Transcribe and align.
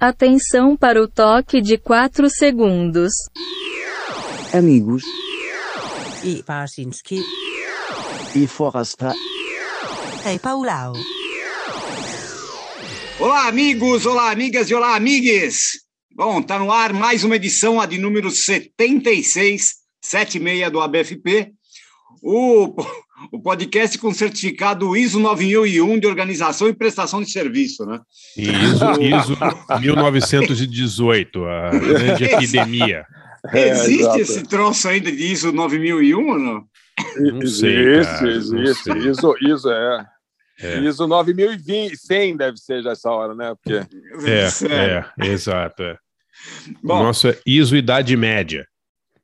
Atenção 0.00 0.76
para 0.76 1.02
o 1.02 1.08
toque 1.08 1.60
de 1.60 1.76
4 1.76 2.30
segundos. 2.30 3.10
Amigos 4.54 5.02
E 6.22 6.40
Parsinski. 6.44 7.20
e 8.32 8.46
Forasta 8.46 9.12
Hey 10.24 10.38
Paulau. 10.38 10.92
Olá, 13.18 13.48
amigos, 13.48 14.06
olá, 14.06 14.30
amigas 14.30 14.70
e 14.70 14.74
olá, 14.76 14.94
amigues! 14.94 15.80
Bom, 16.12 16.40
tá 16.42 16.60
no 16.60 16.70
ar 16.70 16.92
mais 16.92 17.24
uma 17.24 17.34
edição, 17.34 17.80
a 17.80 17.86
de 17.86 17.98
número 17.98 18.30
76, 18.30 19.72
76 20.00 20.70
do 20.70 20.80
ABFP, 20.80 21.52
o, 22.22 22.72
o 23.32 23.40
podcast 23.40 23.98
com 23.98 24.12
certificado 24.12 24.96
ISO 24.96 25.18
9001 25.18 25.98
de 25.98 26.06
organização 26.06 26.68
e 26.68 26.72
prestação 26.74 27.22
de 27.22 27.30
serviço, 27.30 27.84
né? 27.84 28.00
ISO, 28.36 29.00
ISO 29.00 29.38
1918, 29.80 31.44
a 31.44 31.70
grande 31.70 32.24
epidemia. 32.24 33.04
É, 33.52 33.68
Existe 33.70 34.00
exato. 34.02 34.20
esse 34.20 34.42
troço 34.44 34.88
ainda 34.88 35.10
de 35.10 35.32
ISO 35.32 35.52
9001 35.52 36.28
ou 36.28 36.38
não? 36.38 36.64
Não 37.16 37.46
sei, 37.46 37.76
Existe, 37.76 38.12
cara, 38.12 38.22
não 38.22 38.30
existe. 38.30 38.82
sei. 38.82 38.98
Isso, 39.10 39.34
isso 39.40 39.70
é. 39.70 40.06
É. 40.60 40.78
Isso 40.80 41.06
9020, 41.06 41.96
100 41.96 42.36
deve 42.36 42.56
ser 42.56 42.82
já 42.82 42.90
essa 42.90 43.08
hora, 43.10 43.32
né? 43.34 43.54
Porque 43.62 43.80
É, 44.28 44.50
Sério. 44.50 45.04
é, 45.20 45.26
exato. 45.28 45.84
É. 45.84 45.96
O 46.82 46.86
Bom, 46.88 47.02
nosso 47.04 47.28
é 47.28 47.38
ISO 47.46 47.76
Idade 47.76 48.16
Média. 48.16 48.66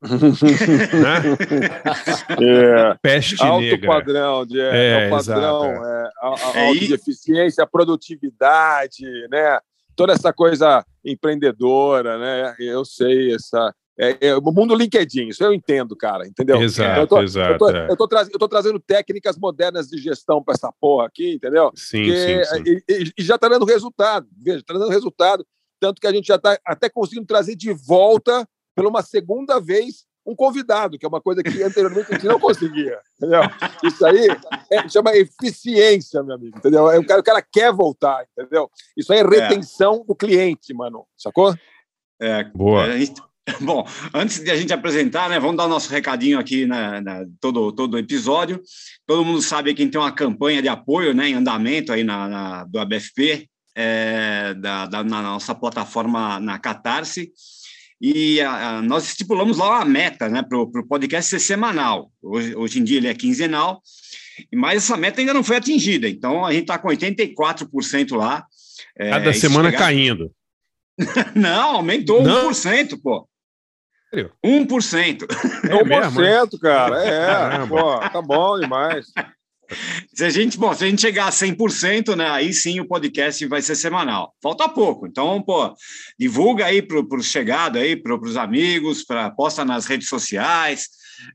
Né? 0.04 1.22
é, 2.92 2.98
Peste 3.02 3.42
alto 3.42 3.60
negra. 3.62 3.88
padrão 3.88 4.46
de 4.46 4.60
é, 4.60 4.64
É, 4.64 5.04
é 5.04 5.06
o 5.06 5.10
padrão, 5.10 5.64
é, 5.84 6.10
a- 6.20 6.28
a- 6.28 6.58
É, 6.58 6.66
alto 6.68 6.78
de 6.80 6.94
eficiência, 6.94 7.66
produtividade, 7.66 9.04
né? 9.30 9.58
Toda 9.96 10.12
essa 10.12 10.32
coisa 10.32 10.84
empreendedora, 11.04 12.18
né? 12.18 12.54
Eu 12.58 12.84
sei 12.84 13.34
essa 13.34 13.74
é, 13.96 14.16
é, 14.28 14.36
o 14.36 14.40
mundo 14.40 14.74
LinkedIn, 14.74 15.28
isso 15.28 15.44
eu 15.44 15.54
entendo, 15.54 15.94
cara, 15.96 16.26
entendeu? 16.26 16.60
Exato, 16.60 16.98
eu 17.00 17.06
tô, 17.06 17.22
exato, 17.22 17.52
Eu 17.52 17.58
tô, 17.58 17.70
é. 17.70 17.86
eu 17.90 17.96
tô 17.96 18.08
traz- 18.08 18.28
eu 18.28 18.38
tô 18.40 18.48
trazendo 18.48 18.80
técnicas 18.80 19.38
modernas 19.38 19.86
de 19.86 19.98
gestão 19.98 20.42
para 20.42 20.54
essa 20.54 20.72
porra 20.80 21.06
aqui, 21.06 21.34
entendeu? 21.34 21.70
Sim, 21.76 22.02
Porque- 22.04 22.44
sim, 22.44 22.56
sim. 22.56 22.62
E, 22.66 22.82
e- 23.04 23.12
e 23.16 23.22
já 23.22 23.36
está 23.36 23.48
dando 23.48 23.64
resultado, 23.64 24.26
veja, 24.36 24.58
está 24.58 24.74
dando 24.74 24.88
resultado, 24.88 25.46
tanto 25.78 26.00
que 26.00 26.08
a 26.08 26.12
gente 26.12 26.26
já 26.26 26.34
está 26.34 26.58
até 26.66 26.88
conseguindo 26.88 27.24
trazer 27.26 27.54
de 27.54 27.72
volta, 27.72 28.44
pela 28.74 28.88
uma 28.88 29.02
segunda 29.02 29.60
vez, 29.60 30.04
um 30.26 30.34
convidado, 30.34 30.98
que 30.98 31.04
é 31.04 31.08
uma 31.08 31.20
coisa 31.20 31.42
que 31.42 31.62
anteriormente 31.62 32.10
a 32.10 32.14
gente 32.14 32.26
não 32.26 32.40
conseguia, 32.40 32.98
entendeu? 33.16 33.42
Isso 33.84 34.06
aí 34.06 34.26
é- 34.70 34.88
chama 34.88 35.14
eficiência, 35.14 36.22
meu 36.22 36.34
amigo, 36.36 36.56
entendeu? 36.58 36.90
É, 36.90 36.98
O 36.98 37.06
cara, 37.06 37.20
o 37.20 37.24
cara 37.24 37.42
quer 37.42 37.72
voltar, 37.72 38.24
entendeu? 38.32 38.70
Isso 38.96 39.12
aí 39.12 39.18
é 39.20 39.22
retenção 39.22 40.04
do 40.06 40.14
cliente, 40.14 40.72
mano, 40.72 41.06
sacou? 41.16 41.54
é, 42.20 42.44
Boa. 42.44 42.96
gente- 42.98 43.20
Bom, 43.60 43.86
antes 44.14 44.42
de 44.42 44.50
a 44.50 44.56
gente 44.56 44.72
apresentar, 44.72 45.28
né, 45.28 45.38
vamos 45.38 45.58
dar 45.58 45.66
o 45.66 45.68
nosso 45.68 45.90
recadinho 45.90 46.38
aqui 46.38 46.64
na, 46.64 47.02
na- 47.02 47.26
todo 47.38 47.70
todo 47.72 47.98
episódio. 47.98 48.62
Todo 49.06 49.22
mundo 49.22 49.42
sabe 49.42 49.74
que 49.74 49.82
a 49.82 49.84
gente 49.84 49.92
tem 49.92 50.00
uma 50.00 50.10
campanha 50.12 50.62
de 50.62 50.68
apoio, 50.68 51.12
né, 51.12 51.28
em 51.28 51.34
andamento 51.34 51.92
aí 51.92 52.02
na, 52.02 52.26
na- 52.26 52.64
do 52.64 52.78
ABFP, 52.78 53.46
é, 53.76 54.54
da, 54.54 54.86
da- 54.86 55.04
na 55.04 55.20
nossa 55.20 55.54
plataforma 55.54 56.40
na 56.40 56.58
Catarse. 56.58 57.30
E 58.06 58.38
a- 58.42 58.76
a- 58.78 58.82
nós 58.82 59.06
estipulamos 59.06 59.56
lá 59.56 59.76
uma 59.78 59.84
meta, 59.86 60.28
né, 60.28 60.42
para 60.42 60.58
o 60.58 60.86
podcast 60.86 61.30
ser 61.30 61.38
semanal. 61.40 62.10
Hoje, 62.22 62.54
hoje 62.54 62.78
em 62.78 62.84
dia 62.84 62.98
ele 62.98 63.08
é 63.08 63.14
quinzenal, 63.14 63.80
mas 64.54 64.84
essa 64.84 64.94
meta 64.96 65.20
ainda 65.22 65.32
não 65.32 65.42
foi 65.42 65.56
atingida. 65.56 66.06
Então 66.06 66.44
a 66.44 66.52
gente 66.52 66.64
está 66.64 66.76
com 66.76 66.88
84% 66.88 68.14
lá. 68.14 68.44
É, 68.98 69.08
Cada 69.08 69.32
se 69.32 69.40
semana 69.40 69.70
chegar- 69.70 69.84
caindo. 69.84 70.30
Não, 71.34 71.76
aumentou 71.76 72.22
Não? 72.22 72.50
1%, 72.50 73.00
pô. 73.02 73.26
Sério? 74.10 74.30
1%. 74.44 75.26
É 75.64 75.82
mesmo? 75.84 76.20
1%, 76.20 76.58
cara, 76.60 77.04
é, 77.04 77.66
pô, 77.66 77.98
tá 78.10 78.20
bom 78.22 78.60
demais. 78.60 79.06
Se 80.14 80.24
a 80.24 80.30
gente, 80.30 80.58
bom, 80.58 80.72
se 80.74 80.84
a 80.84 80.88
gente 80.88 81.00
chegar 81.00 81.26
a 81.26 81.30
100%, 81.30 82.16
né, 82.16 82.28
aí 82.28 82.52
sim 82.52 82.80
o 82.80 82.86
podcast 82.86 83.44
vai 83.46 83.62
ser 83.62 83.76
semanal. 83.76 84.34
Falta 84.42 84.68
pouco. 84.68 85.06
Então, 85.06 85.42
pô, 85.42 85.74
divulga 86.18 86.66
aí 86.66 86.82
para 86.82 87.00
os 87.00 87.26
chegados 87.26 87.80
aí, 87.80 87.96
para 87.96 88.14
os 88.14 88.36
amigos, 88.36 89.04
pra, 89.04 89.30
posta 89.30 89.64
nas 89.64 89.86
redes 89.86 90.08
sociais, 90.08 90.88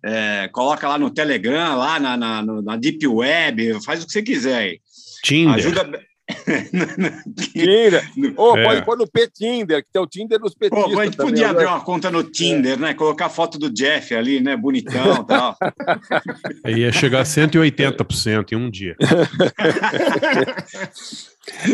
é, 0.04 0.50
coloca 0.52 0.88
lá 0.88 0.98
no 0.98 1.10
Telegram, 1.10 1.78
lá 1.78 2.00
na, 2.00 2.18
na, 2.18 2.42
na 2.44 2.76
Deep 2.76 3.06
Web, 3.08 3.84
faz 3.84 4.04
o 4.04 4.06
que 4.06 4.14
você 4.14 4.22
quiser 4.22 4.58
aí. 4.58 4.80
Tinder. 5.24 5.56
Ajuda. 5.56 6.09
Tinder. 7.54 8.04
Ô, 8.38 8.56
É. 8.58 8.64
pode 8.64 8.86
pôr 8.86 8.98
no 8.98 9.08
P-Tinder, 9.08 9.84
que 9.84 9.92
tem 9.92 10.02
o 10.02 10.08
Tinder 10.08 10.40
nos 10.40 10.54
Pô, 10.54 10.60
petistas 10.60 10.98
a 11.00 11.04
gente 11.06 11.18
também, 11.18 11.32
podia 11.32 11.48
né? 11.48 11.52
abrir 11.52 11.66
uma 11.66 11.82
conta 11.82 12.12
no 12.12 12.24
Tinder, 12.24 12.80
né? 12.80 12.94
Colocar 12.94 13.26
a 13.28 13.30
foto 13.30 13.58
do 13.58 13.70
Jeff 13.70 14.14
ali, 14.14 14.40
né? 14.40 14.56
Bonitão 14.56 15.22
e 15.22 15.26
tal. 15.26 15.58
Ia 16.68 16.92
chegar 16.92 17.22
a 17.22 17.24
180% 17.24 18.52
em 18.52 18.56
um 18.56 18.70
dia. 18.70 18.96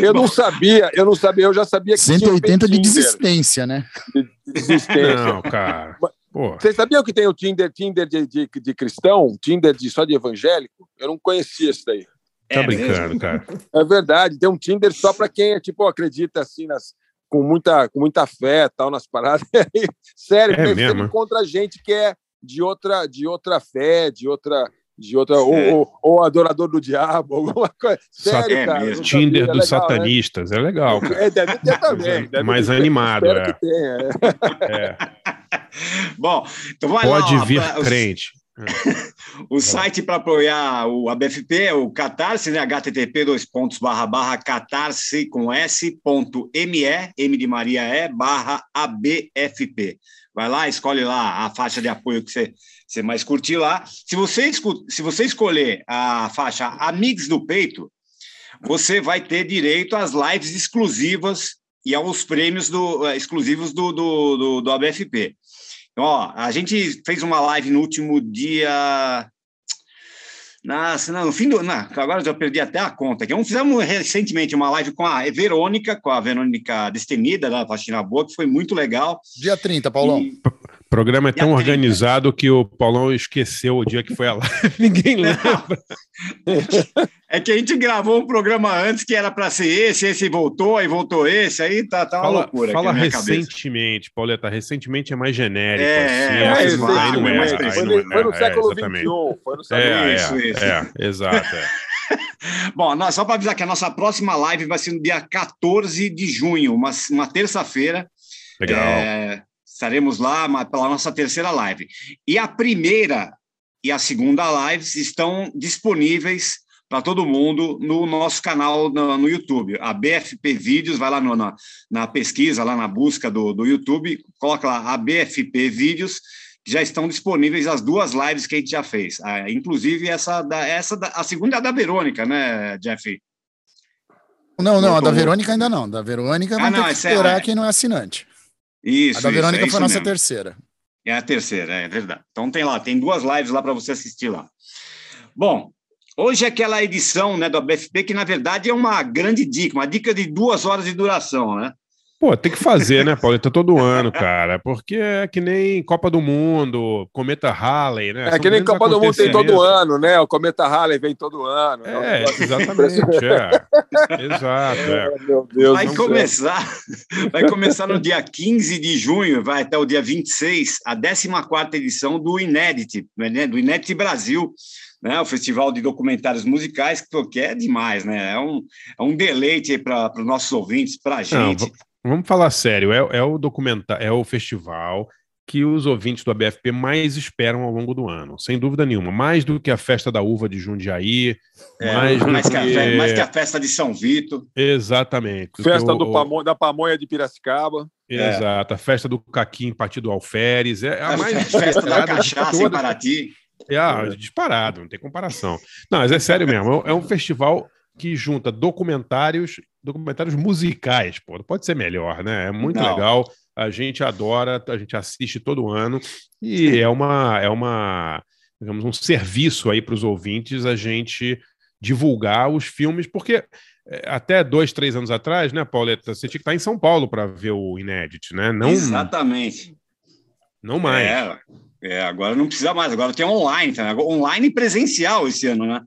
Eu 0.00 0.14
não 0.14 0.26
sabia, 0.26 0.90
eu 0.94 1.04
não 1.04 1.14
sabia, 1.14 1.44
eu 1.44 1.52
já 1.52 1.64
sabia 1.64 1.96
que 1.96 2.02
tinha 2.02 2.16
o 2.16 2.20
180 2.20 2.66
de 2.66 2.78
desistência, 2.78 3.66
né? 3.66 3.84
de 4.14 4.52
desistência. 4.52 5.16
Não, 5.16 5.42
cara. 5.42 5.96
Pô, 6.32 6.52
Vocês 6.58 6.74
sabiam 6.74 7.02
que 7.02 7.12
tem 7.12 7.26
o 7.26 7.34
Tinder, 7.34 7.70
Tinder 7.70 8.06
de, 8.06 8.26
de, 8.26 8.48
de 8.54 8.74
cristão, 8.74 9.36
Tinder 9.40 9.74
de, 9.74 9.90
só 9.90 10.04
de 10.04 10.14
evangélico? 10.14 10.88
Eu 10.98 11.08
não 11.08 11.18
conhecia 11.18 11.70
isso 11.70 11.82
daí. 11.86 12.06
Tá 12.48 12.60
É 12.60 12.66
brincando, 12.66 13.00
mesmo? 13.00 13.18
cara. 13.20 13.44
É 13.74 13.84
verdade, 13.84 14.38
tem 14.38 14.48
um 14.48 14.56
Tinder 14.58 14.92
só 14.92 15.12
para 15.12 15.28
quem 15.28 15.54
é, 15.54 15.60
tipo, 15.60 15.86
acredita 15.86 16.40
assim 16.40 16.66
nas, 16.66 16.94
com 17.28 17.42
muita, 17.42 17.88
com 17.88 18.00
muita 18.00 18.26
fé, 18.26 18.68
tal 18.76 18.90
nas 18.90 19.06
paradas. 19.06 19.46
Sério, 20.16 20.54
É 20.54 20.74
mesmo? 20.74 21.04
encontra 21.04 21.44
gente 21.44 21.82
que 21.82 21.92
é 21.92 22.14
de 22.42 22.62
outra, 22.62 23.06
de 23.06 23.26
outra 23.26 23.58
fé, 23.60 24.10
de 24.10 24.28
outra, 24.28 24.70
de 24.96 25.16
outra, 25.16 25.36
ou, 25.38 25.54
É. 25.54 25.72
ou, 25.74 25.92
ou 26.02 26.24
adorador 26.24 26.68
do 26.68 26.80
diabo, 26.80 27.34
alguma 27.36 27.68
coisa. 27.80 27.98
Sério, 28.12 28.56
É 28.56 28.66
cara. 28.66 28.94
Tinder 29.00 29.46
sabia, 29.46 29.46
dos 29.46 29.48
é 29.48 29.52
legal, 29.52 29.54
né? 29.56 29.62
satanistas. 29.96 30.52
É 30.52 30.58
legal, 30.60 31.00
cara. 31.00 31.14
É, 31.24 31.30
deve 31.30 31.58
ter 31.58 31.80
também. 31.80 32.26
deve 32.28 32.42
Mais 32.44 32.66
ter, 32.68 32.76
animado, 32.76 33.26
espero 33.26 33.40
é. 33.40 33.52
que 33.52 33.60
tenha. 33.60 33.98
é. 34.62 34.86
É. 34.86 34.96
Bom, 36.16 36.46
então 36.74 36.88
vai 36.90 37.06
lá. 37.06 37.20
Pode 37.20 37.34
ó, 37.36 37.44
vir 37.44 37.60
pra- 37.60 37.80
os- 37.80 37.88
crente. 37.88 38.30
O 39.50 39.60
site 39.60 40.02
para 40.02 40.16
apoiar 40.16 40.86
o 40.86 41.10
ABFP 41.10 41.64
é 41.64 41.74
o 41.74 41.90
Catarse, 41.90 42.50
né? 42.50 42.58
http 42.58 43.24
dois 43.24 43.44
pontos 43.44 43.78
barra 43.78 44.06
barra 44.06 44.38
catarse 44.38 45.26
com 45.26 45.52
s 45.52 45.90
ponto 46.02 46.50
me, 46.54 46.84
m 47.18 47.36
de 47.36 47.46
Maria 47.46 47.82
é, 47.82 48.08
barra 48.08 48.64
ABFP. 48.72 49.98
Vai 50.34 50.48
lá, 50.48 50.68
escolhe 50.68 51.04
lá 51.04 51.44
a 51.44 51.54
faixa 51.54 51.82
de 51.82 51.88
apoio 51.88 52.22
que 52.22 52.30
você, 52.30 52.54
você 52.86 53.02
mais 53.02 53.22
curtir 53.24 53.56
lá. 53.56 53.84
Se 53.86 54.16
você, 54.16 54.50
se 54.52 55.02
você 55.02 55.24
escolher 55.24 55.82
a 55.86 56.30
faixa 56.34 56.66
Amigos 56.66 57.28
do 57.28 57.44
Peito, 57.44 57.90
você 58.62 59.00
vai 59.00 59.20
ter 59.20 59.46
direito 59.46 59.96
às 59.96 60.12
lives 60.12 60.54
exclusivas 60.54 61.56
e 61.84 61.94
aos 61.94 62.24
prêmios 62.24 62.68
do, 62.68 63.10
exclusivos 63.12 63.72
do, 63.72 63.92
do, 63.92 64.36
do, 64.36 64.60
do 64.60 64.70
ABFP. 64.72 65.36
Ó, 65.98 66.32
a 66.34 66.50
gente 66.50 67.00
fez 67.06 67.22
uma 67.22 67.40
live 67.40 67.70
no 67.70 67.80
último 67.80 68.20
dia. 68.20 69.30
Nossa, 70.62 71.12
não, 71.12 71.26
no 71.26 71.32
fim 71.32 71.48
do. 71.48 71.62
Não, 71.62 71.74
agora 71.74 72.24
já 72.24 72.34
perdi 72.34 72.58
até 72.60 72.78
a 72.80 72.90
conta. 72.90 73.26
Que 73.26 73.44
fizemos 73.44 73.84
recentemente 73.84 74.54
uma 74.54 74.68
live 74.70 74.92
com 74.92 75.06
a 75.06 75.22
Verônica, 75.30 75.94
com 75.94 76.10
a 76.10 76.20
Verônica 76.20 76.90
Destemida, 76.90 77.48
da 77.48 77.66
Faxina 77.66 78.02
Boa, 78.02 78.26
que 78.26 78.34
foi 78.34 78.46
muito 78.46 78.74
legal. 78.74 79.20
Dia 79.36 79.56
30, 79.56 79.90
Paulão. 79.90 80.20
E- 80.20 80.40
O 80.86 80.88
programa 80.88 81.30
é 81.30 81.32
tão 81.32 81.52
organizado 81.52 82.32
que 82.32 82.48
o 82.48 82.64
Paulão 82.64 83.12
esqueceu 83.12 83.76
o 83.76 83.84
dia 83.84 84.04
que 84.04 84.14
foi 84.14 84.28
a 84.28 84.34
live. 84.34 84.48
Ninguém 84.78 85.16
lembra. 85.16 85.42
É 87.28 87.40
que 87.40 87.50
a 87.50 87.58
gente 87.58 87.76
gravou 87.76 88.20
um 88.20 88.26
programa 88.26 88.72
antes 88.72 89.02
que 89.02 89.12
era 89.12 89.32
para 89.32 89.50
ser 89.50 89.66
esse, 89.66 90.06
esse 90.06 90.28
voltou, 90.28 90.76
aí 90.78 90.86
voltou 90.86 91.26
esse, 91.26 91.60
aí 91.60 91.86
tá, 91.86 92.06
tá 92.06 92.18
uma 92.18 92.22
Fala, 92.26 92.38
loucura. 92.42 92.72
fala 92.72 92.92
minha 92.92 93.10
cabeça. 93.10 93.32
recentemente, 93.32 94.12
Pauleta. 94.14 94.48
Recentemente 94.48 95.12
é 95.12 95.16
mais 95.16 95.34
genérico. 95.34 95.82
É, 95.84 96.04
assim, 96.06 96.34
é, 96.36 96.38
é, 96.38 96.76
não- 96.76 96.88
é, 97.28 97.40
aí 97.40 97.72
Foi, 97.72 97.82
no- 97.82 98.04
no 98.04 98.30
é, 98.30 98.38
século. 98.38 98.72
XXI. 98.72 99.04
Foi 99.42 99.56
no 99.56 99.64
século 99.64 99.92
É, 99.92 100.14
Isso, 100.14 100.34
é, 100.34 100.38
isso. 100.50 100.64
é, 100.64 100.90
exato. 101.00 101.56
é. 101.56 101.68
Bom, 102.76 102.94
nós- 102.94 103.12
só 103.16 103.24
para 103.24 103.34
avisar 103.34 103.56
que 103.56 103.62
a 103.64 103.66
nossa 103.66 103.90
próxima 103.90 104.36
live 104.36 104.64
vai 104.66 104.78
ser 104.78 104.92
no 104.92 105.02
dia 105.02 105.20
14 105.20 106.08
de 106.08 106.28
junho, 106.28 106.72
uma, 106.74 106.92
uma 107.10 107.26
terça-feira. 107.26 108.08
Legal. 108.60 108.78
É, 108.80 109.42
estaremos 109.76 110.18
lá 110.18 110.48
pela 110.64 110.88
nossa 110.88 111.12
terceira 111.12 111.50
live. 111.50 111.86
E 112.26 112.38
a 112.38 112.48
primeira 112.48 113.32
e 113.84 113.92
a 113.92 113.98
segunda 113.98 114.70
lives 114.72 114.94
estão 114.96 115.52
disponíveis 115.54 116.60
para 116.88 117.02
todo 117.02 117.26
mundo 117.26 117.78
no 117.80 118.06
nosso 118.06 118.40
canal 118.42 118.88
no, 118.90 119.18
no 119.18 119.28
YouTube. 119.28 119.76
A 119.80 119.92
BFP 119.92 120.54
Vídeos, 120.54 120.96
vai 120.98 121.10
lá 121.10 121.20
no- 121.20 121.36
na, 121.36 121.54
na 121.90 122.06
pesquisa, 122.06 122.64
lá 122.64 122.74
na 122.74 122.88
busca 122.88 123.30
do, 123.30 123.52
do 123.52 123.66
YouTube, 123.66 124.18
coloca 124.38 124.66
lá 124.66 124.92
a 124.94 124.96
BFP 124.96 125.68
Vídeos, 125.68 126.20
já 126.66 126.80
estão 126.80 127.06
disponíveis 127.06 127.66
as 127.66 127.80
duas 127.82 128.12
lives 128.12 128.46
que 128.46 128.54
a 128.54 128.58
gente 128.58 128.70
já 128.70 128.82
fez. 128.82 129.18
Ah, 129.22 129.48
inclusive 129.50 130.08
essa, 130.08 130.42
da, 130.42 130.66
essa 130.66 130.96
da, 130.96 131.08
a 131.08 131.22
segunda 131.22 131.56
é 131.56 131.58
a 131.58 131.62
da 131.62 131.70
Verônica, 131.70 132.24
né, 132.24 132.78
Jeff? 132.78 133.20
Não, 134.58 134.80
não, 134.80 134.96
a 134.96 135.00
da. 135.00 135.10
Verônica 135.10 135.52
ainda 135.52 135.68
não. 135.68 135.88
Da 135.88 136.00
Verônica 136.02 136.54
Ah, 136.56 136.58
vamos 136.58 136.78
não, 136.78 136.84
ter 136.86 136.94
que 136.94 137.06
é- 137.06 137.10
esperar 137.12 137.36
é. 137.38 137.40
quem 137.42 137.54
não 137.54 137.64
é 137.64 137.68
assinante. 137.68 138.26
Isso, 138.82 139.18
a 139.18 139.22
da 139.22 139.28
isso, 139.30 139.34
Verônica 139.34 139.58
é 139.58 139.60
foi 139.60 139.64
a 139.64 139.68
isso 139.68 139.80
nossa 139.80 139.94
mesmo. 139.94 140.04
terceira. 140.04 140.56
É 141.04 141.12
a 141.12 141.22
terceira, 141.22 141.74
é 141.74 141.88
verdade. 141.88 142.22
Então 142.30 142.50
tem 142.50 142.64
lá, 142.64 142.80
tem 142.80 142.98
duas 142.98 143.22
lives 143.22 143.50
lá 143.50 143.62
para 143.62 143.72
você 143.72 143.92
assistir 143.92 144.28
lá. 144.28 144.48
Bom, 145.34 145.70
hoje 146.16 146.44
é 146.44 146.48
aquela 146.48 146.82
edição 146.82 147.36
né, 147.36 147.48
do 147.48 147.58
ABFP 147.58 148.04
que, 148.04 148.14
na 148.14 148.24
verdade, 148.24 148.70
é 148.70 148.74
uma 148.74 149.02
grande 149.02 149.44
dica, 149.44 149.76
uma 149.76 149.86
dica 149.86 150.12
de 150.12 150.26
duas 150.26 150.64
horas 150.64 150.84
de 150.84 150.92
duração, 150.92 151.56
né? 151.56 151.72
Pô, 152.18 152.34
tem 152.34 152.50
que 152.50 152.56
fazer, 152.58 153.04
né, 153.04 153.14
Pauleta, 153.14 153.50
todo 153.50 153.78
ano, 153.78 154.10
cara. 154.10 154.58
Porque 154.58 154.96
é 154.96 155.28
que 155.28 155.38
nem 155.38 155.82
Copa 155.82 156.08
do 156.10 156.18
Mundo, 156.20 157.06
Cometa 157.12 157.50
Halley, 157.50 158.14
né? 158.14 158.28
É 158.28 158.30
São 158.30 158.40
que 158.40 158.48
nem 158.48 158.64
Copa 158.64 158.88
do 158.88 158.98
Mundo 158.98 159.14
tem 159.14 159.30
todo 159.30 159.60
ano, 159.60 159.98
né? 159.98 160.18
O 160.18 160.26
Cometa 160.26 160.66
Halley 160.66 160.98
vem 160.98 161.14
todo 161.14 161.44
ano. 161.44 161.82
né? 161.84 162.22
É, 162.22 162.24
exatamente. 162.24 163.00
É. 163.22 164.24
Exato. 164.24 164.80
É. 164.80 165.06
Ah, 165.16 165.24
Meu 165.26 165.46
Deus 165.52 165.74
Vai 165.74 165.88
céu. 165.88 165.96
começar, 165.96 166.68
vai 167.32 167.46
começar 167.48 167.86
no 167.86 168.00
dia 168.00 168.22
15 168.22 168.78
de 168.78 168.96
junho, 168.96 169.42
vai 169.44 169.62
até 169.62 169.76
o 169.76 169.84
dia 169.84 170.00
26, 170.00 170.78
a 170.86 170.96
14ª 170.96 171.74
edição 171.74 172.18
do 172.18 172.38
Inédit, 172.40 173.06
né, 173.16 173.46
do 173.46 173.58
Inédit 173.58 173.92
Brasil, 173.94 174.52
né, 175.02 175.20
o 175.20 175.24
festival 175.24 175.70
de 175.72 175.80
documentários 175.82 176.44
musicais, 176.44 177.04
que 177.30 177.40
é 177.40 177.54
demais, 177.54 178.04
né? 178.04 178.32
É 178.32 178.38
um, 178.38 178.62
é 178.98 179.02
um 179.02 179.14
deleite 179.14 179.76
para 179.78 180.10
os 180.16 180.24
nossos 180.26 180.50
ouvintes, 180.52 180.98
para 180.98 181.16
a 181.16 181.18
Não, 181.18 181.24
gente. 181.50 181.64
v- 181.66 181.72
vamos 182.08 182.26
falar 182.26 182.50
sério, 182.50 182.92
é, 182.92 183.18
é 183.18 183.22
o 183.22 183.38
documentário, 183.38 184.04
é 184.04 184.10
o 184.10 184.22
festival 184.24 185.08
que 185.48 185.64
os 185.64 185.86
ouvintes 185.86 186.24
do 186.24 186.32
ABFP 186.32 186.72
mais 186.72 187.16
esperam 187.16 187.62
ao 187.62 187.70
longo 187.70 187.94
do 187.94 188.08
ano, 188.08 188.36
sem 188.36 188.58
dúvida 188.58 188.84
nenhuma. 188.84 189.12
Mais 189.12 189.44
do 189.44 189.60
que 189.60 189.70
a 189.70 189.76
festa 189.76 190.10
da 190.10 190.20
uva 190.20 190.48
de 190.48 190.58
Jundiaí, 190.58 191.36
É, 191.80 191.94
mais 191.94 192.18
do 192.18 192.26
mais, 192.26 192.48
que 192.48 192.56
a, 192.56 192.62
que- 192.62 192.74
fe- 192.74 192.96
mais 192.96 193.12
que 193.12 193.20
a 193.20 193.26
festa 193.28 193.60
de 193.60 193.68
São 193.68 193.94
Vito. 193.94 194.44
Exatamente. 194.56 195.62
Festa 195.62 195.92
O- 195.92 195.96
do 195.98 196.06
o- 196.06 196.12
Pamo- 196.12 196.42
da 196.42 196.54
Pamonha 196.54 196.98
de 196.98 197.06
Piracicaba. 197.06 197.86
Exato, 198.08 198.74
a 198.74 198.76
festa 198.76 199.08
do 199.08 199.18
Caquim 199.20 199.72
Partido 199.72 200.10
Alferes. 200.10 200.82
É 200.82 201.00
a 201.00 201.14
A 201.14 201.16
mais 201.16 201.50
festa 201.50 201.82
da 201.82 202.04
cachaça 202.04 202.62
em. 202.62 202.68
Paraty. 202.70 203.30
É 203.70 203.76
ah, 203.76 204.04
disparado, 204.16 204.80
não 204.80 204.88
tem 204.88 204.98
comparação. 204.98 205.56
Não, 205.90 206.00
mas 206.00 206.12
é 206.12 206.18
sério 206.18 206.46
mesmo, 206.46 206.82
é 206.84 206.92
um 206.92 207.02
festival 207.02 207.68
que 207.98 208.14
junta 208.14 208.52
documentários, 208.52 209.60
documentários 209.82 210.34
musicais, 210.34 211.18
pô, 211.18 211.42
pode 211.42 211.64
ser 211.64 211.74
melhor, 211.74 212.22
né? 212.22 212.48
É 212.48 212.52
muito 212.52 212.76
Não. 212.76 212.90
legal, 212.90 213.24
a 213.54 213.70
gente 213.70 214.04
adora, 214.04 214.62
a 214.68 214.76
gente 214.76 214.96
assiste 214.96 215.40
todo 215.40 215.70
ano 215.70 215.98
e 216.42 216.78
é 216.78 216.88
uma 216.88 217.40
é 217.40 217.48
uma, 217.48 218.22
digamos, 218.60 218.84
um 218.84 218.92
serviço 218.92 219.70
aí 219.70 219.80
para 219.80 219.94
os 219.94 220.04
ouvintes 220.04 220.66
a 220.66 220.76
gente 220.76 221.40
divulgar 221.80 222.50
os 222.50 222.64
filmes, 222.64 223.06
porque 223.06 223.44
é, 223.88 224.02
até 224.06 224.42
dois, 224.42 224.72
três 224.72 224.96
anos 224.96 225.10
atrás, 225.10 225.52
né, 225.52 225.64
Pauleta, 225.64 226.14
você 226.14 226.28
tinha 226.28 226.38
que 226.38 226.42
estar 226.42 226.54
em 226.54 226.58
São 226.58 226.78
Paulo 226.78 227.08
para 227.08 227.26
ver 227.26 227.52
o 227.52 227.78
Inédit, 227.78 228.34
né? 228.34 228.52
Não, 228.52 228.70
Exatamente. 228.70 229.76
não 230.62 230.78
mais. 230.78 231.06
É, 231.06 231.38
é, 231.82 232.02
agora 232.02 232.34
não 232.34 232.48
precisa 232.48 232.74
mais, 232.74 232.92
agora 232.92 233.14
tem 233.14 233.24
online, 233.24 233.72
tá? 233.72 233.94
Online 233.94 234.48
e 234.48 234.52
presencial 234.52 235.28
esse 235.28 235.46
ano, 235.46 235.66
né? 235.66 235.80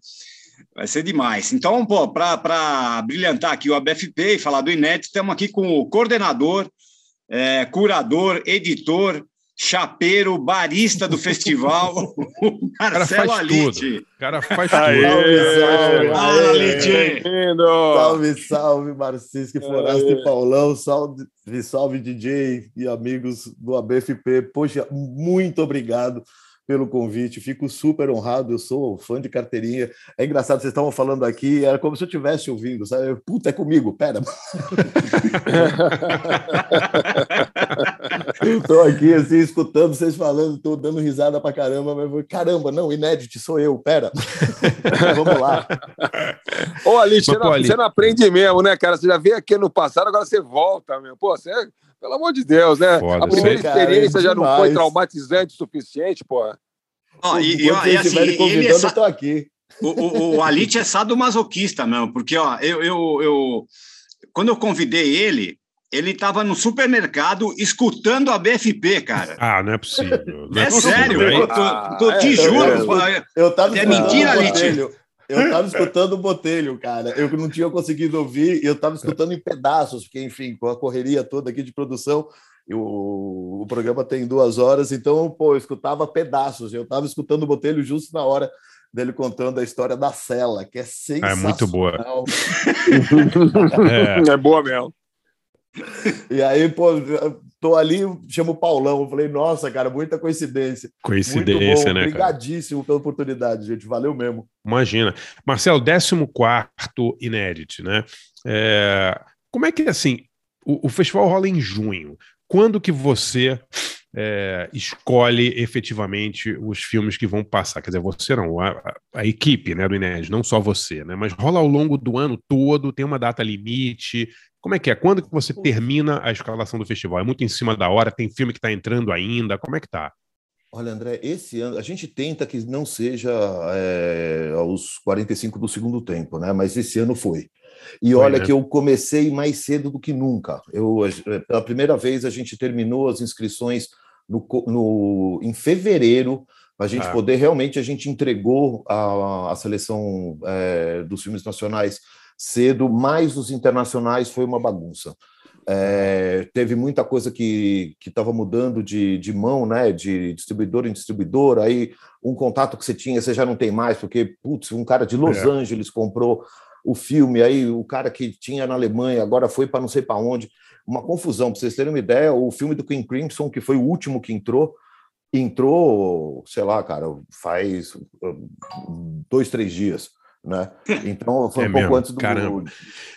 Vai 0.76 0.88
ser 0.88 1.04
demais. 1.04 1.54
Então, 1.54 1.86
pô, 1.86 2.08
para 2.08 3.02
brilhantar 3.06 3.52
aqui 3.52 3.70
o 3.70 3.76
ABFP 3.76 4.36
e 4.36 4.40
falar 4.40 4.62
do 4.62 4.72
Inédito, 4.72 5.08
estamos 5.08 5.34
aqui 5.34 5.48
com 5.48 5.80
o 5.80 5.90
coordenador, 5.90 6.70
é, 7.30 7.66
curador, 7.66 8.42
editor, 8.46 9.26
chapeiro, 9.62 10.38
barista 10.38 11.06
do 11.06 11.18
festival, 11.18 11.94
o 12.42 12.60
Marcelo 12.80 13.34
Alite. 13.34 13.98
O 13.98 14.20
cara 14.20 14.42
faz 14.42 14.74
Aê! 14.74 15.02
tudo. 15.02 16.14
salve, 16.16 16.82
salve. 16.82 17.56
Salve, 17.58 18.42
salve, 18.42 18.94
Marcisco 18.94 19.60
Forasto 19.60 20.08
Aê. 20.08 20.14
e 20.14 20.24
Paulão, 20.24 20.76
salve, 20.76 21.26
salve 21.62 22.00
DJ 22.00 22.72
e 22.76 22.88
amigos 22.88 23.54
do 23.58 23.76
ABFP. 23.76 24.44
Poxa, 24.54 24.88
muito 24.90 25.62
obrigado 25.62 26.24
pelo 26.70 26.86
convite, 26.88 27.42
fico 27.42 27.68
super 27.68 28.12
honrado, 28.12 28.54
eu 28.54 28.60
sou 28.60 28.96
fã 28.96 29.20
de 29.20 29.28
carteirinha. 29.28 29.90
É 30.16 30.24
engraçado, 30.24 30.62
vocês 30.62 30.70
estavam 30.70 30.92
falando 30.92 31.26
aqui, 31.26 31.66
era 31.66 31.80
como 31.80 31.96
se 31.96 32.04
eu 32.04 32.06
estivesse 32.06 32.52
ouvindo, 32.52 32.86
sabe? 32.86 33.20
Puta, 33.26 33.50
é 33.50 33.52
comigo, 33.52 33.92
pera. 33.92 34.22
Estou 38.46 38.84
aqui, 38.84 39.12
assim, 39.16 39.40
escutando 39.40 39.96
vocês 39.96 40.16
falando, 40.16 40.58
estou 40.58 40.78
dando 40.78 41.00
risada 41.00 41.42
pra 41.42 41.52
caramba, 41.52 41.96
mas 41.96 42.08
vou, 42.08 42.24
caramba, 42.24 42.72
não, 42.72 42.94
inédito, 42.94 43.40
sou 43.40 43.60
eu, 43.60 43.76
pera. 43.80 44.12
Vamos 45.16 45.40
lá. 45.40 45.68
Ô, 46.86 47.00
Alice, 47.00 47.26
você, 47.26 47.38
não, 47.40 47.52
Ali- 47.52 47.66
você 47.66 47.76
não 47.76 47.86
aprende 47.86 48.30
mesmo, 48.30 48.62
né, 48.62 48.78
cara? 48.78 48.96
Você 48.96 49.08
já 49.08 49.18
veio 49.18 49.36
aqui 49.36 49.58
no 49.58 49.72
passado, 49.72 50.08
agora 50.08 50.24
você 50.24 50.40
volta, 50.40 51.02
meu. 51.02 51.18
Pô, 51.18 51.36
você, 51.36 51.50
pelo 52.00 52.14
amor 52.14 52.32
de 52.34 52.44
Deus, 52.44 52.80
né? 52.80 53.00
Foda, 53.00 53.26
a 53.26 53.28
primeira. 53.28 53.62
Cara, 53.62 53.80
experiência 53.82 54.22
já 54.22 54.34
não 54.36 54.44
foi 54.58 54.72
traumatizante 54.72 55.54
o 55.54 55.58
suficiente, 55.58 56.24
pô. 56.24 56.54
Ó, 57.22 57.40
e, 57.40 57.56
e, 57.56 57.66
e 57.66 57.98
assim, 57.98 58.18
ele 58.20 58.38
convidando, 58.38 58.68
é 58.68 58.72
eu 58.72 58.80
sa- 58.80 58.88
estou 58.88 59.04
aqui. 59.04 59.48
o, 59.82 59.88
o, 59.90 60.36
o 60.38 60.44
Alite 60.44 60.78
é 60.80 60.84
sadomasoquista 60.84 61.86
mesmo, 61.86 62.14
porque 62.14 62.38
ó, 62.38 62.58
eu, 62.60 62.82
eu, 62.82 63.20
eu 63.22 63.66
quando 64.32 64.48
eu 64.50 64.56
convidei 64.56 65.16
ele, 65.18 65.58
ele 65.92 66.12
estava 66.12 66.44
no 66.44 66.56
supermercado 66.56 67.54
escutando 67.58 68.32
a 68.32 68.38
BFP, 68.38 69.02
cara. 69.02 69.36
Ah, 69.40 69.62
não 69.64 69.74
é 69.74 69.78
possível. 69.78 70.24
Não 70.50 70.62
É 70.62 70.66
possível. 70.68 70.92
sério, 70.96 71.22
Aí- 71.28 71.34
eu 71.36 71.48
tô, 71.48 71.98
tô- 71.98 72.18
te 72.20 72.28
é, 72.28 72.32
juro. 72.36 73.02
é. 73.04 73.24
Eu 73.36 73.52
tava 73.52 73.78
É 73.78 73.86
mentira, 73.86 74.34
botelho. 74.42 74.96
Eu 75.30 75.52
tava 75.52 75.68
escutando 75.68 76.14
o 76.14 76.18
botelho, 76.18 76.80
cara. 76.80 77.12
Eu 77.12 77.30
não 77.38 77.48
tinha 77.48 77.70
conseguido 77.70 78.18
ouvir, 78.18 78.64
e 78.64 78.66
eu 78.66 78.76
tava 78.76 78.96
escutando 78.96 79.32
em 79.32 79.40
pedaços, 79.40 80.06
porque, 80.06 80.24
enfim, 80.24 80.58
com 80.58 80.68
a 80.68 80.76
correria 80.76 81.24
toda 81.24 81.52
aqui 81.52 81.62
de 81.62 81.72
produção, 81.72 82.28
e 82.68 82.74
o, 82.74 83.64
programa 83.68 84.04
tem 84.04 84.28
duas 84.28 84.58
horas, 84.58 84.92
então, 84.92 85.30
pô, 85.30 85.54
eu 85.54 85.58
escutava 85.58 86.08
pedaços. 86.08 86.74
Eu 86.74 86.88
tava 86.88 87.06
escutando 87.06 87.44
o 87.44 87.48
botelho 87.48 87.84
justo 87.84 88.12
na 88.14 88.24
hora 88.24 88.50
dele 88.92 89.14
contando 89.14 89.60
a 89.60 89.64
história 89.64 89.96
da 89.96 90.12
cela, 90.12 90.66
que 90.66 90.80
é 90.80 90.84
sensacional. 90.84 91.38
muito 91.38 91.68
boa. 91.68 91.94
É, 94.28 94.38
boa 94.38 94.64
mesmo. 94.64 94.94
E 96.30 96.42
aí, 96.42 96.70
pô, 96.70 96.92
tô 97.60 97.76
ali, 97.76 98.00
chamo 98.28 98.52
o 98.52 98.56
Paulão. 98.56 99.02
Eu 99.02 99.10
falei, 99.10 99.28
nossa, 99.28 99.70
cara, 99.72 99.90
muita 99.90 100.18
coincidência. 100.18 100.90
Coincidência, 101.04 101.88
bom. 101.88 101.94
né, 101.94 102.02
cara? 102.02 102.08
Obrigadíssimo 102.08 102.84
pela 102.84 102.98
oportunidade, 102.98 103.66
gente. 103.66 103.86
Valeu 103.88 104.14
mesmo. 104.14 104.48
Imagina. 104.66 105.14
Marcelo, 105.46 105.84
14 105.84 106.28
inédito, 107.20 107.84
né? 107.84 108.04
É, 108.46 109.20
como 109.52 109.66
é 109.66 109.72
que, 109.72 109.84
assim, 109.84 110.26
o, 110.66 110.88
o 110.88 110.90
festival 110.90 111.28
rola 111.28 111.48
em 111.48 111.60
junho. 111.60 112.18
Quando 112.50 112.82
que 112.82 112.92
você 112.92 113.60
é, 114.16 114.68
escolhe 114.74 115.54
efetivamente 115.62 116.52
os 116.60 116.80
filmes 116.80 117.16
que 117.16 117.28
vão 117.28 117.44
passar? 117.44 117.80
Quer 117.80 117.92
dizer, 117.92 118.00
você 118.02 118.36
não, 118.36 118.60
a, 118.60 118.72
a- 119.14 119.26
equipe 119.26 119.76
né, 119.76 119.88
do 119.88 119.96
Inédito, 119.96 120.32
não 120.32 120.44
só 120.44 120.60
você, 120.60 121.06
né? 121.06 121.16
Mas 121.16 121.32
rola 121.32 121.60
ao 121.60 121.68
longo 121.68 121.96
do 121.96 122.18
ano 122.18 122.42
todo, 122.48 122.92
tem 122.92 123.06
uma 123.06 123.20
data 123.20 123.44
limite. 123.44 124.28
Como 124.60 124.74
é 124.74 124.80
que 124.80 124.90
é? 124.90 124.96
Quando 124.96 125.22
que 125.22 125.32
você 125.32 125.54
termina 125.54 126.22
a 126.24 126.32
escalação 126.32 126.80
do 126.80 126.86
festival? 126.88 127.20
É 127.20 127.24
muito 127.24 127.44
em 127.44 127.48
cima 127.48 127.78
da 127.78 127.88
hora? 127.88 128.10
Tem 128.12 128.32
filme 128.32 128.52
que 128.52 128.58
está 128.58 128.72
entrando 128.72 129.12
ainda? 129.12 129.56
Como 129.58 129.76
é 129.76 129.80
que 129.80 129.88
tá? 129.88 130.12
Olha, 130.72 130.92
André, 130.92 131.20
esse 131.24 131.62
ano 131.62 131.78
a 131.78 131.82
gente 131.82 132.08
tenta 132.08 132.46
que 132.48 132.58
não 132.66 132.86
seja 132.86 133.32
é, 133.74 134.54
aos 134.56 134.98
45 135.04 135.58
do 135.60 135.68
segundo 135.68 136.02
tempo, 136.02 136.40
né? 136.40 136.52
Mas 136.52 136.76
esse 136.76 137.00
ano 137.00 137.16
foi. 137.16 137.48
E 138.02 138.12
Foi, 138.14 138.24
olha 138.24 138.40
né? 138.40 138.46
que 138.46 138.52
eu 138.52 138.64
comecei 138.64 139.30
mais 139.32 139.58
cedo 139.60 139.90
do 139.90 140.00
que 140.00 140.14
nunca. 140.14 140.62
Eu, 140.74 141.06
eh, 141.06 141.40
pela 141.40 141.62
primeira 141.62 141.96
vez, 141.98 142.26
a 142.26 142.30
gente 142.30 142.58
terminou 142.58 143.08
as 143.08 143.22
inscrições 143.22 143.88
no, 144.28 144.46
no- 144.68 145.40
em 145.44 145.54
fevereiro, 145.54 146.46
para 146.78 146.86
a 146.86 146.90
gente 146.90 147.08
Ah. 147.08 147.12
poder 147.12 147.36
realmente, 147.36 147.78
a 147.80 147.82
gente 147.84 148.10
entregou 148.10 148.84
a, 148.88 149.52
a 149.52 149.56
seleção 149.56 150.38
eh, 150.46 151.04
dos 151.04 151.22
filmes 151.24 151.44
nacionais 151.44 152.00
cedo, 152.38 152.88
mas 152.88 153.36
os 153.36 153.52
internacionais 153.52 154.30
foi 154.30 154.46
uma 154.46 154.60
bagunça. 154.60 155.14
É, 155.68 156.48
teve 156.54 156.74
muita 156.76 157.04
coisa 157.04 157.30
que 157.30 157.96
estava 158.06 158.34
mudando 158.34 158.82
de, 158.82 159.18
de 159.20 159.32
mão, 159.34 159.66
né? 159.68 159.92
De 159.92 160.34
distribuidor 160.34 160.88
em 160.88 160.94
distribuidor. 160.94 161.60
Aí 161.60 161.92
um 162.24 162.34
contato 162.34 162.76
que 162.78 162.84
você 162.84 162.94
tinha, 162.94 163.22
você 163.22 163.34
já 163.36 163.46
não 163.46 163.56
tem 163.56 163.70
mais, 163.72 163.98
porque 163.98 164.36
putz, 164.42 164.72
um 164.72 164.84
cara 164.84 165.06
de 165.06 165.16
Los 165.16 165.38
É. 165.38 165.44
Angeles 165.48 165.90
comprou 165.92 166.44
o 166.84 166.96
filme, 166.96 167.42
aí 167.42 167.68
o 167.70 167.84
cara 167.84 168.10
que 168.10 168.32
tinha 168.32 168.66
na 168.66 168.74
Alemanha 168.74 169.22
agora 169.22 169.48
foi 169.50 169.68
para 169.68 169.82
não 169.82 169.88
sei 169.88 170.02
para 170.02 170.18
onde. 170.18 170.50
Uma 170.86 171.04
confusão, 171.04 171.52
para 171.52 171.60
vocês 171.60 171.76
terem 171.76 171.92
uma 171.92 172.00
ideia, 172.00 172.34
o 172.34 172.50
filme 172.52 172.74
do 172.74 172.84
King 172.84 173.06
Crimson, 173.08 173.50
que 173.50 173.62
foi 173.62 173.76
o 173.76 173.84
último 173.84 174.22
que 174.22 174.34
entrou, 174.34 174.74
entrou, 175.32 176.44
sei 176.48 176.64
lá, 176.64 176.84
cara, 176.84 177.06
faz 177.32 177.94
uh, 177.96 178.50
dois, 179.30 179.50
três 179.50 179.72
dias. 179.72 180.10
Né? 180.44 180.72
Então 181.06 181.52
foi 181.52 181.66
É 181.66 181.68
um 181.68 181.72
pouco 181.72 181.84
mesmo? 181.84 181.96
antes 181.96 182.12
do. 182.12 182.18
Caramba. 182.18 182.72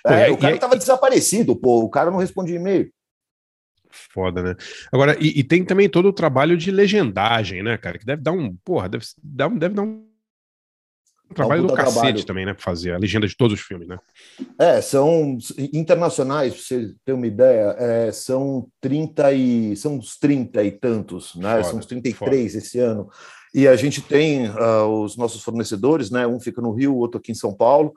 É, 0.06 0.30
o 0.30 0.36
cara 0.36 0.54
estava 0.54 0.76
desaparecido, 0.76 1.56
pô. 1.56 1.80
O 1.80 1.88
cara 1.88 2.10
não 2.10 2.18
respondia 2.18 2.56
e-mail. 2.56 2.92
Foda, 3.90 4.42
né? 4.42 4.56
Agora, 4.90 5.16
e, 5.20 5.40
e 5.40 5.44
tem 5.44 5.64
também 5.64 5.88
todo 5.88 6.08
o 6.08 6.12
trabalho 6.12 6.56
de 6.56 6.70
legendagem, 6.70 7.62
né, 7.62 7.76
cara? 7.76 7.98
Que 7.98 8.06
deve 8.06 8.22
dar 8.22 8.32
um. 8.32 8.56
Porra, 8.64 8.88
deve 8.88 9.74
dar 9.74 9.82
um. 9.82 10.11
Um 11.32 11.34
trabalho 11.34 11.66
do 11.66 11.74
cacete 11.74 11.94
trabalho. 11.94 12.24
também, 12.24 12.46
né? 12.46 12.54
Pra 12.54 12.62
fazer 12.62 12.92
a 12.92 12.98
legenda 12.98 13.26
de 13.26 13.36
todos 13.36 13.58
os 13.58 13.64
filmes, 13.64 13.88
né? 13.88 13.98
É, 14.58 14.80
são 14.80 15.38
internacionais, 15.72 16.54
pra 16.54 16.62
você 16.62 16.94
ter 17.04 17.12
uma 17.12 17.26
ideia, 17.26 17.74
é, 17.78 18.12
são 18.12 18.68
30 18.80 19.32
e 19.32 19.76
são 19.76 19.96
uns 19.96 20.16
30 20.18 20.62
e 20.62 20.70
tantos, 20.70 21.34
né? 21.34 21.56
Foda, 21.56 21.64
são 21.64 21.78
uns 21.78 21.86
33 21.86 22.54
esse 22.54 22.78
ano. 22.78 23.08
E 23.54 23.68
a 23.68 23.76
gente 23.76 24.00
tem 24.00 24.46
ah, 24.46 24.86
os 24.86 25.16
nossos 25.16 25.42
fornecedores, 25.42 26.10
né? 26.10 26.26
Um 26.26 26.40
fica 26.40 26.62
no 26.62 26.72
Rio, 26.72 26.94
o 26.94 26.98
outro 26.98 27.18
aqui 27.18 27.32
em 27.32 27.34
São 27.34 27.54
Paulo, 27.54 27.92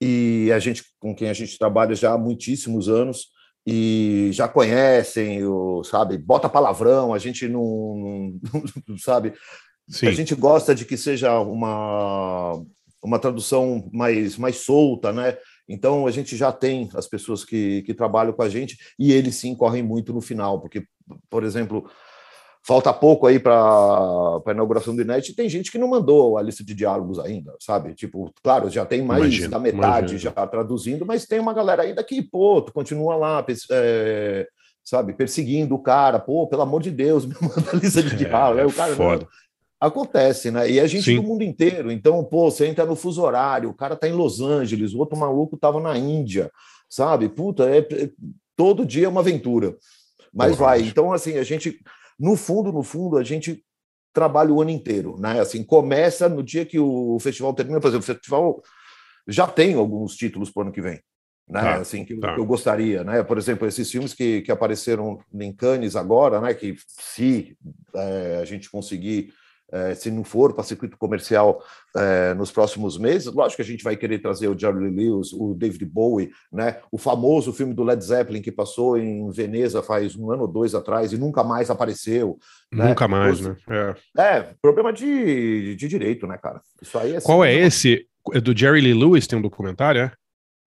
e 0.00 0.50
a 0.54 0.58
gente 0.58 0.84
com 0.98 1.14
quem 1.14 1.28
a 1.28 1.32
gente 1.32 1.58
trabalha 1.58 1.94
já 1.94 2.12
há 2.12 2.18
muitíssimos 2.18 2.88
anos 2.88 3.26
e 3.66 4.30
já 4.32 4.48
conhecem, 4.48 5.44
o, 5.44 5.82
sabe? 5.84 6.16
Bota 6.16 6.48
palavrão, 6.48 7.12
a 7.12 7.18
gente 7.18 7.48
não, 7.48 8.34
não 8.86 8.96
sabe. 8.98 9.34
Sim. 9.88 10.06
A 10.06 10.12
gente 10.12 10.34
gosta 10.36 10.74
de 10.74 10.84
que 10.84 10.96
seja 10.96 11.38
uma, 11.40 12.62
uma 13.02 13.18
tradução 13.18 13.88
mais, 13.92 14.36
mais 14.36 14.56
solta, 14.56 15.12
né? 15.12 15.36
Então 15.68 16.06
a 16.06 16.10
gente 16.10 16.36
já 16.36 16.52
tem 16.52 16.88
as 16.94 17.06
pessoas 17.06 17.44
que, 17.44 17.82
que 17.82 17.94
trabalham 17.94 18.32
com 18.32 18.42
a 18.42 18.48
gente 18.48 18.76
e 18.98 19.12
eles 19.12 19.36
sim 19.36 19.54
correm 19.54 19.82
muito 19.82 20.12
no 20.12 20.20
final, 20.20 20.60
porque, 20.60 20.84
por 21.28 21.44
exemplo, 21.44 21.88
falta 22.66 22.92
pouco 22.92 23.26
aí 23.26 23.38
para 23.38 23.54
a 23.54 24.50
inauguração 24.50 24.94
do 24.94 25.02
Inet 25.02 25.30
e 25.30 25.34
tem 25.34 25.48
gente 25.48 25.70
que 25.70 25.78
não 25.78 25.88
mandou 25.88 26.36
a 26.36 26.42
lista 26.42 26.64
de 26.64 26.74
diálogos 26.74 27.18
ainda, 27.18 27.54
sabe? 27.58 27.94
Tipo, 27.94 28.32
claro, 28.42 28.68
já 28.68 28.84
tem 28.84 29.02
mais 29.02 29.22
Imagino, 29.22 29.50
da 29.50 29.58
metade 29.58 30.12
imagino. 30.12 30.18
já 30.18 30.46
traduzindo, 30.46 31.06
mas 31.06 31.26
tem 31.26 31.40
uma 31.40 31.54
galera 31.54 31.82
ainda 31.82 32.04
que, 32.04 32.20
pô, 32.20 32.60
tu 32.60 32.72
continua 32.72 33.16
lá, 33.16 33.44
é, 33.70 34.46
sabe, 34.84 35.14
perseguindo 35.14 35.74
o 35.74 35.82
cara, 35.82 36.18
pô, 36.18 36.46
pelo 36.48 36.62
amor 36.62 36.82
de 36.82 36.90
Deus, 36.90 37.24
me 37.26 37.34
manda 37.40 37.70
a 37.72 37.76
lista 37.76 38.02
de 38.02 38.16
diálogos. 38.16 38.60
Aí 38.60 38.66
o 38.66 38.72
cara, 38.72 38.90
não, 38.90 38.96
foda. 38.96 39.28
Acontece, 39.80 40.50
né? 40.50 40.70
E 40.70 40.78
a 40.78 40.86
gente 40.86 41.04
Sim. 41.04 41.16
do 41.16 41.22
mundo 41.22 41.42
inteiro. 41.42 41.90
Então, 41.90 42.22
pô, 42.22 42.50
você 42.50 42.66
entra 42.66 42.84
no 42.84 42.94
fuso 42.94 43.22
horário, 43.22 43.70
o 43.70 43.74
cara 43.74 43.96
tá 43.96 44.06
em 44.06 44.12
Los 44.12 44.40
Angeles, 44.40 44.92
o 44.92 44.98
outro 44.98 45.16
maluco 45.18 45.56
tava 45.56 45.80
na 45.80 45.96
Índia, 45.96 46.50
sabe? 46.88 47.28
Puta, 47.30 47.64
é, 47.70 47.78
é- 47.78 48.10
todo 48.54 48.84
dia 48.84 49.06
é 49.06 49.08
uma 49.08 49.20
aventura. 49.22 49.74
Mas 50.32 50.56
Porra, 50.56 50.70
vai. 50.70 50.82
Então, 50.82 51.12
assim, 51.12 51.38
a 51.38 51.42
gente, 51.42 51.80
no 52.18 52.36
fundo, 52.36 52.70
no 52.70 52.82
fundo, 52.82 53.16
a 53.16 53.24
gente 53.24 53.64
trabalha 54.12 54.52
o 54.52 54.60
ano 54.60 54.70
inteiro, 54.70 55.16
né? 55.18 55.40
Assim, 55.40 55.64
começa 55.64 56.28
no 56.28 56.42
dia 56.42 56.66
que 56.66 56.78
o 56.78 57.18
festival 57.18 57.54
termina, 57.54 57.80
por 57.80 57.88
exemplo, 57.88 58.04
o 58.04 58.14
festival 58.14 58.62
já 59.26 59.46
tem 59.46 59.74
alguns 59.74 60.14
títulos 60.14 60.50
para 60.50 60.60
o 60.60 60.62
ano 60.64 60.72
que 60.72 60.82
vem. 60.82 61.00
Né, 61.48 61.60
Tá, 61.62 61.74
assim 61.76 62.04
que, 62.04 62.12
eu- 62.12 62.20
tá. 62.20 62.36
eu 62.38 62.44
gostaria, 62.46 63.02
né? 63.02 63.24
Por 63.24 63.36
exemplo, 63.36 63.66
esses 63.66 63.90
filmes 63.90 64.14
que, 64.14 64.40
que 64.42 64.52
apareceram 64.52 65.18
em 65.34 65.52
Cannes 65.52 65.96
agora, 65.96 66.40
né? 66.40 66.54
Que 66.54 66.76
se 66.86 67.56
eh, 67.94 68.38
a 68.40 68.44
gente 68.44 68.70
conseguir 68.70 69.32
se 69.94 70.10
não 70.10 70.24
for 70.24 70.52
para 70.52 70.64
circuito 70.64 70.96
comercial 70.98 71.62
eh, 71.96 72.34
nos 72.34 72.50
próximos 72.50 72.98
meses, 72.98 73.32
lógico 73.32 73.56
que 73.56 73.62
a 73.62 73.72
gente 73.72 73.84
vai 73.84 73.96
querer 73.96 74.18
trazer 74.20 74.48
o 74.48 74.58
Jerry 74.58 74.90
Lewis, 74.90 75.32
o 75.32 75.54
David 75.54 75.84
Bowie, 75.84 76.30
né? 76.52 76.78
o 76.90 76.98
famoso 76.98 77.52
filme 77.52 77.72
do 77.74 77.84
Led 77.84 78.02
Zeppelin 78.04 78.42
que 78.42 78.50
passou 78.52 78.98
em 78.98 79.30
Veneza 79.30 79.82
faz 79.82 80.16
um 80.16 80.30
ano 80.30 80.42
ou 80.42 80.48
dois 80.48 80.74
atrás 80.74 81.12
e 81.12 81.18
nunca 81.18 81.44
mais 81.44 81.70
apareceu. 81.70 82.38
né? 82.72 82.88
Nunca 82.88 83.06
mais, 83.06 83.40
Os- 83.40 83.46
né? 83.46 83.56
É. 84.16 84.22
É, 84.22 84.54
problema 84.60 84.92
de, 84.92 85.74
de 85.76 85.88
direito, 85.88 86.26
né, 86.26 86.36
cara? 86.36 86.60
Isso 86.82 86.98
aí 86.98 87.14
é 87.16 87.20
Qual 87.20 87.44
é 87.44 87.48
sempre- 87.50 87.66
esse? 87.66 88.06
É 88.34 88.40
do 88.40 88.56
Jerry 88.56 88.80
Lee 88.80 88.94
Lewis? 88.94 89.26
Tem 89.26 89.38
um 89.38 89.42
documentário, 89.42 90.02
é? 90.02 90.12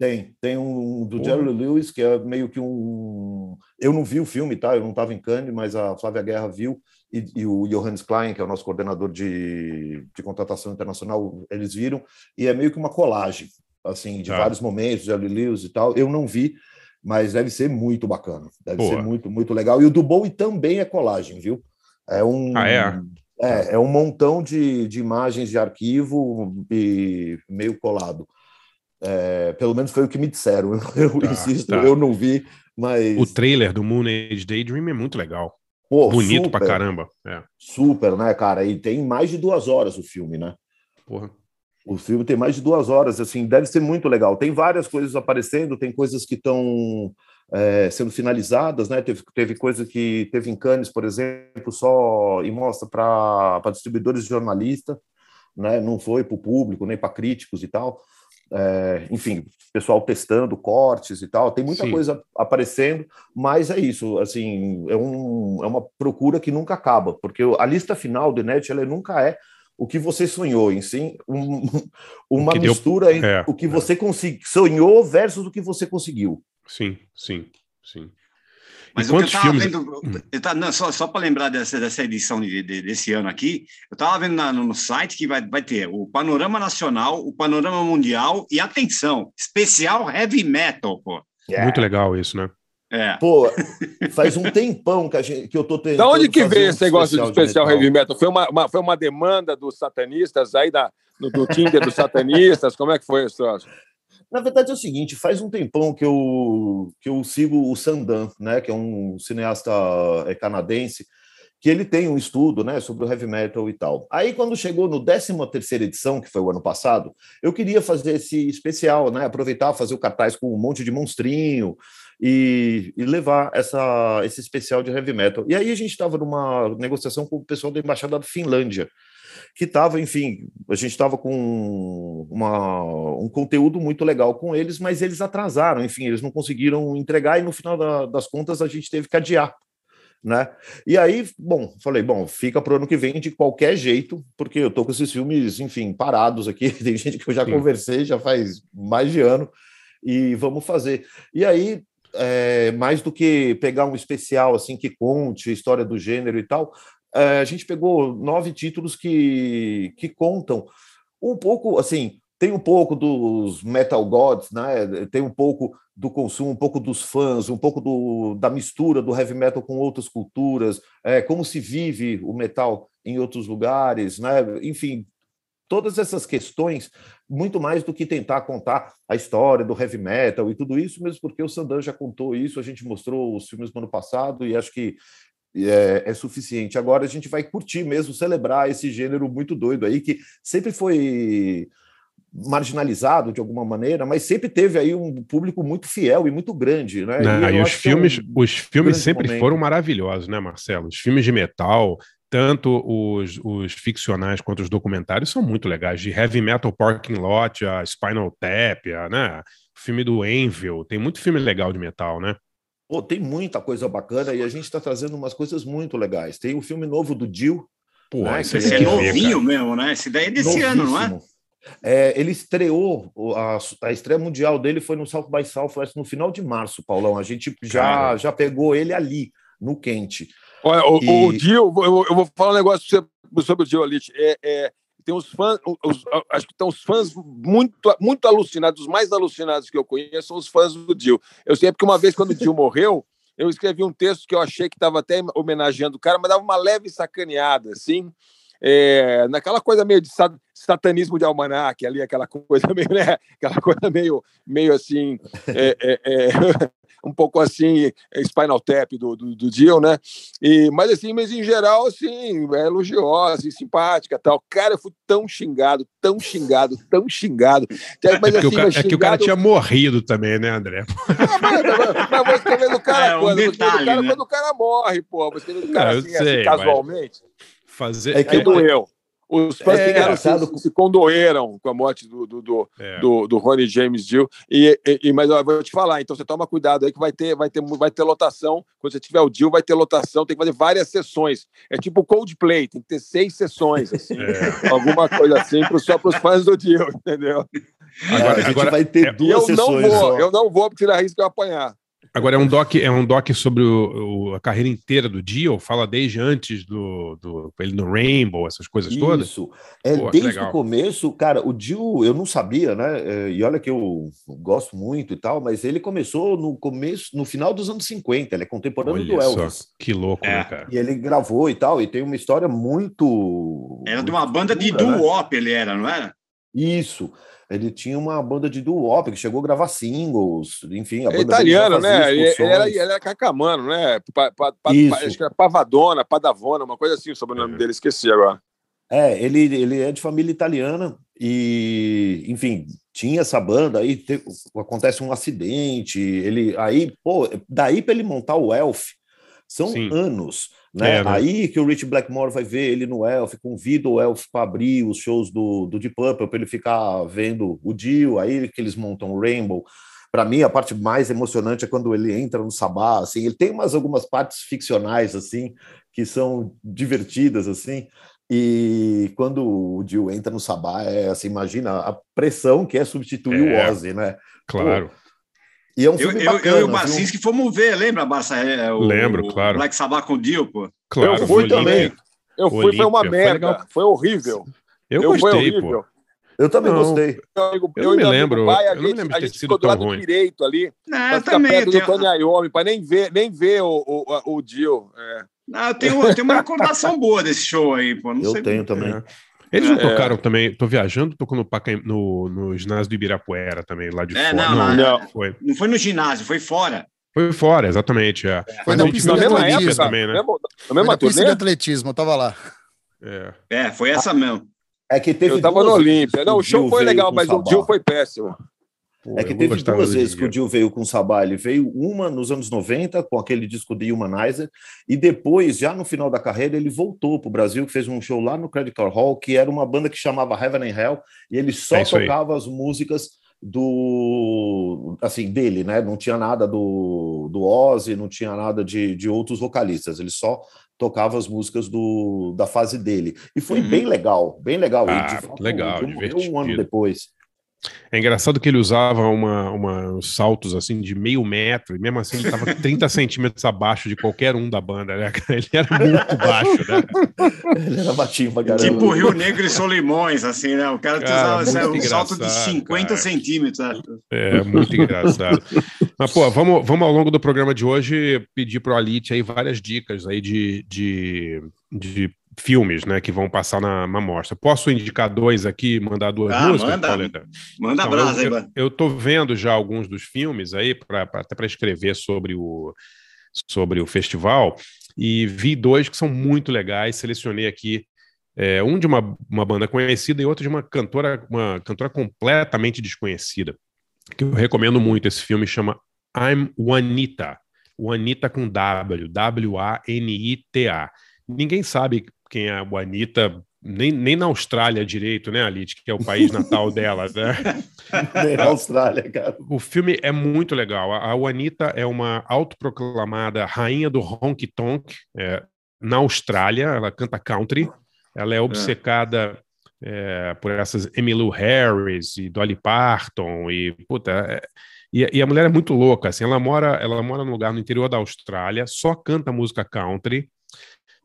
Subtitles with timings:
[0.01, 1.31] Tem, tem um do Porra.
[1.31, 3.57] Jerry Lewis, que é meio que um.
[3.79, 4.75] Eu não vi o filme, tá?
[4.75, 6.81] Eu não estava em Cannes, mas a Flávia Guerra viu,
[7.13, 11.75] e, e o Johannes Klein, que é o nosso coordenador de, de contratação internacional, eles
[11.75, 12.03] viram,
[12.39, 13.49] e é meio que uma colagem,
[13.85, 14.39] assim, de Tá.
[14.39, 15.95] vários momentos, Lee Lewis e tal.
[15.97, 16.55] Eu não vi,
[17.03, 18.49] mas deve ser muito bacana.
[18.65, 18.91] Deve Boa.
[18.97, 19.83] ser muito, muito legal.
[19.83, 21.63] E o do Bowie também é colagem, viu?
[22.09, 22.57] É um.
[22.57, 23.01] Ah, é?
[23.41, 28.27] É, é um montão de, de imagens de arquivo e meio colado.
[29.03, 30.75] É, pelo menos foi o que me disseram.
[30.95, 31.77] Eu Tá, insisto, tá.
[31.83, 33.19] eu não vi, mas.
[33.19, 35.59] O trailer do Moon Age Daydream é muito legal.
[35.93, 37.07] Pô, Bonito super, pra caramba.
[37.27, 37.43] É.
[37.59, 38.65] Super, né, cara?
[38.65, 40.55] E tem mais de duas horas o filme, né?
[41.07, 41.31] Porra.
[41.85, 44.39] O filme tem mais de duas horas, assim, deve ser muito legal.
[44.39, 47.13] Tem várias coisas aparecendo, tem coisas que estão
[47.53, 49.03] é, sendo finalizadas, né?
[49.03, 54.31] Teve, teve coisa que teve em Cannes, por exemplo, só e mostra para distribuidores de
[54.31, 54.99] jornalista,
[55.55, 55.79] né?
[55.79, 58.01] Não foi para o público, nem para críticos e tal.
[58.55, 61.51] É, enfim, pessoal testando cortes e tal.
[61.51, 61.91] Tem muita Sim.
[61.91, 67.43] coisa aparecendo, mas é isso, assim, é, um, é uma procura que nunca acaba, porque
[67.59, 69.39] a lista final do Net ela nunca é
[69.79, 71.63] o que você sonhou, em sim um-
[72.31, 73.69] uma que deu- mistura entre é, o que é.
[73.69, 76.43] você consegui, sonhou versus o que você conseguiu.
[76.67, 77.47] Sim, sim,
[77.83, 78.11] sim.
[78.95, 79.65] Mas e o que eu quantos tava filmes?
[79.65, 83.29] vendo, eu tava- não, só, só para lembrar dessa, dessa edição de- de- desse ano
[83.29, 87.33] aqui, eu estava vendo na- no site que vai, vai ter o Panorama Nacional, o
[87.33, 91.23] Panorama Mundial e, atenção, especial Heavy Metal, pô.
[91.49, 92.49] Muito legal isso, né?
[92.95, 93.17] É.
[93.17, 93.51] Pô,
[94.11, 95.97] faz um tempão que, a gente, que eu tô tentando.
[95.99, 97.81] Da onde que veio um esse negócio de especial metal.
[97.83, 98.19] heavy metal?
[98.19, 102.77] Foi uma, uma- foi uma demanda dos satanistas aí da, no, do Tinder dos satanistas?
[102.77, 103.67] Como é que foi esse troço?
[104.33, 108.29] Na verdade é o seguinte, faz um tempão que eu, que eu sigo o Sandan,
[108.41, 109.71] né, que é um cineasta
[110.27, 111.07] eh, canadense,
[111.61, 114.09] que ele tem um estudo né, sobre o heavy metal e tal.
[114.11, 118.49] Aí, quando chegou no 13ª edição, que foi o ano passado, eu queria fazer esse
[118.49, 121.77] especial, né, aproveitar, fazer o cartaz com um monte de monstrinho
[122.21, 125.45] e, e levar essa, esse especial de heavy metal.
[125.47, 128.89] E aí a gente estava numa negociação com o pessoal da Embaixada da Finlândia,
[129.55, 132.83] que estava, enfim, a gente estava com uma,
[133.19, 137.43] um conteúdo muito legal com eles, mas eles atrasaram, enfim, eles não conseguiram entregar e
[137.43, 139.55] no final da- das contas a gente teve que adiar.
[140.25, 140.49] Né?
[140.87, 144.61] E aí, bom, falei, bom, fica para o ano que vem de qualquer jeito, porque
[144.61, 146.71] eu tô com esses filmes, enfim, parados aqui.
[146.83, 147.51] Tem gente que eu já Sim.
[147.51, 149.51] conversei, já faz mais de ano,
[150.03, 151.05] e vamos fazer.
[151.35, 151.83] E aí,
[152.15, 156.47] é, mais do que pegar um especial assim que conte a história do gênero e
[156.47, 156.73] tal,
[157.15, 160.67] a gente pegou nove títulos que, que contam
[161.21, 165.07] um pouco, assim, tem um pouco dos metal gods, né?
[165.13, 169.15] Tem um pouco do consumo, um pouco dos fãs, um pouco do, da mistura do
[169.15, 174.41] heavy metal com outras culturas, é, como se vive o metal em outros lugares, né?
[174.63, 175.07] Enfim,
[175.69, 176.91] todas essas questões,
[177.29, 181.21] muito mais do que tentar contar a história do heavy metal e tudo isso, mesmo
[181.21, 184.57] porque o Sandan já contou isso, a gente mostrou os filmes do ano passado e
[184.57, 184.97] acho que
[185.55, 186.79] é, é suficiente.
[186.79, 191.69] Agora a gente vai curtir mesmo, celebrar esse gênero muito doido aí, que sempre foi
[192.35, 197.05] marginalizado de alguma maneira, mas sempre teve aí um público muito fiel e muito grande,
[197.05, 197.21] né?
[197.21, 199.41] Não, eu e os acho que é um filmes, os filmes sempre momento.
[199.41, 200.89] foram maravilhosos, né, Marcelo?
[200.89, 201.99] Os filmes de metal,
[202.31, 206.01] tanto os, os ficcionais quanto os documentários, são muito legais.
[206.01, 209.43] De Heavy Metal Parking Lot, a Spinal Tap, a, né?
[209.77, 212.35] O filme do Anvil, tem muito filme legal de metal, né?
[212.93, 216.39] Pô, tem muita coisa bacana e a gente está trazendo umas coisas muito legais.
[216.39, 217.67] Tem o filme novo do Jill.
[218.11, 219.41] Pô, Ah, esse esse Esse é ver, novinho cara.
[219.45, 219.93] mesmo, né?
[219.95, 221.09] Esse daí é desse ano, não é?
[221.09, 221.33] novíssimo.
[221.83, 226.05] É, ele estreou, o- a, a estreia mundial dele foi no South by Southwest no
[226.05, 227.17] final de março, Paulão.
[227.17, 228.17] A gente já, Cara.
[228.19, 230.29] já pegou ele ali, no quente.
[230.63, 233.09] Olha, o, E- o Dio, eu, vou- eu vou falar um negócio
[233.43, 234.13] sobre o Dio Alit.
[234.15, 234.73] É, é,
[235.03, 239.71] tem uns fãs, os- acho que estão os fãs muito, muito alucinados, os mais alucinados
[239.71, 241.21] que eu conheço são os fãs do Dio.
[241.45, 243.05] Eu sei porque uma vez, quando o Dio morreu,
[243.37, 246.43] eu escrevi um texto que eu achei que estava até homenageando o cara, mas dava
[246.43, 248.13] uma leve sacaneada, assim.
[248.63, 253.17] É, naquela coisa meio de sa- satanismo de almanac ali, aquela coisa meio, né?
[253.37, 256.29] Aquela coisa meio, meio assim, é, é, é,
[257.05, 259.99] um pouco assim, é, Spinal Tap do, do, do Dio, né?
[260.41, 264.41] E, mas assim, mas em geral, assim, é elogiosa e simpática tal.
[264.49, 267.67] Cara, eu fui tão xingado, tão xingado, tão xingado.
[268.21, 270.51] Mas, É, assim, o cara, mas é que o cara xingado- tinha morrido também, né,
[270.51, 270.85] André?
[271.33, 273.59] Ah, mas, mas, mas vou escrever do cara É, um quando?
[273.59, 274.09] Cara né?
[274.09, 275.37] quando o cara morre, pô.
[275.37, 277.21] Escrever do cara Não, eu assim, assim, sei, casualmente.
[277.73, 278.17] Fazer.
[278.17, 278.87] É que Aí doeu.
[279.35, 283.01] Os fãs É, ficaram, se, se condoeram com a morte do, do, do, É.
[283.01, 284.29] do, do Ronnie James Dio.
[284.51, 287.13] E, e, mas ó, eu vou te falar, então você toma cuidado aí que vai
[287.13, 288.63] ter, vai ter, vai ter lotação.
[288.79, 291.47] Quando você tiver o Dio, vai ter lotação, tem que fazer várias sessões.
[291.71, 294.69] É tipo Coldplay, tem que ter seis sessões, assim, É.
[294.69, 297.47] alguma coisa assim, pro, só para os fãs do Dio, entendeu?
[298.11, 300.19] Agora- a gente agora- vai ter é- duas eu não sessões vou, só.
[300.19, 301.75] eu não vou porque risco de eu apanhar.
[302.15, 305.59] Agora é um doc, é um doc sobre o- o- a carreira inteira do Dio,
[305.59, 309.29] fala desde antes do, do ele no Rainbow, essas coisas todas.
[309.29, 309.49] Isso.
[309.83, 313.01] É, Pô, desde o começo, cara, o Dio, eu não sabia, né?
[313.01, 317.25] É, E olha que eu gosto muito e tal, mas ele começou no começo, no
[317.25, 319.67] final dos anos 50, ele é contemporâneo do Olha só, Elvis.
[319.79, 320.37] que louco, É.
[320.37, 320.67] né, cara?
[320.71, 323.83] E ele gravou e tal, e tem uma história muito.
[323.87, 324.77] Era de uma banda de né?
[324.77, 326.15] doo-wop, ele era, não era?
[326.55, 327.11] Isso.
[327.55, 331.07] Ele tinha uma banda de doo-wop que chegou a gravar singles, enfim.
[331.07, 332.11] A É italiano, né?
[332.13, 334.01] Ele, ele era, ele era cacamano, né?
[334.15, 334.91] Pa, pa, pa, Isso.
[334.91, 337.59] pa- acho que era Pavadona, Padavona, uma coisa assim, o sobrenome É.
[337.59, 338.41] dele, esqueci agora.
[338.91, 344.23] É, ele, ele é de família italiana e, enfim, tinha essa banda, aí te-
[344.55, 348.89] acontece um acidente, ele aí, pô, daí para ele montar o Elf,
[349.49, 349.89] são Sim.
[349.93, 350.97] anos, né?
[350.97, 351.11] É, né?
[351.11, 354.85] Aí que o Rich Blackmore vai ver ele no Elf, convida o Elf para abrir
[354.85, 358.75] os shows do, do Deep Purple para ele ficar vendo o Dio, aí que eles
[358.75, 359.65] montam o Rainbow.
[360.11, 363.51] Para mim, a parte mais emocionante é quando ele entra no Sabá, assim, ele tem
[363.51, 365.55] umas algumas partes ficcionais assim
[365.93, 367.87] que são divertidas assim.
[368.31, 373.47] E quando o Dio entra no Sabá, é assim, imagina a pressão que é substituir
[373.47, 373.69] É.
[373.69, 374.17] o Ozzy, né?
[374.47, 374.91] Claro.
[375.77, 376.75] E é um Eu, filme eu, bacana, eu e o viu?
[376.77, 378.37] Marcinski fomos ver, lembra, Barça?
[378.37, 379.59] É, o, Lembro, o claro.
[379.59, 380.71] Black Sabbath com o Dio, pô.
[380.91, 381.57] Claro, eu fui Olímpia.
[381.57, 381.93] também.
[382.39, 383.33] Eu fui, foi uma Olímpia, foi merda.
[383.49, 383.67] legal.
[383.71, 384.45] Foi, horrível.
[384.91, 385.61] Eu, foi gostei, horrível.
[385.83, 385.85] pô.
[386.39, 386.79] Eu também Não.
[386.83, 387.21] gostei.
[387.37, 389.39] Eu eu não e me lembro, Pai, eu não me lembro a de ter gente
[389.39, 390.01] sido ficou do tão lado ruim.
[390.01, 391.53] direito ali, Não, eu também.
[391.53, 394.91] perto Eu do tenho, Tony Iommi, pra nem ver, nem ver o, o, o Dio.
[394.97, 395.25] É.
[395.55, 398.15] Ah, eu, tenho, eu tenho uma recordação boa desse show aí, pô.
[398.15, 398.91] Não Eu sei tenho também.
[398.95, 399.03] É.
[399.53, 399.81] Eles não É.
[399.81, 401.47] tocaram também, tô viajando, tocou no,
[401.85, 404.49] no, no ginásio do Ibirapuera também, lá de É, fora.
[404.49, 404.75] não, não.
[404.75, 405.37] não, foi.
[405.43, 406.87] Não foi no ginásio, foi fora.
[407.13, 408.27] Foi fora, exatamente.
[408.27, 408.43] É.
[408.65, 409.85] Foi na pista de Olímpia atletismo.
[409.85, 410.15] também, né?
[410.15, 412.35] na Foi mesma na pista de atletismo, eu tava lá.
[413.03, 413.35] É.
[413.51, 414.47] É, foi essa mesmo.
[414.91, 416.25] É que teve Eu tava no Olímpia.
[416.25, 417.43] Não, o show foi legal, mas o.
[417.43, 418.35] Dio foi péssimo.
[419.03, 420.47] Pô, É que teve duas vezes que o Dio.
[420.47, 421.25] Veio com o Sabá.
[421.25, 424.49] Ele veio uma nos anos 90, com aquele disco de Humanizer,
[424.89, 428.21] e depois, já no final da carreira, ele voltou para o Brasil, fez um show
[428.21, 430.99] lá no Credit Card Hall, que era uma banda que chamava Heaven and Hell,
[431.31, 432.07] e ele só É isso aí.
[432.07, 433.11] tocava as músicas
[433.77, 435.81] do assim dele, né?
[435.81, 440.41] Não tinha nada do, do Ozzy, não tinha nada de, de outros vocalistas, ele só
[440.79, 443.15] tocava as músicas do, da fase dele.
[443.37, 443.69] E foi Uhum.
[443.71, 444.87] bem legal, bem legal.
[444.89, 446.39] Ah, e, de fato, legal, um divertido.
[446.39, 447.09] ano depois.
[447.93, 452.01] É engraçado que ele usava uma, uma- uns saltos assim de meio metro, e mesmo
[452.01, 455.13] assim ele estava 30 centímetros abaixo de qualquer um da banda, né?
[455.29, 456.83] Ele era muito baixo, né?
[457.67, 458.65] Ele era baixinho pra caramba.
[458.69, 460.69] Tipo Rio Negro e Solimões, assim, né?
[460.71, 463.01] O cara, Cara, usava assim, um salto de engraçado, 50 cara.
[463.01, 463.59] centímetros.
[463.59, 463.75] né?
[464.11, 465.43] É muito engraçado.
[465.99, 469.23] Mas, pô, vamos, vamos ao longo do programa de hoje pedir para o Alite aí
[469.23, 474.35] várias dicas aí de, de, de filmes, né, que vão passar na, na mostra.
[474.37, 476.89] Posso indicar dois aqui, mandar duas Ah, músicas, manda.
[476.89, 477.29] Pauleta?
[477.61, 481.21] Manda Então, brasa eu, eu, eu tô vendo já alguns dos filmes aí, pra, pra-
[481.21, 482.73] até para escrever sobre o,
[483.51, 484.57] sobre o festival,
[484.97, 487.85] e vi dois que são muito legais, selecionei aqui
[488.35, 492.81] É, um de uma, uma banda conhecida e outro de uma cantora, uma cantora completamente
[492.81, 493.55] desconhecida.
[494.17, 495.07] Que eu recomendo muito.
[495.07, 495.79] Esse filme chama
[496.17, 497.37] I'm Juanita.
[497.79, 499.07] Juanita com W,
[499.87, 500.91] W-A-N-I-T-A.
[501.29, 505.95] Ninguém sabe quem é a Juanita, nem, nem na Austrália direito, né, Alit, que é
[505.95, 507.63] o país natal dela, né?
[508.25, 509.37] Nem na Austrália, cara.
[509.51, 510.95] O filme é muito legal.
[510.95, 515.43] A Juanita é uma autoproclamada rainha do honky tonk é,
[515.79, 516.65] na Austrália.
[516.69, 517.69] Ela canta country.
[518.17, 519.39] Ela é obcecada
[519.83, 524.11] é, por essas Emmylou Harris e Dolly Parton e puta.
[524.11, 524.43] é-
[524.95, 526.09] e, e a mulher é muito louca.
[526.09, 528.67] Assim, ela mora, ela mora num lugar no interior da Austrália.
[528.67, 530.29] Só canta música country.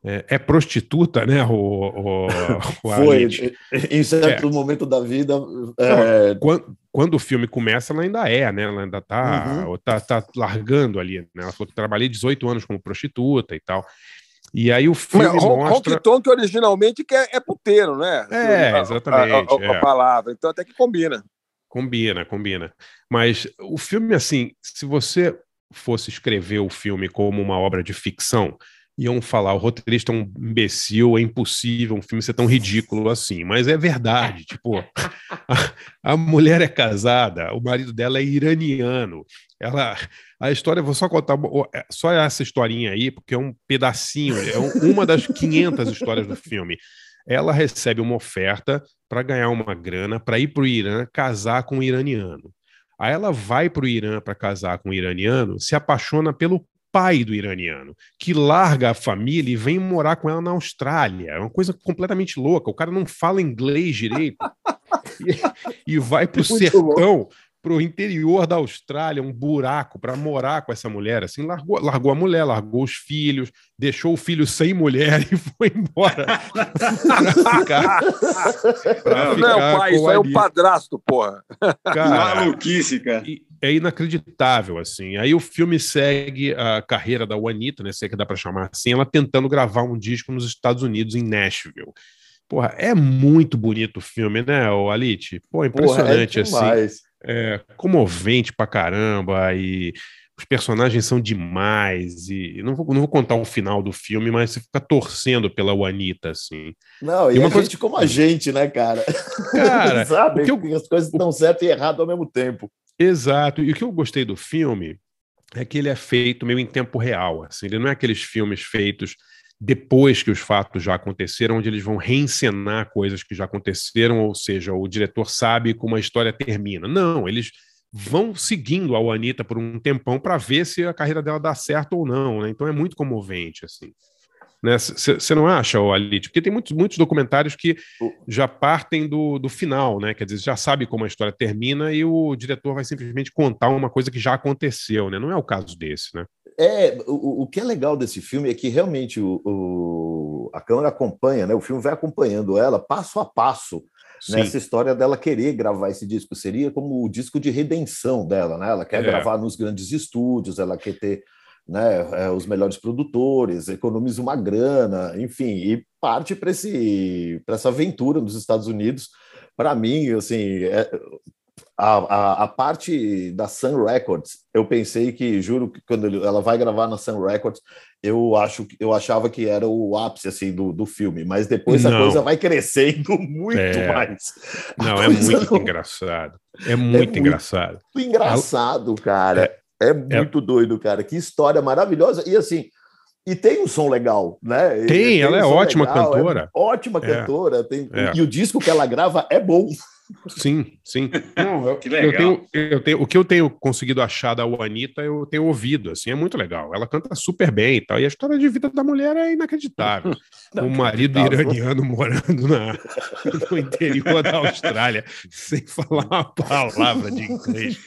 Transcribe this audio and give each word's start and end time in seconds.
É, 0.08 0.26
é 0.36 0.38
prostituta, 0.38 1.26
né? 1.26 1.44
O, 1.44 1.52
o, 1.54 2.28
o 2.84 2.96
Foi, 2.96 3.28
em 3.92 4.04
certo 4.04 4.50
momento 4.50 4.86
da 4.86 5.00
vida. 5.02 5.34
é, 5.80 6.36
Quando, 6.40 6.78
quando 6.92 7.14
o 7.16 7.20
filme 7.20 7.48
começa, 7.48 7.92
ela 7.94 8.04
ainda 8.04 8.30
é, 8.30 8.50
né? 8.52 8.64
Ela 8.64 8.84
ainda 8.84 9.02
tá, 9.02 9.66
Uhum. 9.68 9.78
tá, 9.78 10.00
tá 10.00 10.24
largando 10.36 11.00
ali, 11.00 11.20
né? 11.36 11.44
Ela 11.44 11.52
falou 11.52 11.68
que 11.68 11.76
trabalhei 11.76 12.08
18 12.08 12.48
anos 12.48 12.64
como 12.66 12.80
prostituta 12.82 13.56
e 13.56 13.60
tal. 13.60 13.86
E 14.54 14.72
aí 14.72 14.88
o 14.88 14.94
filme 14.94 15.26
Mas 15.28 15.44
mostra... 15.44 15.94
Honky 15.96 16.02
Tonk 16.04 16.30
originalmente 16.30 17.04
que 17.04 17.14
é, 17.14 17.28
é 17.36 17.40
puteiro, 17.40 17.98
né? 17.98 18.26
É, 18.32 18.72
A- 18.72 18.78
a- 18.78 18.80
exatamente, 18.80 19.54
A, 19.54 19.56
a- 19.56 19.72
a 19.74 19.76
é. 19.76 19.80
palavra. 19.82 20.32
Então 20.32 20.50
até 20.50 20.64
que 20.64 20.74
combina. 20.74 21.24
Combina, 21.68 22.24
combina. 22.24 22.74
Mas 23.12 23.46
o 23.60 23.78
filme, 23.78 24.16
assim, 24.16 24.52
se 24.62 24.86
você 24.86 25.38
fosse 25.74 26.10
escrever 26.10 26.60
o 26.60 26.70
filme 26.70 27.10
como 27.10 27.42
uma 27.42 27.60
obra 27.60 27.84
de 27.84 27.94
ficção, 27.94 28.58
iam 28.98 29.22
falar 29.22 29.54
o 29.54 29.58
roteirista 29.58 30.12
é 30.12 30.16
um 30.16 30.32
imbecil, 30.40 31.18
é 31.18 31.22
impossível 31.22 31.96
um 31.96 32.02
filme 32.02 32.22
ser 32.22 32.34
tão 32.34 32.46
ridículo 32.48 33.10
assim. 33.10 33.44
Mas 33.44 33.68
é 33.68 33.78
verdade, 33.78 34.44
tipo, 34.44 34.78
a, 35.30 35.74
a 36.04 36.18
mulher 36.18 36.62
é 36.62 36.68
casada, 36.68 37.54
o 37.54 37.62
marido 37.62 37.94
dela 37.94 38.18
é 38.20 38.24
iraniano. 38.24 39.24
Ela, 39.62 39.96
a 40.42 40.52
história, 40.52 40.82
vou 40.82 40.94
só 40.94 41.08
contar 41.08 41.38
é, 41.76 41.86
só 41.92 42.12
essa 42.12 42.42
historinha 42.42 42.92
aí, 42.92 43.12
porque 43.12 43.36
é 43.36 43.38
um 43.38 43.54
pedacinho, 43.68 44.38
é 44.38 44.58
um- 44.58 44.92
uma 44.92 45.06
das 45.06 45.28
500 45.28 45.90
histórias 45.90 46.26
do 46.28 46.36
filme. 46.36 46.78
Ela 47.28 47.52
recebe 47.54 48.02
uma 48.02 48.16
oferta 48.16 48.82
para 49.10 49.22
ganhar 49.22 49.50
uma 49.50 49.76
grana 49.76 50.20
para 50.20 50.40
ir 50.40 50.48
para 50.48 50.64
o 50.64 50.68
Irã 50.68 51.06
casar 51.12 51.64
com 51.64 51.78
um 51.78 51.84
iraniano. 51.84 52.52
Aí 53.00 53.14
ela 53.14 53.32
vai 53.32 53.70
para 53.70 53.84
o 53.84 53.88
Irã 53.88 54.20
para 54.20 54.34
casar 54.34 54.80
com 54.80 54.90
um 54.90 54.94
iraniano, 54.94 55.60
se 55.60 55.76
apaixona 55.76 56.34
pelo 56.34 56.66
pai 56.92 57.24
do 57.24 57.34
iraniano, 57.34 57.96
que 58.20 58.34
larga 58.34 58.92
a 58.92 58.94
família 58.94 59.52
e 59.54 59.56
vem 59.58 59.80
morar 59.80 60.16
com 60.16 60.30
ela 60.30 60.42
na 60.42 60.52
Austrália. 60.52 61.32
É 61.32 61.40
uma 61.40 61.50
coisa 61.50 61.74
completamente 61.74 62.40
louca. 62.40 62.70
O 62.70 62.74
cara 62.76 62.92
não 62.92 63.06
fala 63.06 63.42
inglês 63.42 63.96
direito 63.96 64.38
e, 65.86 65.94
e 65.96 66.00
vai 66.00 66.28
para 66.28 66.42
o 66.42 66.46
Muito 66.48 66.58
sertão, 66.58 67.28
para 67.62 67.74
o 67.74 67.82
interior 67.82 68.48
da 68.48 68.56
Austrália, 68.56 69.22
um 69.22 69.34
buraco 69.34 70.00
para 70.00 70.16
morar 70.16 70.62
com 70.62 70.72
essa 70.72 70.88
mulher. 70.88 71.24
Assim, 71.24 71.46
largou, 71.46 71.82
largou 71.82 72.12
a 72.12 72.16
mulher, 72.16 72.44
largou 72.46 72.84
os 72.84 72.94
filhos, 72.94 73.52
deixou 73.78 74.14
o 74.14 74.18
filho 74.18 74.48
sem 74.48 74.74
mulher 74.74 75.22
e 75.32 75.36
foi 75.36 75.72
embora 75.76 76.26
para 76.54 77.34
ficar. 77.60 78.00
pra 79.04 79.26
Não, 79.26 79.36
ficar 79.36 79.48
Não, 79.50 79.78
pai, 79.78 79.90
com 79.92 79.96
isso 79.98 80.10
é 80.12 80.18
um 80.18 80.22
Alice. 80.22 80.34
padrasto, 80.34 81.00
porra. 81.06 81.44
Cara, 81.84 82.36
Maluquice, 82.36 83.00
cara. 83.02 83.24
e 83.28 83.42
é 83.62 83.72
inacreditável, 83.74 84.78
assim. 84.78 85.18
Aí 85.18 85.34
o 85.34 85.40
filme 85.40 85.80
segue 85.80 86.54
a 86.56 86.82
carreira 86.82 87.26
da 87.26 87.36
Juanita, 87.36 87.84
né? 87.84 87.92
Se 87.92 88.06
é 88.06 88.10
que 88.10 88.16
dá 88.16 88.26
para 88.26 88.36
chamar 88.36 88.70
assim, 88.72 88.94
ela 88.94 89.06
tentando 89.06 89.48
gravar 89.50 89.84
um 89.84 89.98
disco 89.98 90.32
nos 90.32 90.46
Estados 90.46 90.84
Unidos, 90.84 91.16
em 91.16 91.24
Nashville. 91.24 91.92
Porra, 92.48 92.74
é 92.78 92.94
muito 92.96 93.58
bonito 93.58 93.98
o 93.98 94.02
filme, 94.02 94.42
né, 94.42 94.72
o 94.72 94.90
Alit? 94.90 95.40
Pô, 95.52 95.58
porra, 95.60 95.66
é 95.66 95.68
impressionante, 95.68 96.40
assim. 96.40 96.56
É 97.24 97.60
comovente 97.76 98.54
pra 98.54 98.66
caramba, 98.68 99.54
e 99.54 99.92
os 100.40 100.46
personagens 100.46 101.04
são 101.04 101.20
demais. 101.20 102.30
E 102.30 102.62
não 102.64 102.74
vou, 102.76 102.86
não 102.94 103.00
vou 103.02 103.08
contar 103.08 103.36
o 103.36 103.44
final 103.44 103.82
do 103.84 103.92
filme, 103.92 104.30
mas 104.32 104.52
você 104.52 104.60
fica 104.62 104.80
torcendo 104.80 105.50
pela 105.50 105.74
Juanita, 105.76 106.30
assim. 106.30 106.74
Não, 107.02 107.30
e 107.32 107.36
E 107.36 107.40
uma 107.40 107.48
a 107.48 107.52
coisa- 107.52 107.66
gente 107.68 107.78
como 107.78 107.98
a 107.98 108.06
gente, 108.06 108.52
né, 108.52 108.68
cara? 108.70 109.04
Cara, 109.52 110.06
Sabe 110.06 110.42
o 110.42 110.46
que 110.46 110.52
eu- 110.52 110.62
que 110.62 110.74
as 110.74 110.88
coisas 110.88 111.10
estão 111.12 111.32
certo 111.32 111.64
e 111.64 111.68
errado 111.68 112.02
ao 112.02 112.08
mesmo 112.08 112.26
tempo. 112.30 112.72
Exato. 113.00 113.62
E 113.64 113.72
o 113.72 113.76
que 113.76 113.84
eu 113.84 113.92
gostei 113.92 114.26
do 114.26 114.36
filme 114.36 115.00
é 115.56 115.64
que 115.64 115.78
ele 115.78 115.90
é 115.90 115.96
feito 115.96 116.46
meio 116.46 116.60
em 116.60 116.66
tempo 116.66 116.98
real. 116.98 117.44
Assim, 117.44 117.68
ele 117.68 117.80
não 117.80 117.88
é 117.88 117.92
aqueles 117.92 118.22
filmes 118.22 118.62
feitos 118.62 119.16
depois 119.60 120.22
que 120.22 120.30
os 120.30 120.40
fatos 120.40 120.84
já 120.84 120.96
aconteceram, 120.96 121.58
onde 121.58 121.70
eles 121.70 121.84
vão 121.84 121.98
reencenar 121.98 122.92
coisas 122.92 123.24
que 123.24 123.34
já 123.34 123.46
aconteceram, 123.46 124.20
ou 124.20 124.36
seja, 124.36 124.74
o 124.74 124.88
diretor 124.88 125.30
sabe 125.30 125.74
como 125.74 125.96
a 125.96 126.00
história 126.00 126.32
termina. 126.32 126.88
Não, 126.88 127.28
eles 127.28 127.52
vão 127.92 128.36
seguindo 128.36 128.96
a 128.96 129.16
Anitta 129.16 129.44
por 129.44 129.58
um 129.58 129.80
tempão 129.80 130.20
para 130.20 130.38
ver 130.38 130.66
se 130.66 130.86
a 130.86 130.94
carreira 130.94 131.24
dela 131.24 131.40
dá 131.40 131.56
certo 131.56 131.94
ou 131.94 132.06
não. 132.06 132.42
Né? 132.42 132.50
Então 132.50 132.68
é 132.68 132.72
muito 132.72 132.96
comovente. 132.96 133.66
assim. 133.66 133.94
Você 134.64 135.36
não 135.36 135.48
acha, 135.48 135.80
Alit? 135.80 136.28
Porque 136.30 136.42
tem 136.42 136.52
muitos, 136.52 136.72
muitos 136.72 136.98
documentários 136.98 137.56
que 137.56 137.76
já 138.28 138.48
partem 138.48 139.08
do, 139.08 139.38
do 139.38 139.48
final, 139.50 140.00
né? 140.00 140.14
Quer 140.14 140.26
dizer, 140.26 140.40
já 140.44 140.56
sabe 140.56 140.88
como 140.88 141.04
a 141.04 141.08
história 141.08 141.32
termina 141.32 141.94
e 141.94 142.04
o 142.04 142.36
diretor 142.36 142.74
vai 142.74 142.84
simplesmente 142.84 143.32
contar 143.32 143.70
uma 143.70 143.90
coisa 143.90 144.10
que 144.10 144.20
já 144.20 144.34
aconteceu, 144.34 145.10
né? 145.10 145.20
Não 145.20 145.32
é 145.32 145.36
o 145.36 145.44
caso 145.44 145.78
desse, 145.78 146.10
né? 146.16 146.26
É, 146.60 146.98
o, 147.06 147.44
o 147.44 147.48
que 147.48 147.60
é 147.60 147.64
legal 147.64 147.96
desse 147.96 148.20
filme 148.20 148.50
é 148.50 148.54
que 148.54 148.68
realmente 148.68 149.20
o, 149.22 149.40
o- 149.46 150.50
a 150.54 150.60
câmera 150.60 150.88
acompanha, 150.90 151.46
né? 151.46 151.54
O 151.54 151.62
filme 151.62 151.82
vai 151.82 151.94
acompanhando 151.94 152.58
ela 152.58 152.80
passo 152.80 153.20
a 153.20 153.26
passo 153.26 153.84
Sim. 154.20 154.38
nessa 154.38 154.58
história 154.58 154.96
dela 154.96 155.18
querer 155.18 155.54
gravar 155.54 155.92
esse 155.92 156.08
disco. 156.08 156.34
Seria 156.36 156.72
como 156.72 157.06
o 157.06 157.10
disco 157.10 157.40
de 157.40 157.52
redenção 157.52 158.26
dela, 158.28 158.58
né? 158.58 158.70
Ela 158.70 158.86
quer 158.86 159.02
É. 159.02 159.04
gravar 159.04 159.38
nos 159.38 159.56
grandes 159.56 159.92
estúdios, 159.92 160.58
ela 160.58 160.76
quer 160.78 160.98
ter 160.98 161.24
né, 161.68 162.26
é, 162.26 162.30
os 162.30 162.46
melhores 162.46 162.78
produtores, 162.78 163.68
economiza 163.68 164.22
uma 164.22 164.36
grana, 164.36 165.14
enfim, 165.18 165.46
e 165.56 165.84
parte 166.00 166.36
para 166.36 166.50
essa 166.52 167.70
aventura 167.70 168.22
nos 168.22 168.36
Estados 168.36 168.68
Unidos. 168.68 169.10
Para 169.56 169.74
mim, 169.76 170.12
assim, 170.14 170.64
é- 170.64 170.90
a, 171.80 171.98
a, 171.98 172.44
a 172.44 172.48
parte 172.48 173.32
da 173.34 173.48
Sun 173.48 173.84
Records, 173.86 174.40
eu 174.52 174.66
pensei 174.68 175.12
que, 175.12 175.40
juro, 175.44 175.70
que 175.72 175.80
quando 175.88 176.24
ela 176.26 176.42
vai 176.42 176.58
gravar 176.58 176.88
na 176.88 176.98
Sun 176.98 177.20
Records, 177.24 177.62
eu 178.02 178.36
acho 178.36 178.66
que- 178.66 178.76
eu 178.80 178.94
achava 178.94 179.30
que 179.30 179.48
era 179.48 179.68
o 179.68 179.96
ápice 179.96 180.28
assim 180.28 180.52
do, 180.52 180.72
do 180.74 180.88
filme, 180.88 181.24
mas 181.24 181.46
depois 181.46 181.86
a 181.86 181.92
Não. 181.92 182.00
coisa 182.02 182.22
vai 182.22 182.36
crescendo 182.38 183.12
muito 183.20 183.60
É. 183.60 183.94
mais. 183.94 184.34
A 184.80 184.84
Não, 184.84 185.04
é 185.04 185.08
muito 185.10 185.54
não- 185.54 185.62
engraçado. 185.62 186.40
É 186.66 186.76
muito 186.76 186.98
muito- 186.98 187.20
engraçado. 187.20 187.80
muito 187.94 188.08
engraçado, 188.10 188.96
cara. 188.96 189.52
É, 189.82 189.94
muito 189.94 190.42
doido, 190.42 190.80
cara. 190.80 191.04
Que 191.04 191.16
história 191.16 191.62
maravilhosa. 191.62 192.24
E 192.28 192.36
assim, 192.36 192.66
e 193.28 193.36
tem 193.36 193.62
um 193.64 193.68
som 193.68 193.90
legal, 193.90 194.38
né? 194.42 194.84
E- 194.84 194.86
Tem, 194.88 195.22
ela 195.22 195.38
um 195.38 195.40
é 195.40 195.46
ótima 195.46 195.86
legal, 195.86 195.98
é 196.14 196.18
cantora. 196.18 196.50
ótima 196.56 197.00
É. 197.02 197.02
cantora. 197.02 197.64
Tem, 197.64 197.90
É. 197.94 198.12
E 198.16 198.22
o 198.22 198.28
disco 198.28 198.60
que 198.60 198.70
ela 198.70 198.86
grava 198.86 199.28
é 199.30 199.40
bom. 199.40 199.68
Sim, 200.30 200.78
sim. 200.84 201.10
Não, 201.36 201.68
eu, 201.68 201.78
Que 201.78 201.90
eu 201.90 201.92
legal. 201.92 202.12
tenho, 202.18 202.48
eu 202.54 202.84
tenho, 202.84 203.02
o 203.02 203.08
que 203.08 203.18
eu 203.18 203.26
tenho 203.26 203.50
conseguido 203.50 204.02
achar 204.02 204.34
da 204.34 204.48
Juanita, 204.48 205.02
eu 205.02 205.26
tenho 205.26 205.46
ouvido, 205.46 205.92
assim, 205.92 206.12
é 206.12 206.16
muito 206.16 206.38
legal. 206.38 206.74
Ela 206.74 206.88
canta 206.88 207.14
super 207.16 207.52
bem 207.52 207.78
e 207.78 207.86
tal. 207.86 208.00
E 208.00 208.06
a 208.06 208.08
história 208.08 208.38
de 208.38 208.48
vida 208.48 208.70
da 208.70 208.84
mulher 208.84 209.16
é 209.18 209.34
inacreditável. 209.34 210.14
o 210.56 210.70
marido 210.70 211.20
iraniano 211.20 211.84
morando 211.84 212.48
na, 212.48 212.78
no 213.52 213.58
interior 213.58 214.24
da 214.24 214.38
Austrália, 214.38 215.04
sem 215.30 215.66
falar 215.66 216.06
uma 216.06 216.24
palavra 216.24 217.12
de 217.12 217.24
inglês. 217.24 217.78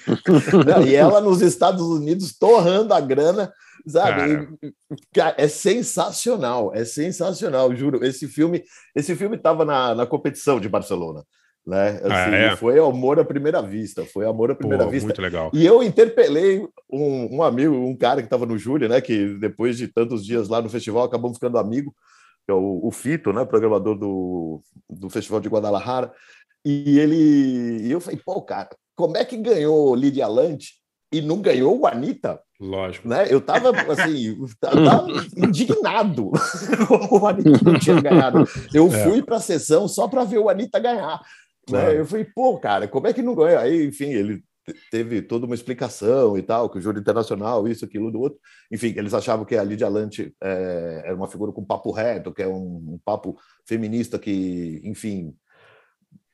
Não, 0.66 0.86
e 0.86 0.94
ela 0.94 1.20
nos 1.20 1.40
Estados 1.40 1.82
Unidos 1.82 2.36
torrando 2.36 2.92
a 2.92 3.00
grana, 3.00 3.52
sabe? 3.86 4.48
Cara, 5.14 5.34
é 5.38 5.48
sensacional, 5.48 6.72
é 6.74 6.84
sensacional, 6.84 7.74
juro. 7.74 8.04
Esse 8.04 8.28
filme, 8.28 8.62
esse 8.94 9.14
filme 9.16 9.36
estava 9.36 9.64
na, 9.64 9.94
na 9.94 10.06
competição 10.06 10.60
de 10.60 10.68
Barcelona, 10.68 11.24
né? 11.70 11.90
Assim, 12.02 12.06
Ah, 12.34 12.36
é? 12.36 12.56
Foi 12.56 12.78
amor 12.78 13.18
à 13.20 13.24
primeira 13.24 13.62
vista, 13.62 14.04
foi 14.04 14.26
amor 14.26 14.50
à 14.50 14.54
primeira 14.54 14.84
Pô, 14.84 14.90
vista. 14.90 15.06
muito 15.06 15.22
legal. 15.22 15.50
E 15.54 15.64
eu 15.64 15.82
interpelei 15.82 16.66
um, 16.92 17.36
um 17.36 17.42
amigo, 17.42 17.74
um 17.74 17.96
cara 17.96 18.20
que 18.20 18.26
estava 18.26 18.44
no 18.44 18.58
Júlio, 18.58 18.88
né? 18.88 19.00
Que 19.00 19.34
depois 19.38 19.78
de 19.78 19.88
tantos 19.88 20.24
dias 20.26 20.48
lá 20.48 20.60
no 20.60 20.68
festival 20.68 21.04
acabamos 21.04 21.36
ficando 21.38 21.56
amigo, 21.58 21.94
que 22.44 22.50
é 22.50 22.54
o, 22.54 22.80
o 22.82 22.90
Fito, 22.90 23.32
né? 23.32 23.44
Programador 23.44 23.96
do, 23.96 24.60
do 24.88 25.08
Festival 25.08 25.40
de 25.40 25.48
Guadalajara. 25.48 26.12
E 26.64 26.98
ele, 26.98 27.86
e 27.86 27.90
eu 27.90 28.00
falei, 28.00 28.20
pô, 28.22 28.42
cara, 28.42 28.68
como 28.94 29.16
é 29.16 29.24
que 29.24 29.36
ganhou 29.36 29.94
Lídia 29.94 30.26
Lante 30.26 30.74
e 31.12 31.20
não 31.22 31.40
ganhou 31.40 31.78
o 31.80 31.86
Anitta, 31.86 32.38
Lógico. 32.60 33.08
né? 33.08 33.26
Eu 33.30 33.40
tava 33.40 33.70
assim, 33.92 34.36
tava 34.60 35.06
indignado 35.36 36.30
como 36.86 37.22
o 37.22 37.26
Anitta 37.26 37.58
não 37.64 37.78
tinha 37.78 38.00
ganhado. 38.00 38.44
Eu 38.74 38.86
É. 38.88 39.04
fui 39.04 39.22
para 39.22 39.36
a 39.36 39.40
sessão 39.40 39.88
só 39.88 40.06
para 40.06 40.24
ver 40.24 40.38
o 40.38 40.48
Anitta 40.48 40.78
ganhar. 40.78 41.20
Né? 41.70 41.98
Eu 41.98 42.06
falei, 42.06 42.24
pô, 42.24 42.58
cara, 42.58 42.86
como 42.88 43.06
é 43.06 43.12
que 43.12 43.22
não 43.22 43.34
ganha? 43.34 43.60
Aí, 43.60 43.86
enfim, 43.86 44.10
ele 44.12 44.38
te- 44.66 44.74
teve 44.90 45.22
toda 45.22 45.46
uma 45.46 45.54
explicação 45.54 46.36
e 46.36 46.42
tal, 46.42 46.68
que 46.70 46.78
o 46.78 46.80
júri 46.80 47.00
internacional, 47.00 47.66
isso, 47.68 47.84
aquilo, 47.84 48.10
do 48.10 48.20
outro. 48.20 48.38
Enfim, 48.70 48.94
eles 48.96 49.14
achavam 49.14 49.44
que 49.44 49.56
a 49.56 49.64
Lídia 49.64 49.88
Lante 49.88 50.34
é, 50.42 51.02
era 51.06 51.16
uma 51.16 51.28
figura 51.28 51.52
com 51.52 51.64
papo 51.64 51.90
reto, 51.90 52.32
que 52.32 52.42
é 52.42 52.48
um, 52.48 52.94
um 52.94 53.00
papo 53.04 53.36
feminista 53.66 54.18
que, 54.18 54.80
enfim, 54.84 55.34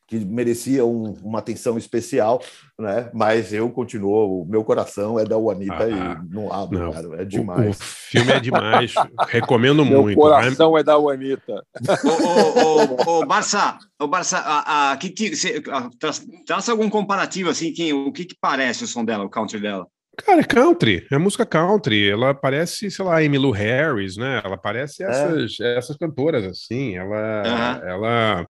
que 0.06 0.18
merecia 0.24 0.84
um- 0.84 1.12
uma 1.22 1.40
atenção 1.40 1.76
especial, 1.76 2.40
né? 2.78 3.10
Mas 3.12 3.52
eu 3.52 3.68
continuo, 3.70 4.42
o 4.42 4.46
meu 4.46 4.62
coração 4.62 5.18
é 5.18 5.24
da 5.24 5.34
Anitta 5.36 5.84
Ah, 5.84 5.90
e 5.90 6.32
não 6.32 6.52
abro, 6.52 6.78
não. 6.78 6.92
cara, 6.92 7.06
é 7.16 7.18
O, 7.18 7.22
o 7.22 7.26
demais. 7.26 7.78
filme 7.80 8.32
é 8.32 8.38
demais. 8.40 8.94
Recomendo 9.28 9.84
Meu 9.84 10.02
muito. 10.02 10.20
Vai- 10.20 10.30
coração 10.30 10.78
é 10.78 10.82
da 10.84 10.94
Anitta. 10.94 11.62
Ô, 12.04 12.08
ô, 12.08 13.02
ô, 13.04 13.18
ô, 13.20 13.26
Barça, 13.26 13.78
ô, 14.00 14.06
Barça 14.06 14.38
a, 14.38 14.92
a, 14.92 14.96
que, 14.96 15.10
que, 15.10 15.34
cê, 15.34 15.62
a, 15.70 15.90
tra, 15.98 16.10
traça 16.46 16.70
algum 16.70 16.88
comparativo, 16.88 17.50
assim, 17.50 17.72
que, 17.72 17.92
o 17.92 18.12
que, 18.12 18.24
que 18.26 18.36
parece 18.40 18.84
o 18.84 18.86
som 18.86 19.04
dela, 19.04 19.24
o 19.24 19.28
country 19.30 19.60
dela? 19.60 19.86
Cara, 20.18 20.40
é 20.40 20.44
country, 20.44 21.06
é 21.12 21.18
música 21.18 21.44
country. 21.44 22.08
Ela 22.08 22.32
parece, 22.32 22.90
sei 22.90 23.04
lá, 23.04 23.22
Emmylou 23.22 23.50
Harris, 23.52 24.16
né? 24.16 24.40
Ela 24.42 24.56
parece 24.56 25.02
essas, 25.04 25.58
essas 25.60 25.96
cantoras, 25.96 26.44
assim. 26.44 26.96
Ela, 26.96 27.42
Aham. 27.44 27.80
ela 27.86 28.46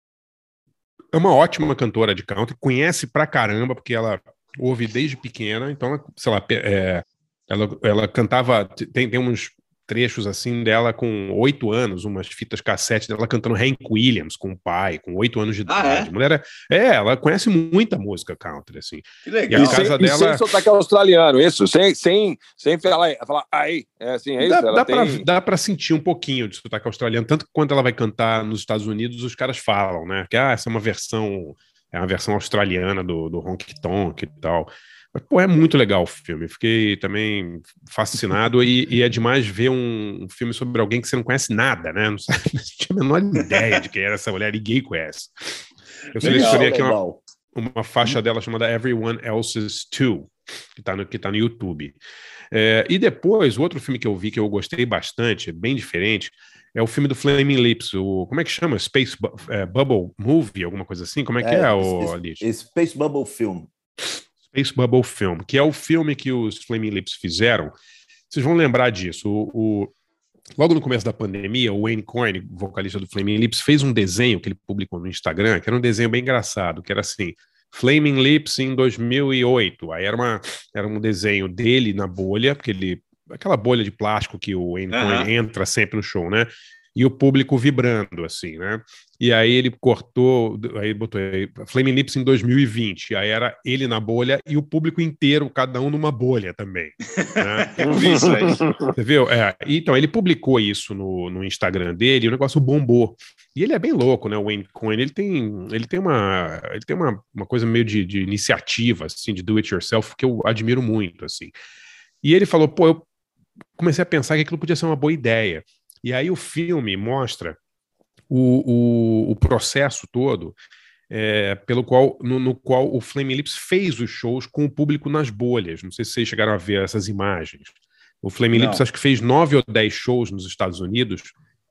é 1.15 1.17
uma 1.17 1.33
ótima 1.33 1.77
cantora 1.77 2.13
de 2.13 2.25
country, 2.25 2.57
conhece 2.59 3.07
pra 3.07 3.25
caramba, 3.25 3.73
porque 3.75 3.95
ela 3.95 4.21
ouve 4.59 4.87
desde 4.89 5.17
pequena, 5.17 5.71
então, 5.71 6.05
sei 6.17 6.33
lá, 6.33 6.45
é, 6.51 7.05
ela, 7.49 7.79
ela 7.83 8.09
cantava, 8.09 8.65
tem, 8.93 9.09
tem 9.09 9.21
uns 9.21 9.51
trechos 9.87 10.27
assim 10.27 10.63
dela 10.65 10.93
com 10.93 11.31
oito 11.33 11.71
anos, 11.71 12.05
umas 12.05 12.27
fitas 12.27 12.61
cassete 12.61 13.07
dela 13.09 13.27
cantando 13.29 13.55
Hank 13.55 13.77
Williams 13.91 14.37
com 14.37 14.53
o 14.53 14.57
pai, 14.59 14.99
com 14.99 15.15
oito 15.17 15.39
anos 15.41 15.55
de 15.57 15.63
Ah, 15.69 15.81
idade. 15.81 16.09
é? 16.09 16.13
Mulher 16.13 16.45
é, 16.71 16.77
é, 16.77 16.87
ela 16.95 17.17
conhece 17.17 17.49
muita 17.51 17.99
música 17.99 18.35
country, 18.37 18.79
assim. 18.79 19.01
Que 19.23 19.31
E 19.31 19.33
legal. 19.33 19.61
a 19.61 19.65
E 19.65 19.67
sem, 19.67 19.77
casa 19.77 19.95
e 19.95 19.99
dela- 19.99 20.17
sem 20.19 20.37
sotaque 20.39 20.69
australiano, 20.69 21.41
isso, 21.41 21.67
sem, 21.67 21.95
sem, 21.95 22.39
sem 22.57 22.79
falar, 22.81 23.15
falar 23.27 23.45
aí, 23.53 23.85
é 24.01 24.13
assim, 24.15 24.37
é 24.37 24.41
isso? 24.47 24.51
Dá, 24.51 24.59
Ela 24.69 24.77
dá, 24.77 24.85
tem... 24.85 24.97
pra, 24.97 25.25
dá 25.25 25.41
pra 25.41 25.57
sentir 25.57 25.93
um 25.95 26.01
pouquinho 26.01 26.49
de 26.49 26.57
sotaque 26.57 26.87
australiano, 26.89 27.27
tanto 27.27 27.45
que 27.45 27.51
quando 27.53 27.73
ela 27.73 27.83
vai 27.83 27.93
cantar 27.93 28.45
nos 28.45 28.61
Estados 28.61 28.87
Unidos, 28.87 29.23
os 29.23 29.35
caras 29.35 29.59
falam, 29.59 30.07
né? 30.07 30.27
Que 30.31 30.37
ah, 30.37 30.53
essa 30.53 30.69
é 30.69 30.71
uma 30.71 30.81
versão, 30.81 31.55
é 31.93 31.99
uma 31.99 32.07
versão 32.07 32.35
australiana 32.35 33.05
do, 33.05 33.29
do 33.29 33.39
Honky 33.39 33.75
Tonk 33.81 34.25
e 34.25 34.41
tal. 34.41 34.67
Mas, 35.15 35.23
pô, 35.29 35.41
é 35.41 35.47
muito 35.47 35.77
legal 35.77 36.03
o 36.03 36.07
filme. 36.07 36.49
Fiquei 36.49 36.97
também 36.97 37.61
fascinado 37.89 38.63
e, 38.65 38.85
e 38.91 39.01
é 39.03 39.09
demais 39.09 39.47
ver 39.47 39.69
um, 39.71 40.25
um 40.25 40.29
filme 40.29 40.53
sobre 40.53 40.81
alguém 40.81 41.01
que 41.01 41.07
você 41.07 41.15
não 41.15 41.23
conhece 41.23 41.55
nada, 41.55 41.93
né? 41.93 42.11
Não, 42.11 42.19
sabe, 42.19 42.41
não 42.53 42.63
tinha 42.63 42.89
a 42.91 42.95
menor 42.95 43.23
ideia 43.37 43.81
de 43.81 43.89
quem 43.89 44.03
era 44.03 44.15
essa 44.15 44.33
mulher, 44.33 44.53
ninguém 44.53 44.83
conhece. 44.83 45.29
Eu 46.13 46.21
selecionei 46.21 46.69
aqui 46.69 46.83
uma, 46.83 46.91
uma 47.55 47.85
faixa 47.85 48.21
dela 48.21 48.41
chamada 48.41 48.69
Everyone 48.71 49.21
Else's 49.23 49.85
Too, 49.89 50.29
que 50.75 50.81
está 50.81 50.97
no, 50.97 51.07
que 51.07 51.19
tá 51.19 51.31
no 51.31 51.37
YouTube. 51.37 51.95
É, 52.53 52.85
e 52.91 52.99
depois, 52.99 53.57
o 53.57 53.63
outro 53.63 53.81
filme 53.81 53.99
que 53.99 54.07
eu 54.07 54.17
vi 54.17 54.31
que 54.33 54.41
eu 54.41 54.49
gostei 54.49 54.85
bastante, 54.85 55.53
bem 55.53 55.77
diferente, 55.77 56.31
é 56.75 56.83
o 56.83 56.87
filme 56.89 57.09
do 57.09 57.15
Flaming 57.15 57.57
Lips, 57.63 57.95
o, 57.95 58.27
como 58.27 58.41
é 58.41 58.45
que 58.45 58.51
chama? 58.51 58.77
Space 58.79 59.17
Bu- 59.19 59.33
é, 59.49 59.65
Bubble 59.65 60.11
Movie, 60.19 60.65
alguma 60.65 60.85
coisa 60.85 61.05
assim? 61.05 61.25
Como 61.25 61.39
é 61.39 61.43
que 61.43 61.55
é, 61.55 61.61
É, 61.61 61.73
o 61.73 62.13
Alice? 62.13 62.53
Space 62.53 62.99
Bubble 62.99 63.25
Film. 63.25 63.65
Space 64.55 64.73
Bubble 64.75 65.03
Film, 65.03 65.39
que 65.47 65.59
é 65.59 65.63
o 65.63 65.73
filme 65.73 66.15
que 66.15 66.31
os 66.31 66.59
Flaming 66.59 66.91
Lips 66.91 67.15
fizeram. 67.15 67.73
Vocês 68.31 68.45
vão 68.45 68.55
lembrar 68.55 68.91
disso. 68.91 69.29
O, 69.29 69.51
o- 69.83 69.93
logo 70.57 70.75
no 70.75 70.81
começo 70.81 71.05
da 71.05 71.13
pandemia, 71.13 71.73
o 71.73 71.83
Wayne 71.83 72.03
Coyne, 72.03 72.47
vocalista 72.53 73.01
do 73.01 73.07
Flaming 73.09 73.37
Lips, 73.37 73.61
fez 73.61 73.83
um 73.83 73.93
desenho 73.93 74.39
que 74.41 74.49
ele 74.49 74.59
publicou 74.67 75.01
no 75.01 75.09
Instagram, 75.09 75.59
que 75.61 75.69
era 75.69 75.77
um 75.77 75.81
desenho 75.81 76.09
bem 76.09 76.23
engraçado, 76.23 76.83
que 76.83 76.93
era 76.93 77.01
assim, 77.01 77.33
Flaming 77.73 78.23
Lips 78.23 78.59
em 78.61 78.75
2008. 78.77 79.91
Aí 79.93 80.05
era, 80.05 80.17
uma, 80.17 80.41
era 80.75 80.87
um 80.87 81.01
desenho 81.01 81.49
dele 81.49 81.93
na 81.93 82.07
bolha, 82.07 82.55
porque 82.55 82.71
ele 82.71 83.03
aquela 83.31 83.57
bolha 83.57 83.83
de 83.83 83.91
plástico 83.91 84.39
que 84.39 84.55
o 84.55 84.75
Wayne. 84.75 84.93
Coyne 84.93 85.33
entra 85.33 85.67
sempre 85.67 85.97
no 85.97 86.03
show, 86.03 86.29
né? 86.31 86.47
E 86.97 87.05
o 87.05 87.11
público 87.11 87.59
vibrando, 87.59 88.25
assim, 88.25 88.57
né? 88.57 88.81
E 89.21 89.33
aí 89.33 89.51
ele 89.51 89.71
cortou, 89.71 90.59
aí 90.77 90.93
botou 90.95 91.21
aí, 91.21 91.49
Flaming 91.67 91.93
Lips 91.93 92.15
em 92.17 92.23
2020. 92.23 93.17
Aí 93.17 93.29
era 93.31 93.57
ele 93.65 93.89
na 93.89 93.99
bolha 93.99 94.39
e 94.47 94.57
o 94.57 94.63
público 94.63 95.01
inteiro, 95.01 95.51
cada 95.51 95.81
um 95.81 95.91
numa 95.91 96.13
bolha 96.13 96.55
também. 96.55 96.91
né? 97.35 97.75
Eu 97.79 97.95
vi 97.95 98.13
isso 98.13 98.31
aí. 98.31 98.43
Você 98.45 99.03
viu? 99.03 99.29
É, 99.29 99.57
então, 99.67 99.97
ele 99.97 100.07
publicou 100.07 100.61
isso 100.61 100.95
no, 100.95 101.31
no 101.31 101.45
Instagram 101.45 101.95
dele 101.95 102.27
e 102.27 102.29
o 102.29 102.33
negócio 102.33 102.61
bombou. 102.61 103.17
E 103.57 103.63
ele 103.63 103.73
é 103.73 103.79
bem 103.79 103.93
louco, 103.93 104.29
né? 104.29 104.37
O 104.37 104.45
Wayne 104.45 104.67
Coyne, 104.73 105.03
ele 105.03 105.13
tem, 105.13 105.67
ele 105.73 105.87
tem, 105.87 105.99
uma, 106.01 106.61
ele 106.71 106.83
tem 106.87 106.97
uma, 106.97 107.23
uma 107.35 107.47
coisa 107.47 107.65
meio 107.65 107.85
de, 107.85 108.05
de 108.05 108.21
iniciativa, 108.21 109.07
assim, 109.07 109.33
de 109.33 109.43
do 109.43 109.57
it 109.57 109.73
yourself, 109.73 110.15
que 110.17 110.25
eu 110.25 110.41
admiro 110.45 110.83
muito, 110.83 111.25
assim. 111.25 111.51
E 112.23 112.35
ele 112.35 112.47
falou, 112.47 112.69
pô, 112.69 112.87
eu 112.89 113.07
comecei 113.77 114.03
a 114.03 114.07
pensar 114.07 114.37
que 114.37 114.43
aquilo 114.43 114.59
podia 114.59 114.75
ser 114.75 114.87
uma 114.87 114.97
boa 114.97 115.13
ideia. 115.13 115.63
E 116.05 116.13
aí 116.13 116.31
o 116.31 116.37
filme 116.37 116.99
mostra 116.99 117.57
o, 118.29 119.31
o, 119.31 119.31
o 119.33 119.37
processo 119.37 120.07
todo 120.13 120.55
é, 121.11 121.55
pelo 121.55 121.83
qual, 121.83 122.19
no, 122.21 122.39
no 122.39 122.55
qual 122.55 122.95
o 122.95 123.01
Flaming 123.01 123.37
Lips 123.37 123.57
fez 123.57 123.99
os 123.99 124.11
shows 124.11 124.47
com 124.47 124.67
o 124.67 124.71
público 124.71 125.09
nas 125.09 125.31
bolhas. 125.31 125.83
Não 125.83 125.91
sei 125.91 126.05
se 126.05 126.13
vocês 126.13 126.29
chegaram 126.29 126.53
a 126.53 126.59
ver 126.59 126.83
essas 126.83 127.09
imagens. 127.09 127.69
O 128.21 128.29
Flaming. 128.29 128.59
Lips 128.59 128.83
acho 128.83 128.93
que 128.93 128.99
fez 128.99 129.23
nove 129.23 129.57
ou 129.57 129.63
dez 129.67 129.95
shows 129.95 130.31
nos 130.31 130.47
Estados 130.47 130.79
Unidos 130.79 131.23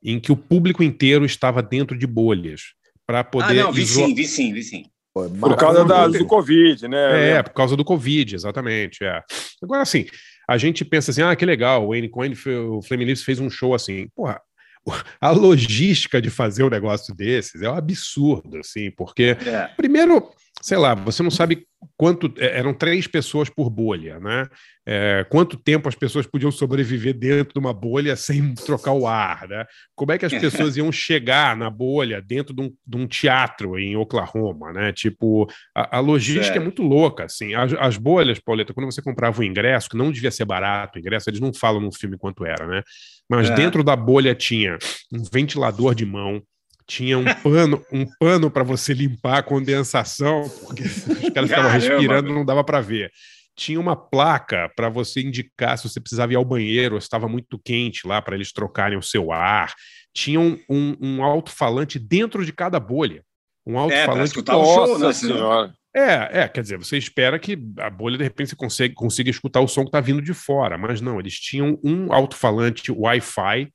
em 0.02 0.18
que 0.18 0.32
o 0.32 0.36
público 0.36 0.82
inteiro 0.82 1.24
estava 1.24 1.62
dentro 1.62 1.96
de 1.96 2.06
bolhas 2.06 2.74
para 3.06 3.20
Ah, 3.20 3.24
poder 3.24 3.62
não, 3.62 3.72
vi 3.72 3.86
sim, 3.86 4.14
vi 4.14 4.26
sim, 4.26 4.52
vi 4.52 4.64
sim. 4.64 4.84
Por 5.12 5.30
Pô, 5.30 5.56
causa 5.56 5.84
da, 5.84 6.08
do 6.08 6.26
Covid, 6.26 6.88
né? 6.88 7.36
É, 7.36 7.42
por 7.42 7.52
causa 7.52 7.76
do 7.76 7.84
Covid, 7.84 8.34
exatamente. 8.34 9.04
É. 9.04 9.22
Agora, 9.62 9.82
assim, 9.82 10.06
a 10.48 10.56
gente 10.58 10.84
pensa 10.84 11.10
assim, 11.10 11.22
ah, 11.22 11.34
que 11.34 11.44
legal, 11.46 11.88
o 11.88 12.10
Coyne, 12.10 12.34
fe- 12.34 12.54
o 12.56 12.82
Flaming 12.82 13.06
Lips 13.06 13.22
fez 13.22 13.40
um 13.40 13.48
show 13.50 13.74
assim. 13.74 14.08
Porra, 14.14 14.40
a 15.20 15.30
logística 15.30 16.20
de 16.20 16.30
fazer 16.30 16.62
um 16.64 16.70
negócio 16.70 17.14
desses 17.14 17.62
é 17.62 17.70
um 17.70 17.74
absurdo, 17.74 18.58
assim, 18.58 18.90
porque 18.90 19.36
É. 19.46 19.68
Primeiro, 19.76 20.30
sei 20.66 20.78
lá, 20.78 20.94
você 20.94 21.22
não 21.22 21.30
sabe 21.30 21.66
quanto. 21.94 22.32
é, 22.38 22.58
Eram 22.58 22.72
três 22.72 23.06
pessoas 23.06 23.50
por 23.50 23.68
bolha, 23.68 24.18
né? 24.18 24.46
É, 24.86 25.26
quanto 25.28 25.58
tempo 25.58 25.88
as 25.90 25.94
pessoas 25.94 26.26
podiam 26.26 26.50
sobreviver 26.50 27.12
dentro 27.12 27.52
de 27.52 27.60
uma 27.60 27.74
bolha 27.74 28.16
sem 28.16 28.54
trocar 28.54 28.92
o 28.92 29.06
ar, 29.06 29.46
né? 29.46 29.66
Como 29.94 30.10
é 30.12 30.16
que 30.16 30.24
as 30.24 30.32
pessoas 30.32 30.76
iam 30.78 30.90
chegar 30.90 31.54
na 31.54 31.68
bolha 31.68 32.22
dentro 32.22 32.54
de 32.54 32.62
um, 32.62 32.72
de 32.86 32.96
um 32.96 33.06
teatro 33.06 33.78
em 33.78 33.94
Oklahoma, 33.94 34.72
né? 34.72 34.90
Tipo, 34.90 35.46
a, 35.76 35.98
a 35.98 36.00
logística 36.00 36.46
Certo. 36.46 36.56
é 36.60 36.64
muito 36.64 36.82
louca, 36.82 37.24
assim. 37.24 37.52
As, 37.54 37.74
as 37.74 37.98
bolhas, 37.98 38.38
Pauleta, 38.40 38.72
quando 38.72 38.90
você 38.90 39.02
comprava 39.02 39.40
o 39.42 39.44
ingresso, 39.44 39.90
que 39.90 39.96
não 39.98 40.10
devia 40.10 40.30
ser 40.30 40.46
barato 40.46 40.96
o 40.96 41.00
ingresso, 41.00 41.28
eles 41.28 41.40
não 41.40 41.52
falam 41.52 41.80
no 41.82 41.92
filme 41.92 42.16
quanto 42.16 42.44
era, 42.46 42.66
né? 42.66 42.82
Mas 43.28 43.50
É. 43.50 43.54
dentro 43.54 43.84
da 43.84 43.94
bolha 43.96 44.34
tinha 44.34 44.78
um 45.12 45.22
ventilador 45.30 45.94
de 45.94 46.06
mão, 46.06 46.42
tinha 46.86 47.18
um 47.18 47.24
pano, 47.42 47.84
um 47.92 48.06
pano 48.18 48.50
para 48.50 48.62
você 48.62 48.92
limpar 48.92 49.38
a 49.38 49.42
condensação, 49.42 50.48
porque 50.66 50.82
os 50.82 51.04
caras 51.04 51.50
estavam 51.50 51.70
Caramba, 51.70 51.72
respirando, 51.72 52.32
não 52.34 52.44
dava 52.44 52.62
para 52.62 52.80
ver. 52.80 53.10
Tinha 53.56 53.78
uma 53.80 53.94
placa 53.96 54.70
para 54.74 54.88
você 54.88 55.20
indicar 55.20 55.78
se 55.78 55.88
você 55.88 56.00
precisava 56.00 56.32
ir 56.32 56.36
ao 56.36 56.44
banheiro, 56.44 56.96
ou 56.96 57.00
se 57.00 57.06
estava 57.06 57.28
muito 57.28 57.58
quente 57.58 58.06
lá 58.06 58.20
para 58.20 58.34
eles 58.34 58.52
trocarem 58.52 58.98
o 58.98 59.02
seu 59.02 59.30
ar. 59.32 59.72
Tinha 60.12 60.40
um, 60.40 60.58
um, 60.68 60.96
um 61.00 61.24
alto-falante 61.24 61.98
dentro 61.98 62.44
de 62.44 62.52
cada 62.52 62.78
bolha. 62.80 63.22
Um 63.66 63.74
É, 63.76 63.78
alto-falante 64.04 64.34
show, 64.34 64.98
né? 64.98 65.04
Nossa 65.06 65.12
senão- 65.12 65.36
senhora. 65.36 65.74
é, 65.96 66.40
é, 66.40 66.48
quer 66.48 66.60
dizer, 66.62 66.76
você 66.76 66.98
espera 66.98 67.38
que 67.38 67.56
a 67.78 67.88
bolha, 67.88 68.18
de 68.18 68.24
repente, 68.24 68.50
você 68.50 68.56
consegue, 68.56 68.94
consiga 68.94 69.30
escutar 69.30 69.60
o 69.60 69.68
som 69.68 69.82
que 69.82 69.88
está 69.88 70.00
vindo 70.00 70.20
de 70.20 70.34
fora, 70.34 70.76
mas 70.76 71.00
não, 71.00 71.18
eles 71.20 71.38
tinham 71.38 71.78
um 71.82 72.12
alto-falante 72.12 72.90
Wi-Fi, 72.92 73.68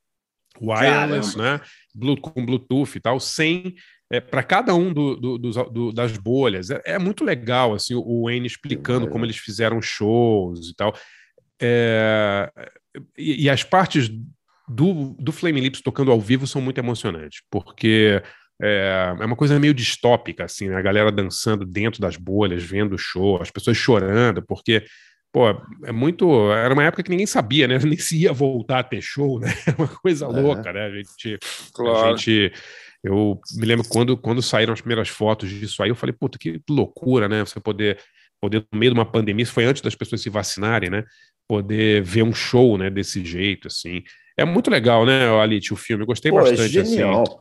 wireless, 0.60 1.36
né? 1.38 1.60
Com 2.20 2.44
Bluetooth 2.44 2.96
e 2.96 3.00
tal, 3.00 3.18
sem. 3.20 3.74
para 4.28 4.42
cada 4.42 4.74
um 4.74 4.92
do- 4.92 5.14
do- 5.14 5.38
do- 5.38 5.92
das 5.92 6.16
bolhas. 6.16 6.68
É, 6.68 6.82
é 6.84 6.98
muito 6.98 7.24
legal, 7.24 7.72
assim, 7.74 7.94
o 7.94 8.24
Wayne 8.24 8.46
explicando 8.48 9.06
como 9.12 9.24
eles 9.24 9.36
fizeram 9.36 9.80
shows 9.80 10.68
e 10.68 10.74
tal. 10.74 10.92
É, 11.62 12.50
e, 13.16 13.44
e 13.44 13.50
as 13.50 13.62
partes 13.62 14.10
do, 14.68 15.14
do 15.18 15.30
Flame 15.32 15.60
Lips 15.60 15.80
tocando 15.80 16.10
ao 16.10 16.20
vivo 16.20 16.46
são 16.46 16.60
muito 16.60 16.78
emocionantes, 16.78 17.42
porque 17.50 18.22
é, 18.62 19.14
é 19.20 19.24
uma 19.24 19.36
coisa 19.36 19.58
meio 19.60 19.74
distópica, 19.74 20.44
assim, 20.44 20.68
né? 20.68 20.76
A 20.76 20.82
galera 20.82 21.12
dançando 21.12 21.64
dentro 21.64 22.00
das 22.00 22.16
bolhas, 22.16 22.62
vendo 22.62 22.94
o 22.94 22.98
show, 22.98 23.40
as 23.40 23.50
pessoas 23.50 23.76
chorando, 23.76 24.42
porque, 24.42 24.84
pô, 25.32 25.48
é 25.84 25.92
muito. 25.92 26.50
Era 26.52 26.72
uma 26.74 26.84
época 26.84 27.02
que 27.02 27.10
ninguém 27.10 27.26
sabia, 27.26 27.66
né? 27.68 27.78
Nem 27.84 27.98
se 27.98 28.18
ia 28.22 28.32
voltar 28.32 28.80
a 28.80 28.84
ter 28.84 29.00
show, 29.00 29.38
né? 29.40 29.52
Era 29.66 29.76
uma 29.78 29.88
coisa 29.88 30.24
É. 30.26 30.28
louca, 30.28 30.72
né? 30.72 30.86
A 30.86 30.90
gente. 30.90 31.34
A 31.34 31.72
Claro. 31.72 32.16
gente. 32.16 32.52
Eu 33.02 33.40
me 33.54 33.64
lembro 33.66 33.86
quando, 33.88 34.14
quando 34.16 34.42
saíram 34.42 34.74
as 34.74 34.80
primeiras 34.82 35.08
fotos 35.08 35.48
disso 35.48 35.82
aí, 35.82 35.88
eu 35.88 35.96
falei, 35.96 36.14
puta, 36.14 36.38
que 36.38 36.60
loucura, 36.68 37.28
né? 37.28 37.40
Você 37.44 37.58
poder 37.58 37.98
poder, 38.40 38.64
no 38.72 38.78
meio 38.78 38.92
de 38.92 38.98
uma 38.98 39.04
pandemia, 39.04 39.42
isso 39.42 39.52
foi 39.52 39.64
antes 39.64 39.82
das 39.82 39.94
pessoas 39.94 40.22
se 40.22 40.30
vacinarem, 40.30 40.88
né? 40.90 41.04
Poder 41.48 42.02
ver 42.02 42.22
um 42.22 42.32
show, 42.32 42.78
né, 42.78 42.88
desse 42.88 43.22
jeito, 43.24 43.68
assim. 43.68 44.02
É 44.36 44.44
muito 44.46 44.70
legal, 44.70 45.04
né, 45.04 45.28
Alit, 45.28 45.72
o 45.72 45.76
filme. 45.76 46.02
Eu 46.04 46.06
gostei 46.06 46.30
Pô, 46.30 46.40
é 46.40 46.44
bastante, 46.50 46.68
genial. 46.72 47.22
assim. 47.22 47.36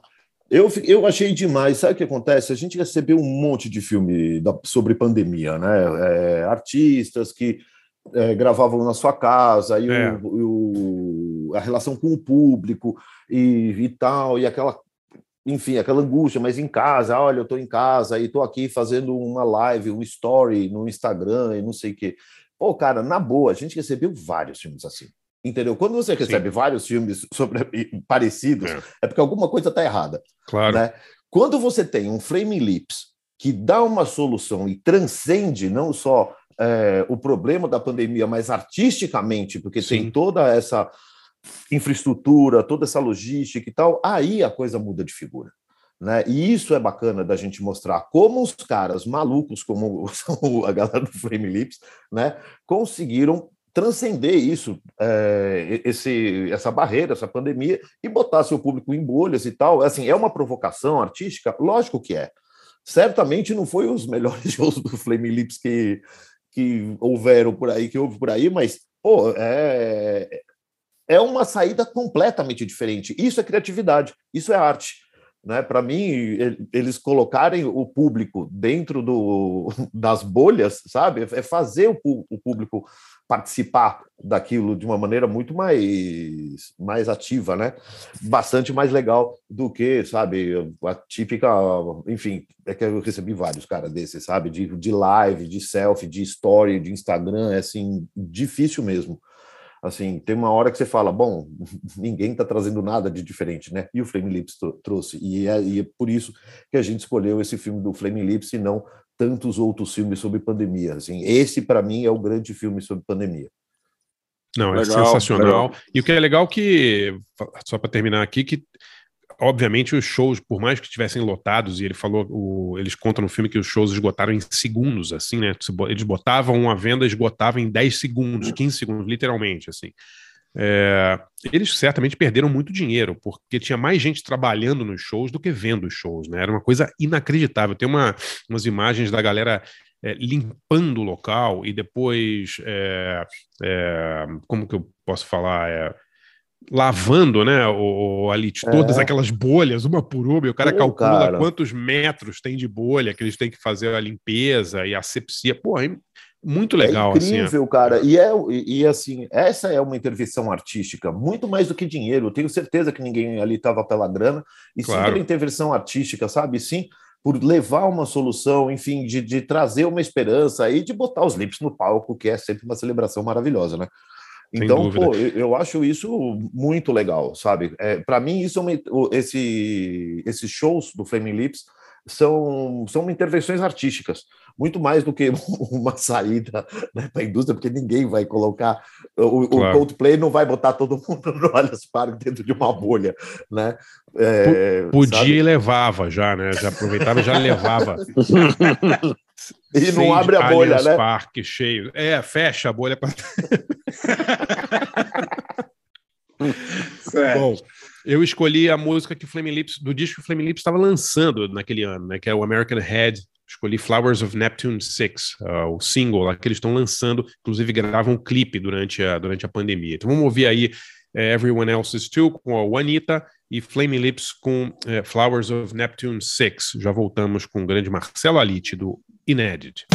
Eu, 0.49 0.67
eu 0.83 1.05
achei 1.05 1.33
demais. 1.33 1.77
Sabe 1.77 1.93
o 1.93 1.95
que 1.95 2.03
acontece? 2.03 2.51
A 2.51 2.55
gente 2.55 2.77
recebeu 2.77 3.17
um 3.17 3.23
monte 3.41 3.69
de 3.69 3.79
filme 3.81 4.41
da- 4.41 4.57
sobre 4.65 4.93
pandemia, 4.95 5.57
né? 5.57 6.39
É, 6.39 6.43
artistas 6.43 7.31
que 7.31 7.59
é, 8.13 8.33
gravavam 8.35 8.83
na 8.83 8.93
sua 8.93 9.13
casa, 9.13 9.79
e, 9.79 9.89
o- 9.89 9.93
É. 9.93 10.13
e 10.13 10.43
o- 10.43 11.51
a 11.55 11.59
relação 11.59 11.95
com 11.95 12.13
o 12.13 12.17
público 12.17 12.95
e, 13.29 13.75
e 13.77 13.89
tal, 13.89 14.37
e 14.39 14.45
aquela, 14.45 14.79
enfim, 15.45 15.77
aquela 15.77 16.01
angústia, 16.01 16.39
mas 16.39 16.57
em 16.59 16.67
casa, 16.67 17.19
olha, 17.19 17.37
eu 17.39 17.43
estou 17.43 17.57
em 17.57 17.67
casa 17.67 18.19
e 18.19 18.25
estou 18.25 18.43
aqui 18.43 18.69
fazendo 18.69 19.15
uma 19.17 19.43
live, 19.43 19.91
um 19.91 20.01
story 20.01 20.69
no 20.69 20.87
Instagram 20.87 21.57
e 21.57 21.61
não 21.61 21.73
sei 21.73 21.91
o 21.91 21.95
quê. 21.95 22.15
Pô, 22.57 22.75
cara, 22.75 23.01
na 23.01 23.19
boa, 23.19 23.51
a 23.51 23.55
gente 23.55 23.75
recebeu 23.75 24.13
vários 24.13 24.59
filmes 24.59 24.83
assim. 24.85 25.07
Entendeu? 25.43 25.73
Quando 25.75 25.93
você 25.93 26.13
recebe 26.15 26.49
vários 26.49 26.85
filmes 26.85 27.25
sobre, 27.33 27.63
parecidos, 28.07 28.69
É. 28.69 28.81
é 29.03 29.07
porque 29.07 29.21
alguma 29.21 29.47
coisa 29.49 29.69
está 29.69 29.83
errada 29.83 30.21
Claro. 30.45 30.75
né? 30.75 30.93
Quando 31.29 31.57
você 31.57 31.85
tem 31.85 32.09
um 32.11 32.19
frame 32.19 32.59
lips 32.59 33.07
que 33.37 33.53
dá 33.53 33.81
uma 33.81 34.05
solução 34.05 34.67
e 34.67 34.75
transcende 34.75 35.69
não 35.69 35.93
só 35.93 36.35
é, 36.59 37.05
o 37.07 37.15
problema 37.15 37.67
da 37.67 37.79
pandemia, 37.79 38.27
mas 38.27 38.49
artisticamente, 38.49 39.59
porque 39.59 39.81
Sim. 39.81 39.87
tem 39.87 40.11
toda 40.11 40.47
essa 40.53 40.89
infraestrutura, 41.71 42.63
toda 42.63 42.83
essa 42.83 42.99
logística 42.99 43.69
e 43.69 43.73
tal, 43.73 44.01
aí 44.03 44.43
a 44.43 44.49
coisa 44.49 44.77
muda 44.77 45.03
de 45.03 45.13
figura. 45.13 45.51
Né? 45.99 46.23
E 46.27 46.53
isso 46.53 46.73
é 46.73 46.79
bacana 46.79 47.23
da 47.23 47.35
gente 47.35 47.61
mostrar 47.61 48.01
como 48.11 48.41
os 48.41 48.53
caras 48.53 49.05
malucos, 49.05 49.63
como 49.63 50.05
a 50.65 50.71
galera 50.71 51.01
do 51.01 51.11
Frame 51.11 51.47
Lips, 51.47 51.79
né, 52.11 52.37
conseguiram 52.65 53.49
transcender 53.73 54.35
isso, 54.35 54.81
é, 54.99 55.81
esse, 55.85 56.51
essa 56.51 56.71
barreira, 56.71 57.13
essa 57.13 57.27
pandemia, 57.27 57.79
e 58.03 58.09
botar 58.09 58.43
seu 58.43 58.59
público 58.59 58.93
em 58.93 59.03
bolhas 59.03 59.45
e 59.45 59.51
tal. 59.51 59.81
Assim, 59.81 60.09
é 60.09 60.15
uma 60.15 60.29
provocação 60.29 61.01
artística? 61.01 61.55
Lógico 61.59 62.01
que 62.01 62.15
é. 62.15 62.31
Certamente 62.83 63.53
não 63.53 63.65
foi 63.65 63.87
os 63.87 64.07
melhores 64.07 64.51
shows 64.53 64.75
do 64.75 64.97
Flame 64.97 65.29
Lips 65.29 65.57
que, 65.57 66.01
que 66.51 66.95
houveram 66.99 67.53
por 67.53 67.69
aí, 67.69 67.89
que 67.89 67.97
houve 67.97 68.17
por 68.19 68.29
aí, 68.29 68.49
mas, 68.49 68.79
pô, 69.01 69.31
é, 69.35 70.41
é 71.07 71.19
uma 71.19 71.45
saída 71.45 71.85
completamente 71.85 72.65
diferente. 72.65 73.15
Isso 73.17 73.39
é 73.39 73.43
criatividade, 73.43 74.13
isso 74.33 74.53
é 74.53 74.55
arte. 74.55 74.95
Né? 75.43 75.61
Para 75.61 75.81
mim, 75.81 76.01
ele- 76.01 76.67
eles 76.73 76.97
colocarem 76.97 77.63
o 77.63 77.85
público 77.85 78.49
dentro 78.51 79.01
do, 79.01 79.67
das 79.93 80.21
bolhas, 80.21 80.81
sabe? 80.87 81.21
É 81.31 81.41
fazer 81.41 81.87
o, 82.03 82.25
o 82.29 82.37
público 82.37 82.85
participar 83.29 84.03
daquilo 84.21 84.75
de 84.75 84.87
uma 84.87 84.97
maneira 84.97 85.27
muito 85.27 85.53
mais, 85.53 86.73
mais 86.79 87.07
ativa, 87.07 87.55
né? 87.55 87.75
Bastante 88.23 88.73
mais 88.73 88.91
legal 88.91 89.37
do 89.47 89.69
que, 89.69 90.03
sabe, 90.03 90.73
a 90.83 90.95
típica, 90.95 91.47
enfim, 92.07 92.47
é 92.65 92.73
que 92.73 92.83
eu 92.83 92.99
recebi 92.99 93.31
vários 93.33 93.67
caras 93.67 93.93
desses, 93.93 94.25
sabe, 94.25 94.49
de, 94.49 94.65
de 94.75 94.91
live, 94.91 95.47
de 95.47 95.61
selfie, 95.61 96.07
de 96.07 96.23
story, 96.23 96.79
de 96.79 96.91
Instagram, 96.91 97.53
é 97.53 97.59
assim, 97.59 98.07
difícil 98.17 98.83
mesmo. 98.83 99.21
Assim, 99.81 100.19
tem 100.19 100.35
uma 100.35 100.51
hora 100.51 100.71
que 100.71 100.77
você 100.77 100.85
fala, 100.85 101.11
bom, 101.11 101.47
ninguém 101.95 102.31
está 102.31 102.43
trazendo 102.43 102.81
nada 102.81 103.11
de 103.11 103.21
diferente, 103.21 103.71
né? 103.71 103.87
E 103.93 104.01
o 104.01 104.05
Flame 104.05 104.33
Lips 104.33 104.57
tro- 104.57 104.79
trouxe, 104.83 105.19
e 105.21 105.47
é, 105.47 105.61
e 105.61 105.79
é 105.81 105.85
por 105.97 106.09
isso 106.09 106.33
que 106.71 106.77
a 106.77 106.81
gente 106.81 107.01
escolheu 107.01 107.39
esse 107.39 107.59
filme 107.59 107.79
do 107.79 107.93
Flame 107.93 108.23
Lips 108.23 108.51
e 108.53 108.57
não 108.57 108.83
tantos 109.19 109.59
outros 109.59 109.93
filmes 109.93 110.17
sobre 110.17 110.39
pandemia. 110.39 110.93
Assim, 110.93 111.23
esse 111.25 111.61
para 111.61 111.81
mim 111.81 112.05
é 112.05 112.09
o 112.09 112.17
grande 112.17 112.53
filme 112.53 112.81
sobre 112.81 113.03
pandemia. 113.05 113.49
Não, 114.57 114.73
é 114.73 114.79
Legal, 114.79 115.05
sensacional. 115.05 115.45
legal. 115.67 115.75
E 115.93 115.99
o 115.99 116.03
que 116.03 116.11
é 116.11 116.19
legal 116.19 116.47
que, 116.47 117.19
só 117.67 117.77
para 117.77 117.89
terminar 117.89 118.23
aqui, 118.23 118.43
que 118.45 118.63
obviamente 119.41 119.95
os 119.95 120.03
shows, 120.05 120.39
por 120.39 120.59
mais 120.59 120.79
que 120.79 120.85
estivessem 120.87 121.21
lotados, 121.21 121.79
e 121.81 121.85
ele 121.85 121.93
falou, 121.93 122.25
o- 122.29 122.79
eles 122.79 122.95
contam 122.95 123.21
no 123.21 123.29
filme 123.29 123.49
que 123.49 123.59
os 123.59 123.67
shows 123.67 123.91
esgotaram 123.91 124.33
em 124.33 124.39
segundos, 124.49 125.11
assim, 125.13 125.37
né? 125.37 125.53
Eles 125.89 126.03
botavam 126.03 126.59
uma 126.59 126.75
venda, 126.75 127.05
esgotavam 127.05 127.61
em 127.61 127.69
10 127.69 127.99
segundos, 127.99 128.51
15 128.53 128.77
segundos, 128.77 129.05
literalmente, 129.07 129.69
assim. 129.69 129.91
É, 130.57 131.19
eles 131.53 131.77
certamente 131.77 132.17
perderam 132.17 132.49
muito 132.49 132.73
dinheiro, 132.73 133.15
porque 133.21 133.59
tinha 133.59 133.77
mais 133.77 134.01
gente 134.01 134.23
trabalhando 134.23 134.83
nos 134.83 135.01
shows 135.01 135.31
do 135.31 135.39
que 135.39 135.51
vendo 135.51 135.85
os 135.87 135.93
shows, 135.93 136.27
né? 136.27 136.41
Era 136.41 136.51
uma 136.51 136.61
coisa 136.61 136.91
inacreditável. 136.99 137.75
Tem 137.75 137.87
uma, 137.87 138.15
umas 138.49 138.65
imagens 138.65 139.11
da 139.11 139.21
galera 139.21 139.61
é, 140.03 140.13
limpando 140.13 141.01
o 141.01 141.03
local 141.03 141.65
e 141.65 141.71
depois, 141.73 142.55
é, 142.65 143.25
é, 143.63 144.25
como 144.47 144.67
que 144.67 144.75
eu 144.75 144.89
posso 145.05 145.25
falar? 145.25 145.69
É, 145.69 145.93
lavando, 146.71 147.45
né, 147.45 147.65
o, 147.67 148.25
o- 148.25 148.31
ali, 148.31 148.51
todas 148.51 148.97
É. 148.97 149.01
aquelas 149.01 149.29
bolhas, 149.31 149.85
uma 149.85 150.03
por 150.03 150.27
uma, 150.27 150.45
e 150.45 150.49
o 150.49 150.53
cara 150.53 150.71
Pô, 150.71 150.77
calcula 150.77 151.19
cara. 151.25 151.37
quantos 151.37 151.71
metros 151.71 152.41
tem 152.41 152.57
de 152.57 152.67
bolha 152.67 153.13
que 153.13 153.23
eles 153.23 153.37
têm 153.37 153.49
que 153.49 153.57
fazer 153.61 153.95
a 153.95 153.99
limpeza 153.99 154.85
e 154.85 154.93
a 154.93 154.99
asepsia. 154.99 155.55
Pô, 155.55 155.79
é 155.79 155.95
muito 156.43 156.77
legal, 156.77 157.13
é 157.13 157.17
assim. 157.17 157.33
ó. 157.33 157.37
incrível, 157.37 157.67
cara. 157.67 157.99
E, 158.01 158.17
é, 158.17 158.31
e, 158.49 158.85
assim, 158.85 159.27
essa 159.31 159.71
é 159.73 159.81
uma 159.81 159.97
intervenção 159.97 160.51
artística, 160.51 161.11
muito 161.11 161.47
mais 161.47 161.67
do 161.67 161.75
que 161.75 161.85
dinheiro. 161.85 162.27
Eu 162.27 162.31
tenho 162.31 162.49
certeza 162.49 162.91
que 162.91 163.01
ninguém 163.01 163.41
ali 163.41 163.55
estava 163.55 163.83
pela 163.83 164.07
grana, 164.07 164.43
e 164.75 164.81
sim 164.83 164.91
Claro. 164.91 165.05
pela 165.11 165.19
intervenção 165.19 165.73
artística, 165.73 166.27
sabe? 166.29 166.59
Sim, 166.59 166.87
por 167.23 167.41
levar 167.43 167.85
uma 167.85 168.05
solução, 168.05 168.71
enfim, 168.71 169.05
de, 169.05 169.21
de 169.21 169.41
trazer 169.41 169.85
uma 169.85 169.99
esperança 169.99 170.69
e 170.69 170.81
de 170.81 170.93
botar 170.93 171.25
os 171.25 171.35
lips 171.35 171.59
no 171.59 171.75
palco, 171.75 172.15
que 172.15 172.29
é 172.29 172.37
sempre 172.37 172.63
uma 172.65 172.75
celebração 172.75 173.21
maravilhosa, 173.23 173.75
né? 173.77 173.87
Sem 174.55 174.63
Então, 174.63 174.83
dúvida. 174.89 175.05
pô, 175.05 175.13
eu, 175.15 175.29
eu 175.29 175.55
acho 175.55 175.83
isso 175.83 176.09
muito 176.53 176.91
legal, 176.93 177.35
sabe? 177.35 177.75
É, 177.77 177.97
para 177.97 178.19
mim, 178.19 178.39
isso 178.39 178.59
é 178.59 178.61
uma, 178.61 178.71
esse, 179.11 180.23
esses 180.25 180.49
shows 180.49 180.91
do 180.95 181.05
Flaming 181.05 181.33
Lips 181.33 181.65
são, 182.07 182.85
são 182.87 183.09
intervenções 183.09 183.61
artísticas, 183.61 184.23
muito 184.57 184.79
mais 184.79 185.03
do 185.03 185.13
que 185.13 185.31
uma 185.71 185.95
saída 185.95 186.65
né, 186.93 187.09
para 187.13 187.21
a 187.21 187.25
indústria, 187.25 187.53
porque 187.55 187.69
ninguém 187.69 188.05
vai 188.05 188.25
colocar. 188.25 188.81
O, 189.17 189.43
o 189.43 189.47
Claro. 189.47 189.77
Coldplay 189.77 190.17
não 190.17 190.29
vai 190.29 190.45
botar 190.45 190.73
todo 190.73 191.01
mundo 191.07 191.31
no 191.33 191.55
Allianz 191.55 191.85
Parque 191.91 192.23
dentro 192.23 192.43
de 192.43 192.51
uma 192.51 192.73
bolha, 192.73 193.15
né? 193.49 193.77
É, 194.17 194.83
Podia 194.91 195.19
sabe? 195.19 195.31
e 195.31 195.41
levava 195.41 196.09
já, 196.09 196.35
né? 196.35 196.51
Já 196.53 196.69
aproveitava 196.69 197.19
e 197.19 197.23
já 197.23 197.37
levava. 197.37 197.97
E 199.73 199.91
não 199.93 200.13
abre 200.13 200.35
a 200.35 200.49
bolha, 200.49 200.75
Allianz 200.75 200.85
né? 200.85 200.97
Parque 200.97 201.43
cheio. 201.43 201.91
É, 201.93 202.21
fecha 202.21 202.69
a 202.69 202.73
bolha. 202.73 202.99
Certo. 207.01 207.39
Bom, 207.39 207.55
eu 208.05 208.23
escolhi 208.23 208.69
a 208.69 208.77
música 208.77 209.15
que 209.15 209.25
o 209.25 209.27
Flaming 209.27 209.51
Lips, 209.51 209.79
do 209.79 209.93
disco 209.93 210.15
que 210.15 210.21
o 210.21 210.25
Flaming 210.25 210.45
Lips 210.45 210.61
estava 210.61 210.77
lançando 210.77 211.47
naquele 211.49 211.83
ano, 211.83 212.07
né? 212.07 212.19
Que 212.19 212.29
é 212.29 212.33
o 212.33 212.43
American 212.43 212.79
Head. 212.79 213.21
Escolhi 213.47 213.79
Flowers 213.79 214.21
of 214.21 214.37
Neptune 214.37 214.79
6, 214.79 215.37
ah, 215.41 215.67
o 215.67 215.79
single 215.79 216.21
lá 216.21 216.35
que 216.35 216.47
eles 216.47 216.57
estão 216.57 216.71
lançando, 216.71 217.25
inclusive 217.39 217.73
gravam 217.73 218.13
um 218.13 218.23
clipe 218.23 218.59
durante 218.59 219.01
a, 219.01 219.17
durante 219.17 219.43
a 219.43 219.49
pandemia. 219.49 219.95
Então 219.95 220.07
vamos 220.07 220.23
ouvir 220.23 220.45
aí 220.45 220.71
eh, 221.15 221.33
Everyone 221.33 221.71
Else 221.71 221.97
Is 221.97 222.09
Too 222.09 222.31
com 222.31 222.59
a 222.59 222.63
Juanita 222.63 223.25
e 223.49 223.59
Flaming 223.59 223.97
Lips 223.97 224.31
com 224.31 224.71
eh, 224.85 225.03
Flowers 225.03 225.49
of 225.49 225.73
Neptune 225.73 226.21
6. 226.21 226.73
Já 226.79 226.91
voltamos 226.91 227.47
com 227.47 227.63
o 227.63 227.65
grande 227.65 227.89
Marcelo 227.89 228.37
Alite 228.37 228.75
do 228.75 228.99
Inédit. 229.27 229.85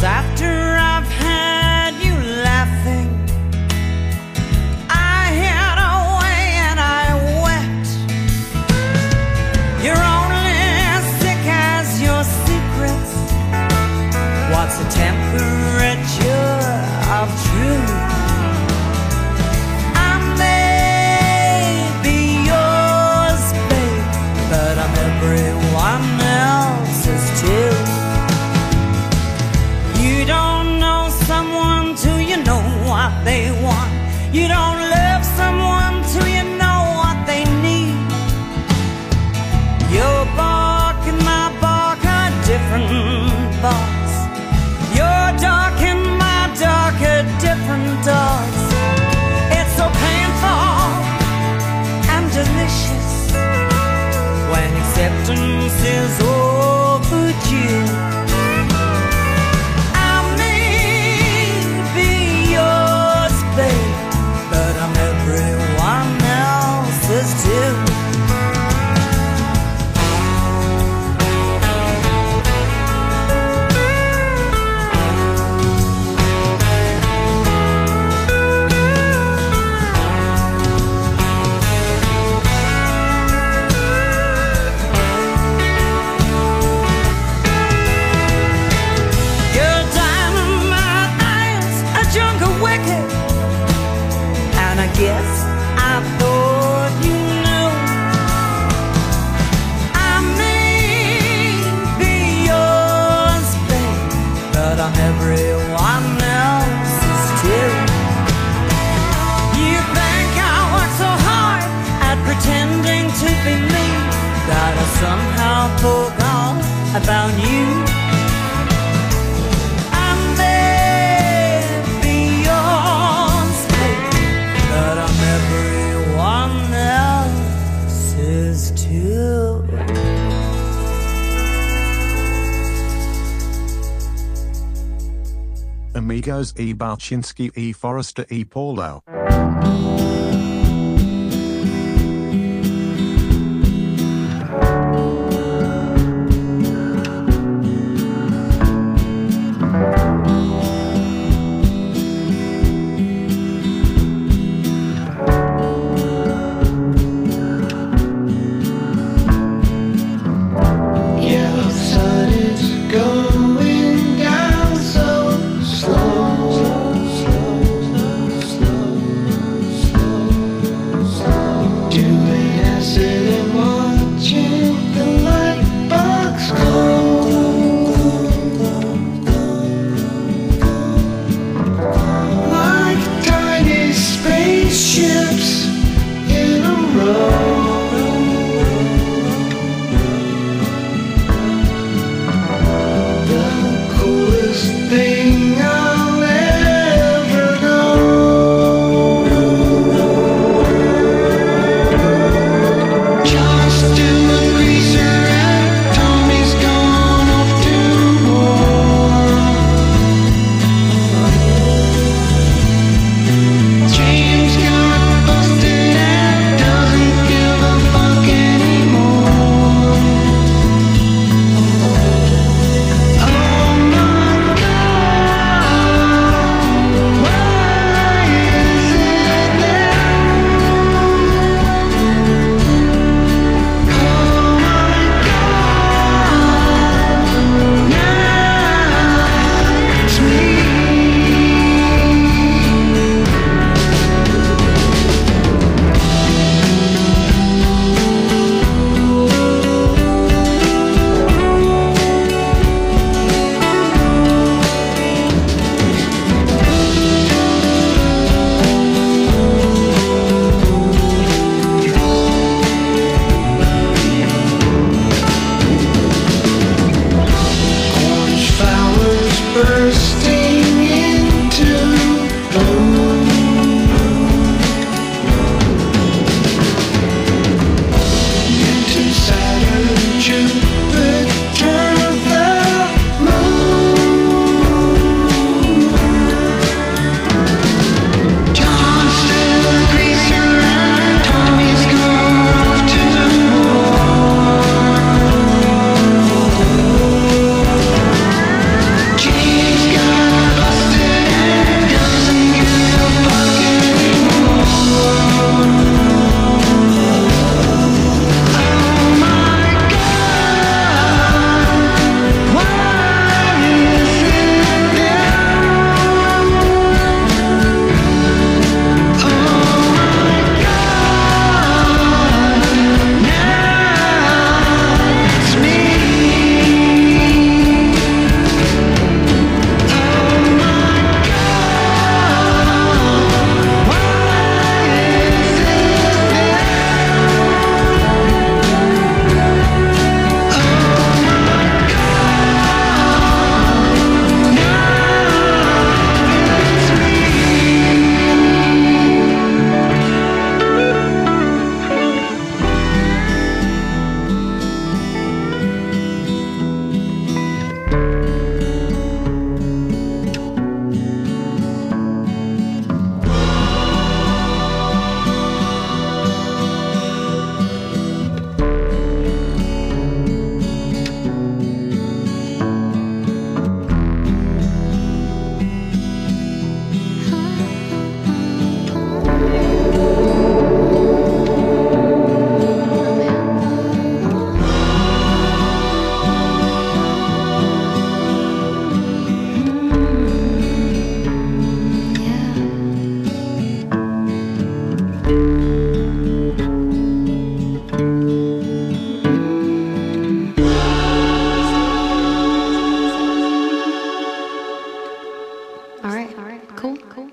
Cause 0.00 0.06
after 0.08 0.29
E. 136.56 136.74
Balchinski 136.74 137.50
e. 137.56 137.72
Forrester 137.72 138.26
e. 138.30 138.44
Paulo. 138.44 139.02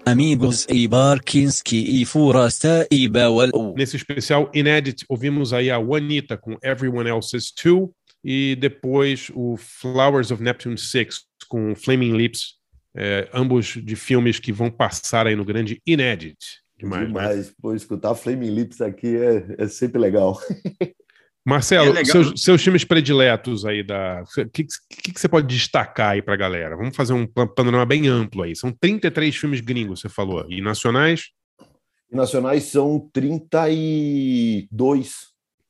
Amigos 0.07 0.65
e 0.69 0.87
Barkinski 0.87 2.01
e 2.01 2.05
Furasta 2.05 2.87
e 2.89 3.09
Bawal. 3.09 3.73
Nesse 3.75 3.97
especial 3.97 4.49
Inédit, 4.53 5.05
ouvimos 5.09 5.51
aí 5.51 5.69
a 5.69 5.77
Juanita 5.77 6.37
com 6.37 6.57
Everyone 6.63 7.09
Else's 7.09 7.51
Too 7.51 7.93
e 8.23 8.55
depois 8.55 9.29
o 9.35 9.57
Flowers 9.57 10.31
of 10.31 10.41
Neptune 10.41 10.77
6 10.77 11.23
com 11.49 11.75
Flaming 11.75 12.15
Lips, 12.15 12.53
é, 12.95 13.29
ambos 13.33 13.77
de 13.83 13.97
filmes 13.97 14.39
que 14.39 14.53
vão 14.53 14.71
passar 14.71 15.27
aí 15.27 15.35
no 15.35 15.43
grande 15.43 15.81
Inédit. 15.85 16.37
Demais, 16.79 17.01
né? 17.01 17.07
Demais. 17.07 17.53
Pô, 17.61 17.75
escutar 17.75 18.15
Flaming 18.15 18.51
Lips 18.51 18.79
aqui 18.79 19.17
é, 19.17 19.55
é 19.57 19.67
sempre 19.67 19.99
legal. 19.99 20.39
Marcelo, 21.47 21.97
É 21.97 22.03
seus, 22.03 22.41
seus 22.41 22.61
filmes 22.61 22.83
prediletos 22.83 23.63
aí 23.63 23.81
da. 23.81 24.21
O 24.21 24.25
que, 24.49 24.65
que, 24.89 25.13
que 25.13 25.19
você 25.19 25.29
pode 25.29 25.47
destacar 25.47 26.09
aí 26.09 26.21
pra 26.21 26.35
galera? 26.35 26.75
Vamos 26.75 26.93
fazer 26.93 27.13
um 27.13 27.25
pan- 27.25 27.47
panorama 27.47 27.85
bem 27.85 28.05
amplo 28.05 28.43
aí. 28.43 28.53
São 28.53 28.69
33 28.69 29.33
filmes 29.33 29.61
gringos, 29.61 30.01
você 30.01 30.09
falou. 30.09 30.45
E 30.49 30.59
nacionais? 30.59 31.29
E 32.11 32.15
nacionais 32.17 32.65
são 32.65 33.09
32. 33.13 35.27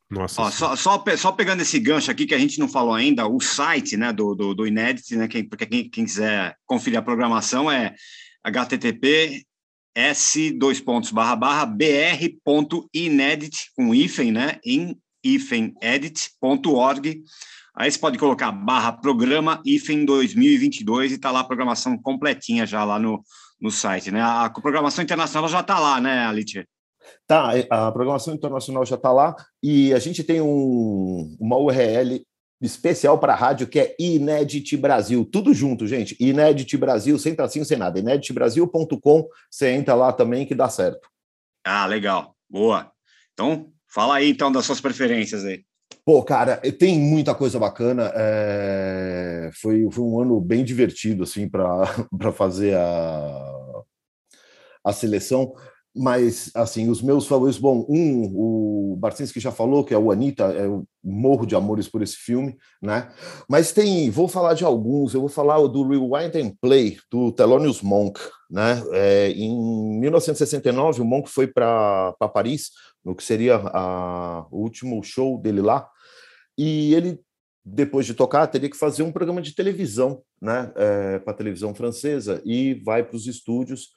Nossa. 0.10 0.42
Ó, 0.42 0.50
só, 0.50 0.76
só, 0.76 1.04
só 1.16 1.32
pegando 1.32 1.62
esse 1.62 1.80
gancho 1.80 2.10
aqui 2.10 2.26
que 2.26 2.34
a 2.34 2.40
gente 2.40 2.58
não 2.58 2.68
falou 2.68 2.96
ainda, 2.96 3.28
o 3.28 3.40
site 3.40 3.96
né, 3.96 4.12
do, 4.12 4.34
do, 4.34 4.56
do 4.56 4.66
Inédit, 4.66 5.16
né, 5.16 5.28
quem, 5.28 5.48
porque 5.48 5.68
quem, 5.68 5.88
quem 5.88 6.06
quiser 6.06 6.56
conferir 6.66 6.98
a 6.98 7.04
programação 7.04 7.70
é 7.70 7.94
http 8.44 9.44
s 9.94 10.52
dois 10.52 10.80
pontos 10.80 11.12
barra 11.12 11.36
barra 11.36 11.66
br.inedit 11.68 12.32
com 13.76 13.94
hífen, 13.94 14.32
né, 14.32 14.58
em 14.66 14.98
hífenedit.org. 15.24 17.24
Aí 17.76 17.92
você 17.92 18.00
pode 18.00 18.18
colocar 18.18 18.52
barra 18.52 18.92
programa 18.92 19.62
hífen 19.64 20.04
2022 20.04 21.12
e 21.12 21.20
tá 21.20 21.30
lá 21.30 21.42
a 21.42 21.44
programação 21.44 21.96
completinha 21.98 22.66
já 22.66 22.84
lá 22.84 22.98
no, 22.98 23.22
no 23.62 23.70
site, 23.70 24.10
né? 24.10 24.22
A 24.22 24.50
programação 24.50 25.04
internacional 25.04 25.50
já 25.50 25.62
tá 25.62 25.80
lá, 25.80 26.02
né, 26.02 26.26
Alitia? 26.26 26.68
Tá, 27.28 27.52
a 27.70 27.92
programação 27.92 28.34
internacional 28.34 28.86
já 28.86 28.96
está 28.96 29.12
lá 29.12 29.36
e 29.62 29.94
a 29.94 30.00
gente 30.00 30.24
tem 30.24 30.42
um- 30.42 31.36
uma 31.40 31.58
URL 31.58 32.26
especial 32.62 33.20
para 33.20 33.34
a 33.34 33.36
rádio 33.36 33.68
que 33.68 33.80
é 33.80 33.96
Inedit 34.00 34.76
Brasil, 34.76 35.24
tudo 35.24 35.54
junto, 35.54 35.86
gente. 35.86 36.18
Inedit 36.20 36.76
Brasil, 36.78 37.18
sem 37.20 37.36
tracinho, 37.36 37.64
sem 37.64 37.78
nada. 37.78 38.00
Ineditbrasil.com, 38.00 39.28
você 39.50 39.70
entra 39.70 39.94
lá 39.94 40.12
também 40.12 40.46
que 40.46 40.56
dá 40.56 40.68
certo. 40.68 41.08
Ah, 41.64 41.86
legal. 41.86 42.36
Boa. 42.50 42.92
Então, 43.34 43.72
fala 43.88 44.16
aí 44.16 44.30
então 44.30 44.52
das 44.52 44.66
suas 44.66 44.82
preferências 44.82 45.44
aí. 45.46 45.64
Pô, 46.06 46.24
cara, 46.24 46.58
tem 46.58 46.98
muita 47.00 47.36
coisa 47.36 47.60
bacana. 47.60 48.12
é, 48.16 49.50
Foi, 49.62 49.88
foi 49.92 50.04
um 50.04 50.22
ano 50.22 50.40
bem 50.40 50.64
divertido, 50.64 51.24
assim, 51.24 51.50
para 51.50 51.86
fazer 52.34 52.76
a, 52.76 53.84
a 54.86 54.94
seleção. 54.94 55.54
Mas, 56.00 56.52
assim, 56.54 56.90
os 56.90 57.02
meus 57.02 57.26
favoritos, 57.26 57.60
bom, 57.60 57.84
um, 57.90 58.32
o 58.36 58.96
Barcinski 58.98 59.40
já 59.40 59.52
falou, 59.52 59.84
que 59.84 59.96
é 59.96 59.98
o 59.98 60.12
Anitta, 60.12 60.44
eu 60.54 60.86
morro 61.04 61.46
de 61.46 61.56
amores 61.56 61.88
por 61.88 62.04
esse 62.04 62.16
filme, 62.16 62.56
né? 62.82 63.10
Mas 63.50 63.72
tem, 63.72 64.10
vou 64.12 64.28
falar 64.28 64.54
de 64.54 64.64
alguns, 64.64 65.14
eu 65.16 65.22
vou 65.22 65.30
falar 65.30 65.58
do 65.68 65.88
Rewind 65.88 66.36
and 66.36 66.54
Play, 66.62 67.00
do 67.12 67.32
Thelonious 67.32 67.82
Monk, 67.82 68.20
né? 68.50 68.84
É, 68.94 69.32
em 69.32 70.00
1969, 70.00 71.02
o 71.02 71.06
Monk 71.06 71.30
foi 71.30 71.48
para 71.48 72.14
Paris, 72.32 72.70
no 73.08 73.16
que 73.16 73.24
seria 73.24 73.56
a, 73.56 74.46
o 74.52 74.58
último 74.58 75.02
show 75.02 75.42
dele 75.42 75.62
lá, 75.62 75.90
e 76.58 76.94
ele, 76.94 77.22
depois 77.64 78.06
de 78.06 78.14
tocar, 78.14 78.46
teria 78.48 78.70
que 78.70 78.76
fazer 78.76 79.02
um 79.02 79.14
programa 79.14 79.42
de 79.42 79.56
televisão, 79.56 80.22
né? 80.42 80.74
para 81.24 81.32
a 81.32 81.36
televisão 81.36 81.74
francesa, 81.74 82.42
e 82.44 82.74
vai 82.84 83.04
para 83.04 83.16
os 83.16 83.26
estúdios 83.26 83.92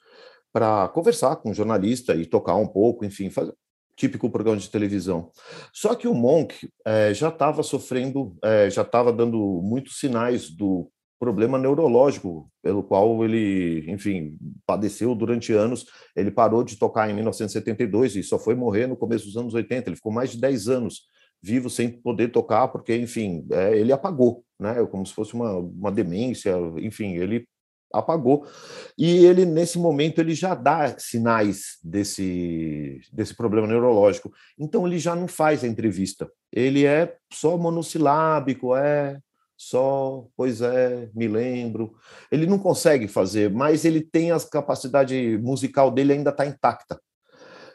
para 0.53 0.87
conversar 0.89 1.35
com 1.37 1.51
o 1.51 1.53
jornalista 1.53 2.15
e 2.15 2.25
tocar 2.25 2.55
um 2.55 2.67
pouco, 2.67 3.03
enfim, 3.03 3.29
fazer 3.29 3.53
típico 3.97 4.29
programa 4.29 4.59
de 4.59 4.69
televisão. 4.69 5.29
Só 5.73 5.93
que 5.93 6.07
o 6.07 6.13
Monk 6.13 6.69
eh, 6.85 7.13
já 7.13 7.27
estava 7.29 7.61
sofrendo, 7.61 8.35
eh, 8.43 8.69
já 8.69 8.81
estava 8.81 9.11
dando 9.11 9.37
muitos 9.61 9.99
sinais 9.99 10.49
do 10.49 10.89
problema 11.21 11.59
neurológico 11.59 12.51
pelo 12.63 12.81
qual 12.81 13.23
ele, 13.23 13.85
enfim, 13.87 14.39
padeceu 14.65 15.13
durante 15.13 15.53
anos. 15.53 15.85
Ele 16.15 16.31
parou 16.31 16.63
de 16.63 16.77
tocar 16.77 17.07
em 17.07 17.13
1972 17.13 18.15
e 18.15 18.23
só 18.23 18.39
foi 18.39 18.55
morrer 18.55 18.87
no 18.87 18.97
começo 18.97 19.25
dos 19.25 19.37
anos 19.37 19.53
80. 19.53 19.87
Ele 19.87 19.95
ficou 19.95 20.11
mais 20.11 20.31
de 20.31 20.41
10 20.41 20.67
anos 20.67 21.01
vivo 21.39 21.69
sem 21.69 21.89
poder 21.89 22.29
tocar, 22.29 22.67
porque, 22.69 22.95
enfim, 22.95 23.45
eh, 23.51 23.77
ele 23.77 23.91
apagou, 23.91 24.43
né? 24.59 24.83
Como 24.87 25.05
se 25.05 25.13
fosse 25.13 25.35
uma, 25.35 25.57
uma 25.57 25.91
demência, 25.91 26.55
enfim, 26.77 27.15
ele 27.15 27.47
apagou. 27.93 28.47
E 28.97 29.23
ele, 29.25 29.45
nesse 29.45 29.77
momento, 29.77 30.19
ele 30.19 30.33
já 30.33 30.55
dá 30.55 30.97
sinais 30.97 31.77
desse, 31.83 32.99
desse 33.13 33.35
problema 33.35 33.67
neurológico. 33.67 34.31
Então, 34.57 34.87
ele 34.87 34.97
já 34.97 35.15
não 35.15 35.27
faz 35.27 35.63
a 35.63 35.67
entrevista. 35.67 36.27
Ele 36.51 36.83
é 36.85 37.15
só 37.31 37.57
monossilábico, 37.57 38.75
é 38.75 39.19
só, 39.63 40.25
pois 40.35 40.59
é, 40.59 41.07
me 41.13 41.27
lembro. 41.27 41.93
Ele 42.31 42.47
não 42.47 42.57
consegue 42.57 43.07
fazer, 43.07 43.51
mas 43.51 43.85
ele 43.85 44.01
tem 44.01 44.31
a 44.31 44.39
capacidade 44.39 45.37
musical 45.37 45.91
dele 45.91 46.13
ainda 46.13 46.31
está 46.31 46.47
intacta. 46.47 46.99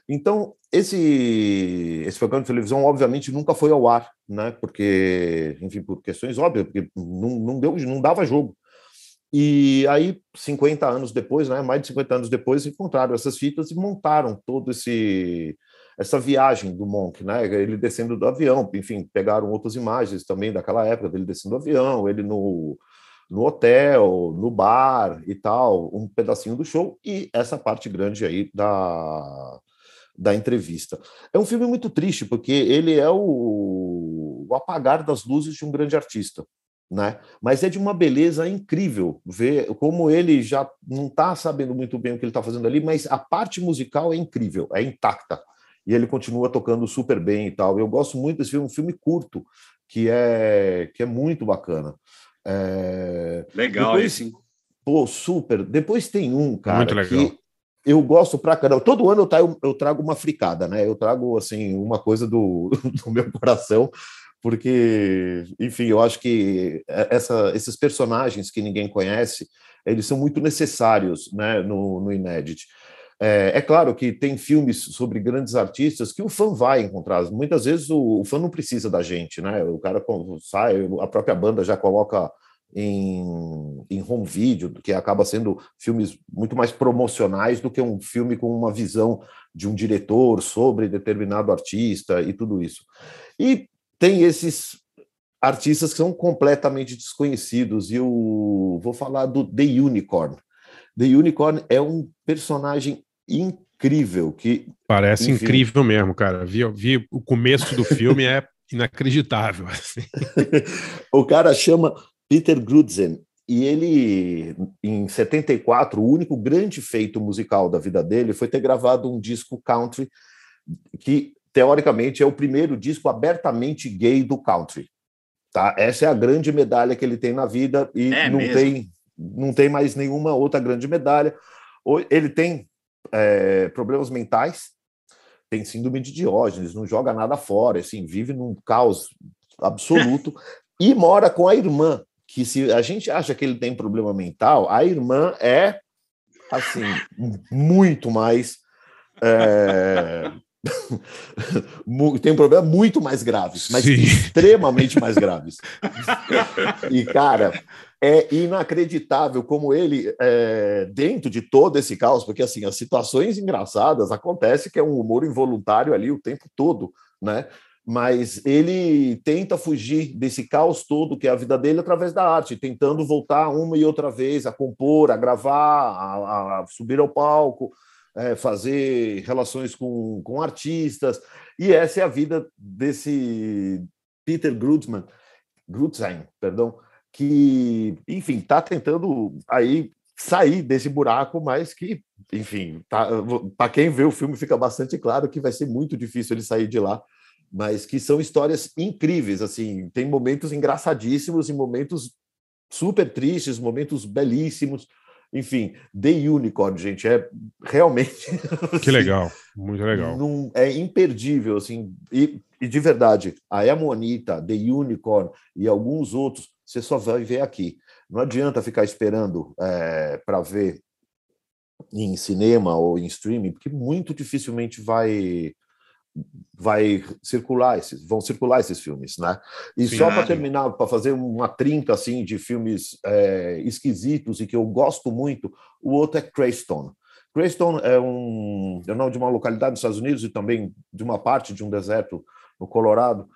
Então, 0.08 0.54
esse, 0.72 2.02
esse 2.04 2.18
programa 2.18 2.42
de 2.42 2.48
televisão, 2.48 2.84
obviamente, 2.84 3.30
nunca 3.30 3.54
foi 3.54 3.70
ao 3.70 3.86
ar, 3.86 4.10
né? 4.28 4.50
Porque, 4.50 5.56
enfim, 5.62 5.80
por 5.80 6.02
questões 6.02 6.38
óbvias, 6.38 6.66
porque 6.66 6.90
não, 6.96 7.38
não, 7.38 7.60
deu, 7.60 7.76
não 7.76 8.00
dava 8.00 8.26
jogo. 8.26 8.56
E 9.32 9.86
aí, 9.88 10.20
50 10.34 10.88
anos 10.88 11.12
depois, 11.12 11.48
né, 11.48 11.62
mais 11.62 11.82
de 11.82 11.88
50 11.88 12.14
anos 12.16 12.28
depois, 12.28 12.66
encontraram 12.66 13.14
essas 13.14 13.38
fitas 13.38 13.70
e 13.70 13.76
montaram 13.76 14.40
todo 14.44 14.72
esse 14.72 15.56
essa 15.98 16.18
viagem 16.20 16.76
do 16.76 16.86
Monk, 16.86 17.24
né? 17.24 17.44
Ele 17.46 17.76
descendo 17.76 18.16
do 18.16 18.26
avião, 18.26 18.70
enfim, 18.74 19.08
pegaram 19.12 19.50
outras 19.50 19.74
imagens 19.74 20.24
também 20.24 20.52
daquela 20.52 20.86
época 20.86 21.08
dele 21.08 21.24
descendo 21.24 21.56
do 21.56 21.62
avião, 21.62 22.08
ele 22.08 22.22
no 22.22 22.78
no 23.28 23.44
hotel, 23.44 24.32
no 24.38 24.48
bar 24.52 25.20
e 25.26 25.34
tal, 25.34 25.90
um 25.92 26.06
pedacinho 26.06 26.54
do 26.54 26.64
show 26.64 26.96
e 27.04 27.28
essa 27.32 27.58
parte 27.58 27.88
grande 27.88 28.24
aí 28.24 28.50
da 28.54 29.60
da 30.18 30.34
entrevista. 30.34 30.98
É 31.32 31.38
um 31.38 31.44
filme 31.44 31.66
muito 31.66 31.90
triste 31.90 32.24
porque 32.24 32.52
ele 32.52 32.94
é 32.98 33.08
o, 33.10 34.46
o 34.48 34.54
apagar 34.54 35.04
das 35.04 35.24
luzes 35.26 35.54
de 35.54 35.64
um 35.64 35.70
grande 35.70 35.96
artista 35.96 36.44
né? 36.90 37.18
Mas 37.40 37.62
é 37.62 37.68
de 37.68 37.78
uma 37.78 37.92
beleza 37.92 38.48
incrível 38.48 39.20
ver 39.24 39.66
como 39.74 40.10
ele 40.10 40.42
já 40.42 40.68
não 40.86 41.08
está 41.08 41.34
sabendo 41.34 41.74
muito 41.74 41.98
bem 41.98 42.12
o 42.12 42.18
que 42.18 42.24
ele 42.24 42.30
está 42.30 42.42
fazendo 42.42 42.66
ali, 42.66 42.80
mas 42.80 43.06
a 43.06 43.18
parte 43.18 43.60
musical 43.60 44.12
é 44.12 44.16
incrível, 44.16 44.68
é 44.72 44.82
intacta 44.82 45.40
e 45.86 45.94
ele 45.94 46.06
continua 46.06 46.50
tocando 46.50 46.86
super 46.86 47.20
bem 47.20 47.46
e 47.46 47.50
tal. 47.50 47.78
Eu 47.78 47.86
gosto 47.86 48.16
muito 48.16 48.38
desse 48.38 48.50
filme, 48.50 48.66
um 48.66 48.70
filme 48.70 48.92
curto 48.92 49.44
que 49.88 50.08
é 50.08 50.90
que 50.94 51.02
é 51.02 51.06
muito 51.06 51.46
bacana. 51.46 51.94
É... 52.44 53.46
Legal, 53.54 53.92
Depois, 53.92 54.20
esse. 54.20 54.32
Pô, 54.84 55.06
super. 55.06 55.64
Depois 55.64 56.08
tem 56.08 56.34
um 56.34 56.56
cara 56.56 56.78
Muito 56.78 56.94
legal. 56.94 57.08
que 57.08 57.38
eu 57.84 58.00
gosto 58.02 58.38
pra 58.38 58.56
caramba. 58.56 58.80
Todo 58.80 59.08
ano 59.10 59.22
eu 59.22 59.26
trago, 59.26 59.58
eu 59.62 59.74
trago 59.74 60.02
uma 60.02 60.16
fricada, 60.16 60.66
né? 60.66 60.86
Eu 60.86 60.94
trago 60.94 61.36
assim 61.36 61.74
uma 61.76 61.98
coisa 61.98 62.26
do, 62.26 62.70
do 63.04 63.10
meu 63.10 63.30
coração 63.32 63.90
porque, 64.46 65.44
enfim, 65.58 65.86
eu 65.86 66.00
acho 66.00 66.20
que 66.20 66.84
essa, 66.86 67.50
esses 67.52 67.76
personagens 67.76 68.48
que 68.48 68.62
ninguém 68.62 68.88
conhece, 68.88 69.48
eles 69.84 70.06
são 70.06 70.16
muito 70.16 70.40
necessários 70.40 71.32
né, 71.32 71.60
no, 71.62 72.00
no 72.00 72.12
Inédit. 72.12 72.66
É, 73.18 73.52
é, 73.54 73.62
claro 73.62 73.94
que 73.94 74.12
tem 74.12 74.36
filmes 74.36 74.82
sobre 74.82 75.18
grandes 75.20 75.54
artistas 75.54 76.12
que 76.12 76.22
o 76.22 76.28
fã 76.28 76.52
vai 76.52 76.82
encontrar. 76.82 77.22
Muitas 77.30 77.64
vezes 77.64 77.88
o, 77.88 78.20
o 78.20 78.24
fã 78.24 78.38
não 78.38 78.50
precisa 78.50 78.90
da 78.90 79.02
gente, 79.02 79.40
né? 79.40 79.64
O 79.64 79.78
cara 79.78 80.04
sai, 80.40 80.86
a 81.00 81.06
própria 81.06 81.34
banda 81.34 81.64
já 81.64 81.76
coloca 81.76 82.30
em, 82.74 83.84
em 83.88 84.04
home 84.06 84.26
video, 84.26 84.70
que 84.82 84.92
acaba 84.92 85.24
sendo 85.24 85.58
filmes 85.78 86.18
muito 86.30 86.54
mais 86.54 86.70
promocionais 86.70 87.58
do 87.58 87.70
que 87.70 87.80
um 87.80 87.98
filme 87.98 88.36
com 88.36 88.54
uma 88.54 88.70
visão 88.70 89.22
de 89.54 89.66
um 89.66 89.74
diretor 89.74 90.42
sobre 90.42 90.86
determinado 90.86 91.50
artista 91.50 92.20
e 92.20 92.34
tudo 92.34 92.62
isso. 92.62 92.84
E 93.40 93.66
tem 93.98 94.22
esses 94.24 94.78
artistas 95.40 95.92
que 95.92 95.96
são 95.96 96.12
completamente 96.12 96.96
desconhecidos, 96.96 97.90
e 97.90 97.94
eu 97.94 98.78
vou 98.82 98.92
falar 98.92 99.24
do 99.24 99.44
The 99.44 99.62
Unicorn. 99.62 100.36
The 100.98 101.04
Unicorn 101.04 101.64
é 101.68 101.80
um 101.80 102.10
personagem 102.26 103.05
incrível 103.28 104.32
que 104.32 104.66
Parece 104.86 105.30
enfim, 105.30 105.44
incrível 105.44 105.82
mesmo, 105.84 106.14
cara. 106.14 106.44
Vi, 106.44 106.64
vi 106.72 107.06
o 107.10 107.20
começo 107.20 107.74
do 107.74 107.84
filme, 107.84 108.24
é 108.24 108.46
inacreditável. 108.72 109.66
assim. 109.68 110.00
o 111.12 111.24
cara 111.24 111.52
chama 111.54 111.94
Peter 112.28 112.60
Grudzen 112.60 113.20
e 113.48 113.64
ele, 113.64 114.56
em 114.82 115.08
74, 115.08 116.00
o 116.00 116.10
único 116.12 116.36
grande 116.36 116.80
feito 116.80 117.20
musical 117.20 117.68
da 117.70 117.78
vida 117.78 118.02
dele 118.02 118.32
foi 118.32 118.48
ter 118.48 118.60
gravado 118.60 119.12
um 119.12 119.20
disco 119.20 119.60
country 119.64 120.08
que 120.98 121.32
teoricamente 121.52 122.22
é 122.22 122.26
o 122.26 122.32
primeiro 122.32 122.76
disco 122.76 123.08
abertamente 123.08 123.88
gay 123.88 124.22
do 124.22 124.36
country. 124.36 124.88
Tá? 125.52 125.74
Essa 125.78 126.04
é 126.06 126.08
a 126.08 126.14
grande 126.14 126.52
medalha 126.52 126.94
que 126.96 127.04
ele 127.04 127.16
tem 127.16 127.32
na 127.32 127.46
vida 127.46 127.88
e 127.94 128.12
É 128.12 128.28
não 128.28 128.38
mesmo? 128.38 128.54
tem 128.54 128.88
não 129.18 129.50
tem 129.52 129.66
mais 129.68 129.94
nenhuma 129.94 130.34
outra 130.34 130.60
grande 130.60 130.86
medalha. 130.86 131.34
Ou- 131.82 132.04
Ele 132.10 132.28
tem 132.28 132.68
é, 133.12 133.68
problemas 133.68 134.10
mentais, 134.10 134.70
tem 135.48 135.64
síndrome 135.64 136.00
de 136.00 136.12
Diógenes, 136.12 136.74
não 136.74 136.86
joga 136.86 137.12
nada 137.12 137.36
fora, 137.36 137.78
assim, 137.78 138.04
vive 138.04 138.32
num 138.32 138.56
caos 138.64 139.08
absoluto 139.58 140.34
e 140.80 140.94
mora 140.94 141.30
com 141.30 141.48
a 141.48 141.54
irmã, 141.54 142.02
que 142.26 142.44
se 142.44 142.72
a 142.72 142.82
gente 142.82 143.10
acha 143.10 143.34
que 143.34 143.44
ele 143.44 143.56
tem 143.56 143.74
problema 143.74 144.12
mental, 144.12 144.68
a 144.70 144.84
irmã 144.84 145.34
é 145.40 145.80
assim 146.50 146.84
muito 147.50 148.10
mais 148.10 148.58
é, 149.22 150.30
tem 152.20 152.32
um 152.32 152.36
problema 152.36 152.64
muito 152.64 153.00
mais 153.00 153.22
graves, 153.22 153.68
mas 153.70 153.84
Sim. 153.84 153.94
extremamente 153.94 155.00
mais 155.00 155.14
graves. 155.14 155.56
E, 156.90 157.04
cara, 157.04 157.52
é 158.02 158.34
inacreditável 158.34 159.42
como 159.42 159.72
ele, 159.72 160.14
é, 160.20 160.84
dentro 160.86 161.30
de 161.30 161.40
todo 161.40 161.78
esse 161.78 161.96
caos, 161.96 162.24
porque 162.24 162.42
assim, 162.42 162.64
as 162.64 162.76
situações 162.76 163.38
engraçadas 163.38 164.12
acontece 164.12 164.70
que 164.70 164.78
é 164.78 164.82
um 164.82 164.98
humor 164.98 165.24
involuntário 165.24 165.94
ali 165.94 166.10
o 166.10 166.20
tempo 166.20 166.44
todo, 166.54 166.92
né? 167.20 167.46
Mas 167.88 168.44
ele 168.44 169.16
tenta 169.24 169.56
fugir 169.56 170.16
desse 170.16 170.48
caos 170.48 170.84
todo 170.84 171.16
que 171.16 171.28
é 171.28 171.30
a 171.30 171.36
vida 171.36 171.56
dele 171.56 171.80
através 171.80 172.12
da 172.12 172.28
arte, 172.28 172.56
tentando 172.56 173.06
voltar 173.06 173.48
uma 173.48 173.78
e 173.78 173.84
outra 173.84 174.10
vez 174.10 174.44
a 174.44 174.52
compor, 174.52 175.10
a 175.10 175.16
gravar, 175.16 175.92
a, 175.92 176.62
a 176.62 176.66
subir 176.66 176.98
ao 176.98 177.08
palco, 177.08 177.70
é, 178.16 178.34
fazer 178.34 179.22
relações 179.24 179.74
com, 179.74 180.20
com 180.24 180.42
artistas. 180.42 181.20
E 181.58 181.72
essa 181.72 182.00
é 182.00 182.02
a 182.02 182.08
vida 182.08 182.46
desse 182.58 183.82
Peter 184.24 184.52
Grutzmann, 184.52 185.04
Grutzheim, 185.68 186.24
perdão, 186.40 186.76
que, 187.16 187.96
enfim, 188.06 188.36
está 188.36 188.60
tentando 188.60 189.38
aí 189.48 189.90
sair 190.18 190.60
desse 190.60 190.86
buraco, 190.86 191.40
mas 191.40 191.72
que, 191.72 192.02
enfim, 192.30 192.82
tá, 192.90 193.08
para 193.56 193.70
quem 193.70 193.88
vê 193.88 194.04
o 194.04 194.10
filme 194.10 194.36
fica 194.36 194.54
bastante 194.54 194.98
claro 194.98 195.26
que 195.26 195.40
vai 195.40 195.50
ser 195.50 195.64
muito 195.64 195.96
difícil 195.96 196.34
ele 196.34 196.42
sair 196.42 196.68
de 196.68 196.78
lá, 196.78 197.02
mas 197.50 197.86
que 197.86 197.98
são 197.98 198.20
histórias 198.20 198.70
incríveis, 198.76 199.40
assim, 199.40 199.88
tem 199.94 200.06
momentos 200.06 200.52
engraçadíssimos 200.52 201.48
e 201.48 201.54
momentos 201.54 202.12
super 202.70 203.10
tristes, 203.10 203.58
momentos 203.58 204.04
belíssimos, 204.04 204.86
enfim, 205.32 205.74
The 205.98 206.10
Unicorn, 206.28 206.78
gente, 206.78 207.06
é 207.06 207.28
realmente 207.64 208.26
Que 208.82 208.90
legal, 208.90 209.30
muito 209.56 209.82
legal. 209.84 210.16
não- 210.16 210.50
é 210.54 210.70
imperdível, 210.72 211.56
assim, 211.56 211.94
e, 212.12 212.40
e 212.60 212.66
de 212.68 212.80
verdade, 212.80 213.34
a 213.50 213.66
Emonita, 213.66 214.40
The 214.40 214.54
Unicorn 214.54 215.30
e 215.54 215.66
alguns 215.68 216.14
outros, 216.14 216.48
você 216.64 216.80
só 216.80 216.96
vai 216.98 217.22
ver 217.24 217.40
aqui. 217.42 217.76
Não 218.08 218.20
adianta 218.20 218.62
ficar 218.62 218.84
esperando 218.84 219.54
para 220.24 220.40
ver 220.40 220.80
em 221.92 222.16
cinema 222.16 222.76
ou 222.76 222.98
em 222.98 223.06
streaming, 223.06 223.52
porque 223.52 223.68
muito 223.68 224.14
dificilmente 224.14 224.80
vai 224.80 225.52
vai 226.54 227.04
circular 227.22 227.78
esses, 227.78 228.06
vão 228.06 228.20
circular 228.20 228.60
esses 228.60 228.80
filmes, 228.80 229.16
né? 229.18 229.38
E 229.76 229.86
Sim, 229.86 229.98
só 229.98 230.06
para 230.06 230.26
terminar, 230.26 230.70
para 230.70 230.86
fazer 230.86 231.12
uma 231.12 231.48
trinca 231.48 231.92
assim 231.92 232.24
de 232.24 232.38
filmes 232.38 232.98
é, 233.04 233.60
esquisitos 233.64 234.40
e 234.40 234.46
que 234.46 234.56
eu 234.56 234.64
gosto 234.64 235.12
muito, 235.12 235.52
o 235.82 235.92
outro 235.92 236.18
é 236.18 236.22
Craystone. 236.22 236.90
Craystone 237.34 237.80
é 237.82 238.00
um 238.00 238.82
é 238.86 238.92
o 238.92 238.94
nome 238.94 239.10
de 239.10 239.18
uma 239.18 239.28
localidade 239.28 239.72
nos 239.72 239.80
Estados 239.80 239.98
Unidos 239.98 240.24
e 240.24 240.30
também 240.30 240.74
de 240.90 241.04
uma 241.04 241.18
parte 241.18 241.52
de 241.52 241.62
um 241.62 241.68
deserto 241.68 242.24
no 242.58 242.66
Colorado. 242.66 243.28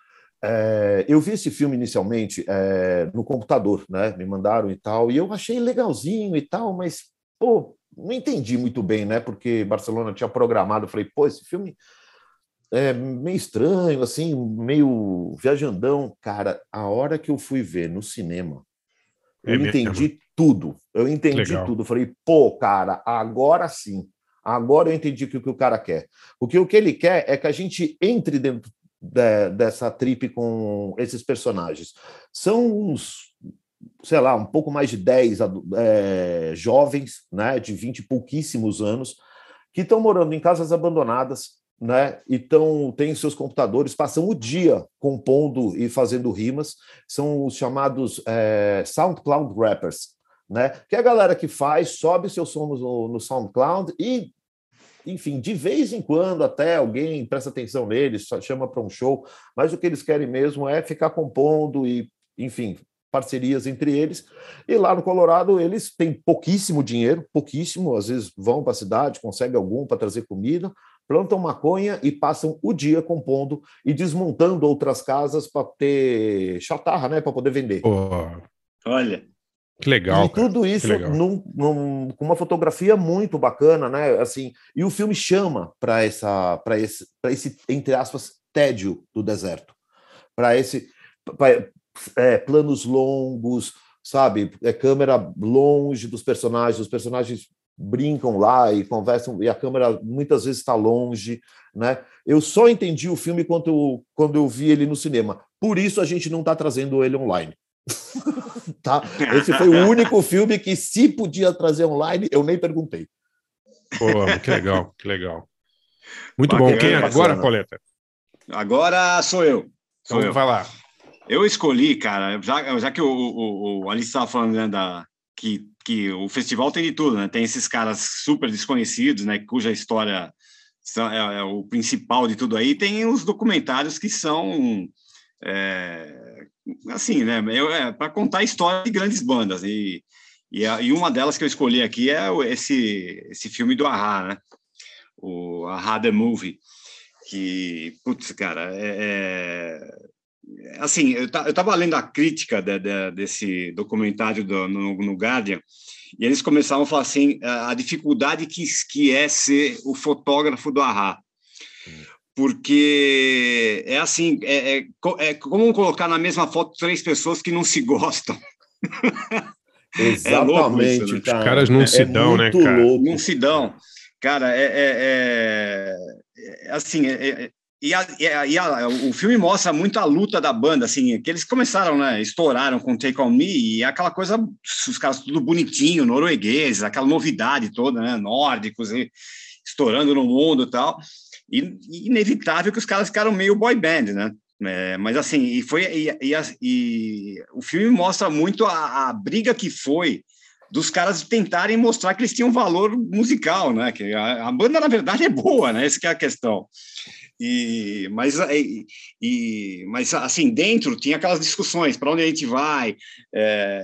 É, 0.42 1.04
eu 1.06 1.20
vi 1.20 1.32
esse 1.32 1.50
filme 1.50 1.76
inicialmente 1.76 2.42
é, 2.48 3.10
no 3.12 3.22
computador, 3.22 3.84
né? 3.90 4.14
Me 4.16 4.24
mandaram 4.24 4.70
e 4.70 4.76
tal, 4.76 5.10
e 5.10 5.18
eu 5.18 5.30
achei 5.32 5.60
legalzinho 5.60 6.34
e 6.34 6.40
tal, 6.40 6.72
mas 6.72 7.10
pô, 7.38 7.76
não 7.94 8.12
entendi 8.12 8.56
muito 8.56 8.82
bem, 8.82 9.04
né? 9.04 9.20
Porque 9.20 9.64
Barcelona 9.64 10.14
tinha 10.14 10.28
programado, 10.28 10.86
eu 10.86 10.88
falei, 10.88 11.06
pô, 11.14 11.26
esse 11.26 11.44
filme 11.44 11.76
é 12.72 12.92
meio 12.92 13.36
estranho, 13.36 14.02
assim, 14.02 14.34
meio 14.34 15.34
viajandão. 15.42 16.16
Cara, 16.20 16.60
a 16.72 16.86
hora 16.88 17.18
que 17.18 17.30
eu 17.30 17.38
fui 17.38 17.62
ver 17.62 17.88
no 17.88 18.02
cinema, 18.02 18.64
eu 19.42 19.54
É 19.54 19.58
mesmo? 19.58 19.68
entendi 19.68 20.18
tudo. 20.36 20.76
Eu 20.94 21.08
entendi 21.08 21.38
Legal. 21.52 21.66
tudo. 21.66 21.82
Eu 21.82 21.86
falei, 21.86 22.12
pô, 22.24 22.56
cara, 22.58 23.02
agora 23.04 23.68
sim. 23.68 24.08
Agora 24.42 24.88
eu 24.88 24.94
entendi 24.94 25.24
o 25.24 25.28
que, 25.28 25.36
o 25.36 25.42
que 25.42 25.50
o 25.50 25.54
cara 25.54 25.78
quer. 25.78 26.06
Porque 26.38 26.58
o 26.58 26.66
que 26.66 26.76
ele 26.76 26.92
quer 26.94 27.24
é 27.28 27.36
que 27.36 27.46
a 27.46 27.52
gente 27.52 27.96
entre 28.00 28.38
dentro 28.38 28.70
de- 29.00 29.50
dessa 29.50 29.90
trip 29.90 30.28
com 30.30 30.94
esses 30.98 31.22
personagens. 31.22 31.92
São 32.32 32.66
uns, 32.90 33.34
sei 34.02 34.20
lá, 34.20 34.34
um 34.34 34.46
pouco 34.46 34.70
mais 34.70 34.88
de 34.90 34.96
10 34.96 35.40
adu- 35.40 35.66
é, 35.76 36.52
jovens, 36.54 37.22
né, 37.32 37.58
de 37.58 37.74
20 37.74 37.98
e 37.98 38.06
pouquíssimos 38.06 38.80
anos, 38.80 39.16
que 39.72 39.82
estão 39.82 40.00
morando 40.00 40.32
em 40.34 40.40
casas 40.40 40.72
abandonadas, 40.72 41.59
né? 41.80 42.18
Então 42.28 42.92
têm 42.94 43.14
seus 43.14 43.34
computadores, 43.34 43.94
passam 43.94 44.28
o 44.28 44.34
dia 44.34 44.84
compondo 44.98 45.74
e 45.76 45.88
fazendo 45.88 46.30
rimas. 46.30 46.76
São 47.08 47.46
os 47.46 47.54
chamados 47.54 48.20
é, 48.26 48.82
SoundCloud 48.84 49.58
rappers, 49.58 50.10
né? 50.48 50.70
Que 50.88 50.96
é 50.96 50.98
a 50.98 51.02
galera 51.02 51.34
que 51.34 51.48
faz, 51.48 51.98
sobe 51.98 52.28
seu 52.28 52.44
som 52.44 52.66
no, 52.66 53.08
no 53.08 53.18
SoundCloud 53.18 53.94
e, 53.98 54.30
enfim, 55.06 55.40
de 55.40 55.54
vez 55.54 55.94
em 55.94 56.02
quando 56.02 56.44
até 56.44 56.76
alguém 56.76 57.24
presta 57.24 57.48
atenção 57.48 57.86
neles, 57.86 58.28
chama 58.42 58.68
para 58.68 58.82
um 58.82 58.90
show. 58.90 59.26
Mas 59.56 59.72
o 59.72 59.78
que 59.78 59.86
eles 59.86 60.02
querem 60.02 60.26
mesmo 60.26 60.68
é 60.68 60.82
ficar 60.82 61.08
compondo 61.10 61.86
e, 61.86 62.12
enfim, 62.36 62.76
parcerias 63.10 63.66
entre 63.66 63.96
eles. 63.96 64.26
E 64.68 64.76
lá 64.76 64.94
no 64.94 65.02
Colorado 65.02 65.58
eles 65.58 65.94
têm 65.94 66.12
pouquíssimo 66.12 66.82
dinheiro, 66.82 67.26
pouquíssimo. 67.32 67.96
Às 67.96 68.08
vezes 68.08 68.32
vão 68.36 68.62
para 68.62 68.72
a 68.72 68.74
cidade, 68.74 69.20
conseguem 69.20 69.56
algum 69.56 69.86
para 69.86 69.96
trazer 69.96 70.26
comida, 70.26 70.70
plantam 71.10 71.40
maconha 71.40 71.98
e 72.04 72.12
passam 72.12 72.56
o 72.62 72.72
dia 72.72 73.02
compondo 73.02 73.60
e 73.84 73.92
desmontando 73.92 74.64
outras 74.64 75.02
casas 75.02 75.48
para 75.48 75.64
ter 75.76 76.60
chatarra, 76.60 77.08
né, 77.08 77.20
para 77.20 77.32
poder 77.32 77.50
vender. 77.50 77.80
Pô, 77.80 77.90
Olha, 78.86 79.24
que 79.82 79.90
legal. 79.90 80.24
e 80.24 80.28
cara. 80.28 80.46
tudo 80.48 80.64
isso 80.64 80.86
num- 81.08 81.42
num- 81.52 82.08
com 82.12 82.24
uma 82.24 82.36
fotografia 82.36 82.96
muito 82.96 83.36
bacana, 83.40 83.88
né? 83.88 84.20
Assim, 84.20 84.52
e 84.76 84.84
o 84.84 84.90
filme 84.90 85.12
chama 85.12 85.72
para 85.80 86.04
essa, 86.04 86.56
para 86.58 86.78
esse, 86.78 87.04
para 87.20 87.32
esse 87.32 87.56
entre 87.68 87.92
aspas 87.92 88.34
tédio 88.52 89.02
do 89.12 89.20
deserto, 89.20 89.74
para 90.36 90.56
esse 90.56 90.86
pra- 91.36 91.66
é, 92.16 92.38
planos 92.38 92.84
longos, 92.84 93.74
sabe? 94.00 94.52
É 94.62 94.72
câmera 94.72 95.16
longe 95.36 96.06
dos 96.06 96.22
personagens, 96.22 96.78
os 96.78 96.86
personagens 96.88 97.48
brincam 97.80 98.36
lá 98.36 98.70
e 98.72 98.84
conversam 98.84 99.42
e 99.42 99.48
a 99.48 99.54
câmera 99.54 99.98
muitas 100.02 100.44
vezes 100.44 100.60
está 100.60 100.74
longe, 100.74 101.40
né? 101.74 101.98
Eu 102.26 102.40
só 102.40 102.68
entendi 102.68 103.08
o 103.08 103.16
filme 103.16 103.42
quando, 103.42 104.04
quando 104.14 104.36
eu 104.36 104.46
vi 104.46 104.70
ele 104.70 104.86
no 104.86 104.94
cinema. 104.94 105.40
Por 105.58 105.78
isso 105.78 106.00
a 106.00 106.04
gente 106.04 106.28
não 106.28 106.40
está 106.40 106.54
trazendo 106.54 107.02
ele 107.02 107.16
online. 107.16 107.54
tá? 108.82 109.02
Esse 109.34 109.54
foi 109.54 109.68
o 109.68 109.88
único 109.88 110.20
filme 110.20 110.58
que, 110.58 110.76
se 110.76 111.08
podia 111.08 111.54
trazer 111.54 111.86
online, 111.86 112.28
eu 112.30 112.44
nem 112.44 112.58
perguntei. 112.58 113.08
Pô, 113.98 114.06
que 114.42 114.50
legal, 114.50 114.94
que 114.98 115.08
legal. 115.08 115.48
Muito 116.36 116.52
Bacana, 116.52 116.70
bom. 116.70 116.78
Quem 116.78 116.92
bacana. 116.92 117.06
agora, 117.06 117.36
Pauleta? 117.40 117.80
agora 118.50 119.22
sou 119.22 119.42
eu. 119.42 119.70
Sou 120.04 120.18
Então 120.18 120.20
eu. 120.20 120.32
vai 120.32 120.44
lá. 120.44 120.66
Eu 121.28 121.46
escolhi, 121.46 121.94
cara, 121.94 122.40
já, 122.42 122.78
já 122.78 122.90
que 122.90 123.00
o, 123.00 123.08
o, 123.08 123.84
o 123.84 123.90
Alice 123.90 124.08
estava 124.08 124.26
falando 124.26 124.52
né, 124.52 124.68
da, 124.68 125.06
que, 125.40 125.66
que 125.86 126.12
o 126.12 126.28
festival 126.28 126.70
tem 126.70 126.82
de 126.82 126.92
tudo, 126.92 127.16
né? 127.16 127.26
Tem 127.26 127.42
esses 127.42 127.66
caras 127.66 127.98
super 128.24 128.50
desconhecidos, 128.50 129.24
né? 129.24 129.38
Cuja 129.38 129.70
história 129.70 130.30
são- 130.82 131.10
é, 131.10 131.38
é 131.38 131.42
o 131.42 131.64
principal 131.64 132.28
de 132.28 132.36
tudo 132.36 132.58
aí. 132.58 132.74
Tem 132.74 133.06
os 133.06 133.24
documentários 133.24 133.98
que 133.98 134.10
são 134.10 134.86
é, 135.42 136.44
assim, 136.90 137.24
né? 137.24 137.38
É, 137.72 137.90
para 137.92 138.10
contar 138.10 138.40
a 138.40 138.42
história 138.44 138.84
de 138.84 138.90
grandes 138.90 139.22
bandas. 139.22 139.62
E, 139.64 140.04
e, 140.52 140.66
a- 140.66 140.82
e 140.82 140.92
uma 140.92 141.10
delas 141.10 141.38
que 141.38 141.44
eu 141.44 141.48
escolhi 141.48 141.82
aqui 141.82 142.10
é 142.10 142.28
esse, 142.46 143.26
esse 143.30 143.48
filme 143.48 143.74
do 143.74 143.86
Ahá, 143.86 144.28
né? 144.28 144.36
O 145.16 145.66
Ahá 145.68 145.98
The 145.98 146.10
Movie. 146.10 146.58
Que, 147.30 147.94
putz, 148.04 148.32
cara, 148.32 148.74
é, 148.74 148.96
é- 148.98 150.09
assim, 150.78 151.10
eu, 151.12 151.30
ta- 151.30 151.44
eu 151.46 151.52
tava 151.54 151.74
lendo 151.74 151.94
a 151.94 152.02
crítica 152.02 152.60
de- 152.62 152.78
de- 152.78 153.10
desse 153.12 153.72
documentário 153.72 154.42
do- 154.44 154.68
no, 154.68 154.94
no 154.96 155.14
Guardian, 155.14 155.60
e 156.18 156.24
eles 156.24 156.42
começavam 156.42 156.84
a 156.84 156.86
falar 156.86 157.02
assim, 157.02 157.38
a, 157.42 157.70
a 157.70 157.74
dificuldade 157.74 158.46
que, 158.46 158.64
que 158.90 159.10
é 159.14 159.28
ser 159.28 159.78
o 159.84 159.94
fotógrafo 159.94 160.70
do 160.72 160.80
Ahá. 160.80 161.18
Porque 162.34 163.82
é 163.86 163.98
assim, 163.98 164.38
é, 164.44 164.78
é, 164.78 164.86
é 165.18 165.34
como 165.34 165.72
colocar 165.74 166.08
na 166.08 166.18
mesma 166.18 166.46
foto 166.46 166.76
três 166.78 167.02
pessoas 167.02 167.42
que 167.42 167.50
não 167.52 167.64
se 167.64 167.80
gostam. 167.82 168.38
louco 169.98 170.80
isso, 170.82 171.02
Exatamente, 171.02 171.12
né? 171.12 171.20
cara. 171.20 171.38
Os 171.38 171.44
caras 171.44 171.68
não 171.68 171.82
É- 171.82 171.86
se 171.86 172.02
é 172.02 172.04
dão, 172.04 172.36
né, 172.36 172.50
cara? 172.50 172.82
louco. 172.82 173.04
Não 173.04 173.18
se 173.18 173.34
dão. 173.34 173.74
Cara, 174.20 174.54
é, 174.56 174.62
é- 174.62 174.96
é- 176.38 176.66
é 176.68 176.70
assim, 176.72 177.06
é- 177.06 177.28
é- 177.28 177.50
e, 177.82 177.94
a- 177.94 178.06
e 178.18 178.26
a- 178.26 178.46
e 178.46 178.58
a- 178.58 178.88
o 178.88 179.12
filme 179.12 179.36
mostra 179.36 179.72
muito 179.72 179.98
a 179.98 180.04
luta 180.04 180.40
da 180.40 180.52
banda, 180.52 180.84
assim, 180.84 181.20
que 181.20 181.30
eles 181.30 181.44
começaram, 181.44 181.96
né, 181.98 182.20
estouraram 182.20 182.78
com 182.78 182.96
Take 182.96 183.20
On 183.20 183.30
Me, 183.30 183.76
e 183.76 183.84
aquela 183.84 184.10
coisa, 184.10 184.38
os 184.88 184.98
caras 184.98 185.20
tudo 185.20 185.40
bonitinho, 185.40 186.04
norueguês, 186.04 186.82
aquela 186.82 187.06
novidade 187.06 187.72
toda, 187.72 188.00
né, 188.00 188.16
nórdicos, 188.16 188.90
e 188.92 189.10
estourando 189.66 190.14
no 190.14 190.24
mundo 190.24 190.64
e 190.64 190.70
tal, 190.70 190.98
e, 191.50 191.76
inevitável 192.06 192.72
que 192.72 192.78
os 192.78 192.86
caras 192.86 193.08
ficaram 193.08 193.32
meio 193.32 193.54
boy 193.56 193.74
band, 193.74 194.12
né, 194.12 194.30
É, 194.62 194.98
mas 194.98 195.16
assim, 195.16 195.42
e 195.42 195.62
foi 195.62 195.84
e, 195.84 196.36
e 196.60 197.42
o 197.54 197.62
filme 197.62 197.88
mostra 197.88 198.28
muito 198.28 198.66
a, 198.66 199.08
a 199.08 199.12
briga 199.14 199.54
que 199.54 199.70
foi 199.70 200.22
dos 200.70 200.90
caras 200.90 201.22
tentarem 201.22 201.76
mostrar 201.78 202.14
que 202.14 202.20
eles 202.20 202.32
tinham 202.34 202.52
valor 202.52 202.96
musical, 202.96 203.72
né? 203.72 203.90
Que 203.90 204.12
a, 204.14 204.48
a 204.48 204.52
banda, 204.52 204.78
na 204.78 204.86
verdade, 204.86 205.24
é 205.24 205.28
boa, 205.28 205.72
né? 205.72 205.84
Essa 205.86 205.98
que 205.98 206.06
é 206.06 206.10
a 206.10 206.14
questão. 206.14 206.66
E, 207.40 208.06
mas, 208.12 208.38
e, 208.38 208.86
e, 209.20 209.86
mas, 209.88 210.12
assim, 210.12 210.50
dentro 210.50 210.94
tinha 210.94 211.16
aquelas 211.16 211.40
discussões, 211.40 211.96
para 211.96 212.12
onde 212.12 212.22
a 212.22 212.26
gente 212.26 212.44
vai, 212.44 212.94
é, 213.34 213.82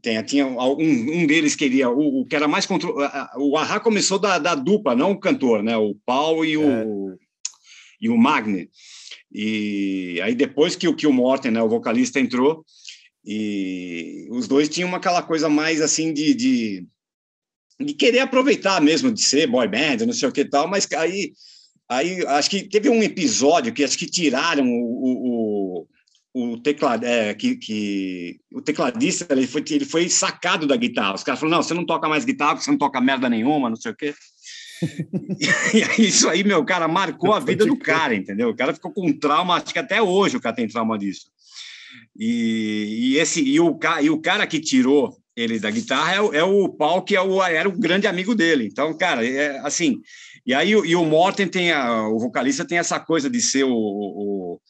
tem, 0.00 0.22
tinha 0.22 0.46
um, 0.46 0.80
um 0.80 1.26
deles 1.26 1.54
queria 1.54 1.90
o, 1.90 2.20
o 2.20 2.26
que 2.26 2.34
era 2.34 2.48
mais 2.48 2.64
contro... 2.64 2.96
o 3.36 3.56
Ahá 3.58 3.78
começou 3.78 4.18
da, 4.18 4.38
da, 4.38 4.54
dupla, 4.54 4.94
não 4.94 5.12
o 5.12 5.20
cantor, 5.20 5.62
né? 5.62 5.76
O 5.76 5.94
Paul 6.06 6.44
e 6.44 6.56
o 6.56 6.70
é. 6.70 7.16
e 8.00 8.08
o 8.08 8.16
Magni. 8.16 8.68
E 9.30 10.20
aí 10.22 10.34
depois 10.34 10.74
que 10.76 10.88
o 10.88 10.96
que 10.96 11.06
o 11.06 11.12
Morten, 11.12 11.50
né, 11.50 11.62
o 11.62 11.68
vocalista 11.68 12.20
entrou, 12.20 12.64
e 13.24 14.28
os 14.30 14.48
dois 14.48 14.68
tinham 14.68 14.94
aquela 14.94 15.22
coisa 15.22 15.48
mais 15.48 15.80
assim 15.80 16.12
de, 16.12 16.34
de, 16.34 16.86
de 17.80 17.94
querer 17.94 18.20
aproveitar 18.20 18.80
mesmo 18.80 19.12
de 19.12 19.22
ser 19.22 19.46
boy 19.46 19.68
band, 19.68 20.04
não 20.06 20.12
sei 20.12 20.28
o 20.28 20.32
que 20.32 20.44
tal, 20.44 20.68
mas 20.68 20.90
aí 20.92 21.32
aí 21.96 22.26
acho 22.26 22.50
que 22.50 22.62
teve 22.62 22.88
um 22.88 23.02
episódio 23.02 23.72
que 23.72 23.84
acho 23.84 23.98
que 23.98 24.06
tiraram 24.06 24.66
o, 24.68 25.86
o, 26.34 26.52
o 26.52 26.58
teclado, 26.58 27.04
é, 27.04 27.34
que, 27.34 27.56
que 27.56 28.40
o 28.52 28.60
tecladista 28.60 29.26
ele 29.30 29.46
foi, 29.46 29.64
ele 29.70 29.84
foi 29.84 30.08
sacado 30.08 30.66
da 30.66 30.76
guitarra. 30.76 31.14
Os 31.14 31.22
caras 31.22 31.40
falaram: 31.40 31.58
não, 31.58 31.62
você 31.62 31.74
não 31.74 31.84
toca 31.84 32.08
mais 32.08 32.24
guitarra, 32.24 32.56
você 32.56 32.70
não 32.70 32.78
toca 32.78 33.00
merda 33.00 33.28
nenhuma, 33.28 33.68
não 33.68 33.76
sei 33.76 33.92
o 33.92 33.96
quê. 33.96 34.14
e 35.98 36.02
isso 36.02 36.28
aí, 36.28 36.42
meu, 36.42 36.64
cara, 36.64 36.88
marcou 36.88 37.32
a 37.32 37.40
vida 37.40 37.64
do 37.64 37.76
cara, 37.76 38.14
entendeu? 38.14 38.48
O 38.50 38.56
cara 38.56 38.74
ficou 38.74 38.92
com 38.92 39.06
um 39.06 39.16
trauma, 39.16 39.56
acho 39.56 39.72
que 39.72 39.78
até 39.78 40.02
hoje 40.02 40.36
o 40.36 40.40
cara 40.40 40.56
tem 40.56 40.66
trauma 40.66 40.98
disso. 40.98 41.26
E, 42.18 43.12
e 43.14 43.16
esse 43.18 43.42
e 43.42 43.60
o, 43.60 43.78
e 44.00 44.10
o 44.10 44.20
cara 44.20 44.46
que 44.46 44.60
tirou 44.60 45.21
ele 45.36 45.58
da 45.58 45.70
guitarra 45.70 46.14
é 46.14 46.20
o, 46.20 46.34
é 46.34 46.44
o 46.44 46.68
Paul, 46.68 47.02
que 47.02 47.16
é 47.16 47.20
o, 47.20 47.42
era 47.42 47.68
o 47.68 47.78
grande 47.78 48.06
amigo 48.06 48.34
dele. 48.34 48.68
Então, 48.70 48.96
cara, 48.96 49.26
é 49.26 49.58
assim. 49.60 50.00
E 50.44 50.52
aí 50.52 50.70
e 50.70 50.96
o 50.96 51.04
Morten 51.04 51.48
tem 51.48 51.72
a, 51.72 52.08
o 52.08 52.18
vocalista 52.18 52.64
tem 52.64 52.78
essa 52.78 52.98
coisa 53.00 53.30
de 53.30 53.40
ser 53.40 53.64
o, 53.64 53.72
o 53.72 54.60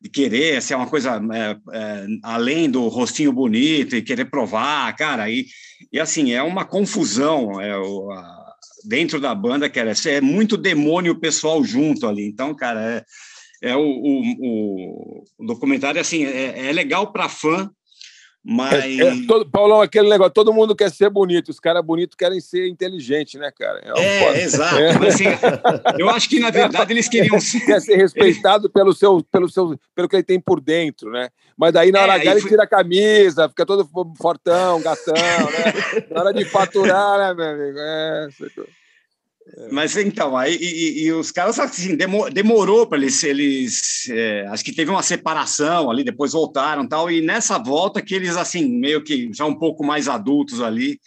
de 0.00 0.10
querer 0.10 0.62
ser 0.62 0.74
uma 0.74 0.86
coisa 0.86 1.20
é, 1.32 1.56
é, 1.76 2.06
além 2.22 2.70
do 2.70 2.86
rostinho 2.88 3.32
bonito 3.32 3.96
e 3.96 4.02
querer 4.02 4.26
provar, 4.26 4.94
cara. 4.94 5.28
E, 5.30 5.46
e 5.92 5.98
assim 5.98 6.32
é 6.32 6.42
uma 6.42 6.64
confusão. 6.64 7.60
É 7.60 7.76
o, 7.76 8.10
a, 8.12 8.46
dentro 8.86 9.20
da 9.20 9.34
banda, 9.34 9.68
que 9.68 9.80
é 9.80 10.20
muito 10.20 10.56
demônio 10.56 11.18
pessoal 11.18 11.62
junto 11.64 12.06
ali. 12.06 12.26
Então, 12.26 12.54
cara, 12.54 13.04
é, 13.62 13.70
é 13.70 13.76
o, 13.76 13.82
o, 13.82 15.24
o 15.38 15.46
documentário, 15.46 16.00
assim, 16.00 16.24
é, 16.24 16.68
é 16.68 16.72
legal 16.72 17.12
para 17.12 17.28
fã, 17.28 17.68
mas... 18.48 18.72
É, 18.72 19.00
é, 19.00 19.26
todo, 19.26 19.44
Paulão, 19.50 19.80
aquele 19.80 20.08
negócio, 20.08 20.32
todo 20.32 20.52
mundo 20.52 20.76
quer 20.76 20.88
ser 20.88 21.10
bonito, 21.10 21.48
os 21.48 21.58
caras 21.58 21.84
bonitos 21.84 22.14
querem 22.14 22.40
ser 22.40 22.68
inteligentes, 22.68 23.40
né, 23.40 23.50
cara? 23.50 23.80
É, 23.84 24.24
é 24.24 24.42
exato. 24.42 24.76
É. 24.76 24.96
Mas, 24.96 25.14
assim, 25.14 25.24
eu 25.98 26.08
acho 26.08 26.28
que, 26.28 26.38
na 26.38 26.50
verdade, 26.50 26.92
eles 26.92 27.08
queriam 27.08 27.40
ser... 27.40 27.56
Quer 27.66 27.80
ser 27.80 27.96
respeitado 27.96 28.70
pelo, 28.70 28.92
seu, 28.92 29.20
pelo, 29.24 29.48
seu, 29.48 29.76
pelo 29.92 30.08
que 30.08 30.14
ele 30.14 30.22
tem 30.22 30.38
por 30.38 30.60
dentro, 30.60 31.10
né? 31.10 31.30
Mas 31.58 31.72
daí, 31.72 31.90
na 31.90 32.02
hora 32.02 32.12
é, 32.12 32.20
H, 32.20 32.30
ele 32.30 32.40
foi... 32.42 32.50
tira 32.50 32.62
a 32.62 32.68
camisa, 32.68 33.48
fica 33.48 33.66
todo 33.66 33.88
fortão, 34.16 34.80
gatão, 34.80 35.14
né? 35.14 36.04
Na 36.08 36.20
hora 36.20 36.32
de 36.32 36.44
faturar, 36.44 37.18
né, 37.18 37.34
meu 37.34 37.46
amigo? 37.46 37.78
É, 37.80 38.28
mas 39.70 39.96
então, 39.96 40.36
aí 40.36 40.56
e, 40.56 41.04
e, 41.04 41.12
os 41.12 41.30
caras 41.30 41.58
assim, 41.58 41.96
demorou 42.32 42.86
para 42.86 42.98
eles, 42.98 43.22
eles 43.22 44.08
é, 44.10 44.46
acho 44.48 44.64
que 44.64 44.74
teve 44.74 44.90
uma 44.90 45.02
separação 45.02 45.90
ali, 45.90 46.02
depois 46.02 46.32
voltaram 46.32 46.86
tal, 46.86 47.10
e 47.10 47.20
nessa 47.20 47.56
volta 47.58 48.02
que 48.02 48.14
eles 48.14 48.36
assim, 48.36 48.66
meio 48.66 49.04
que 49.04 49.30
já 49.32 49.44
um 49.44 49.54
pouco 49.54 49.84
mais 49.84 50.08
adultos 50.08 50.60
ali, 50.60 50.98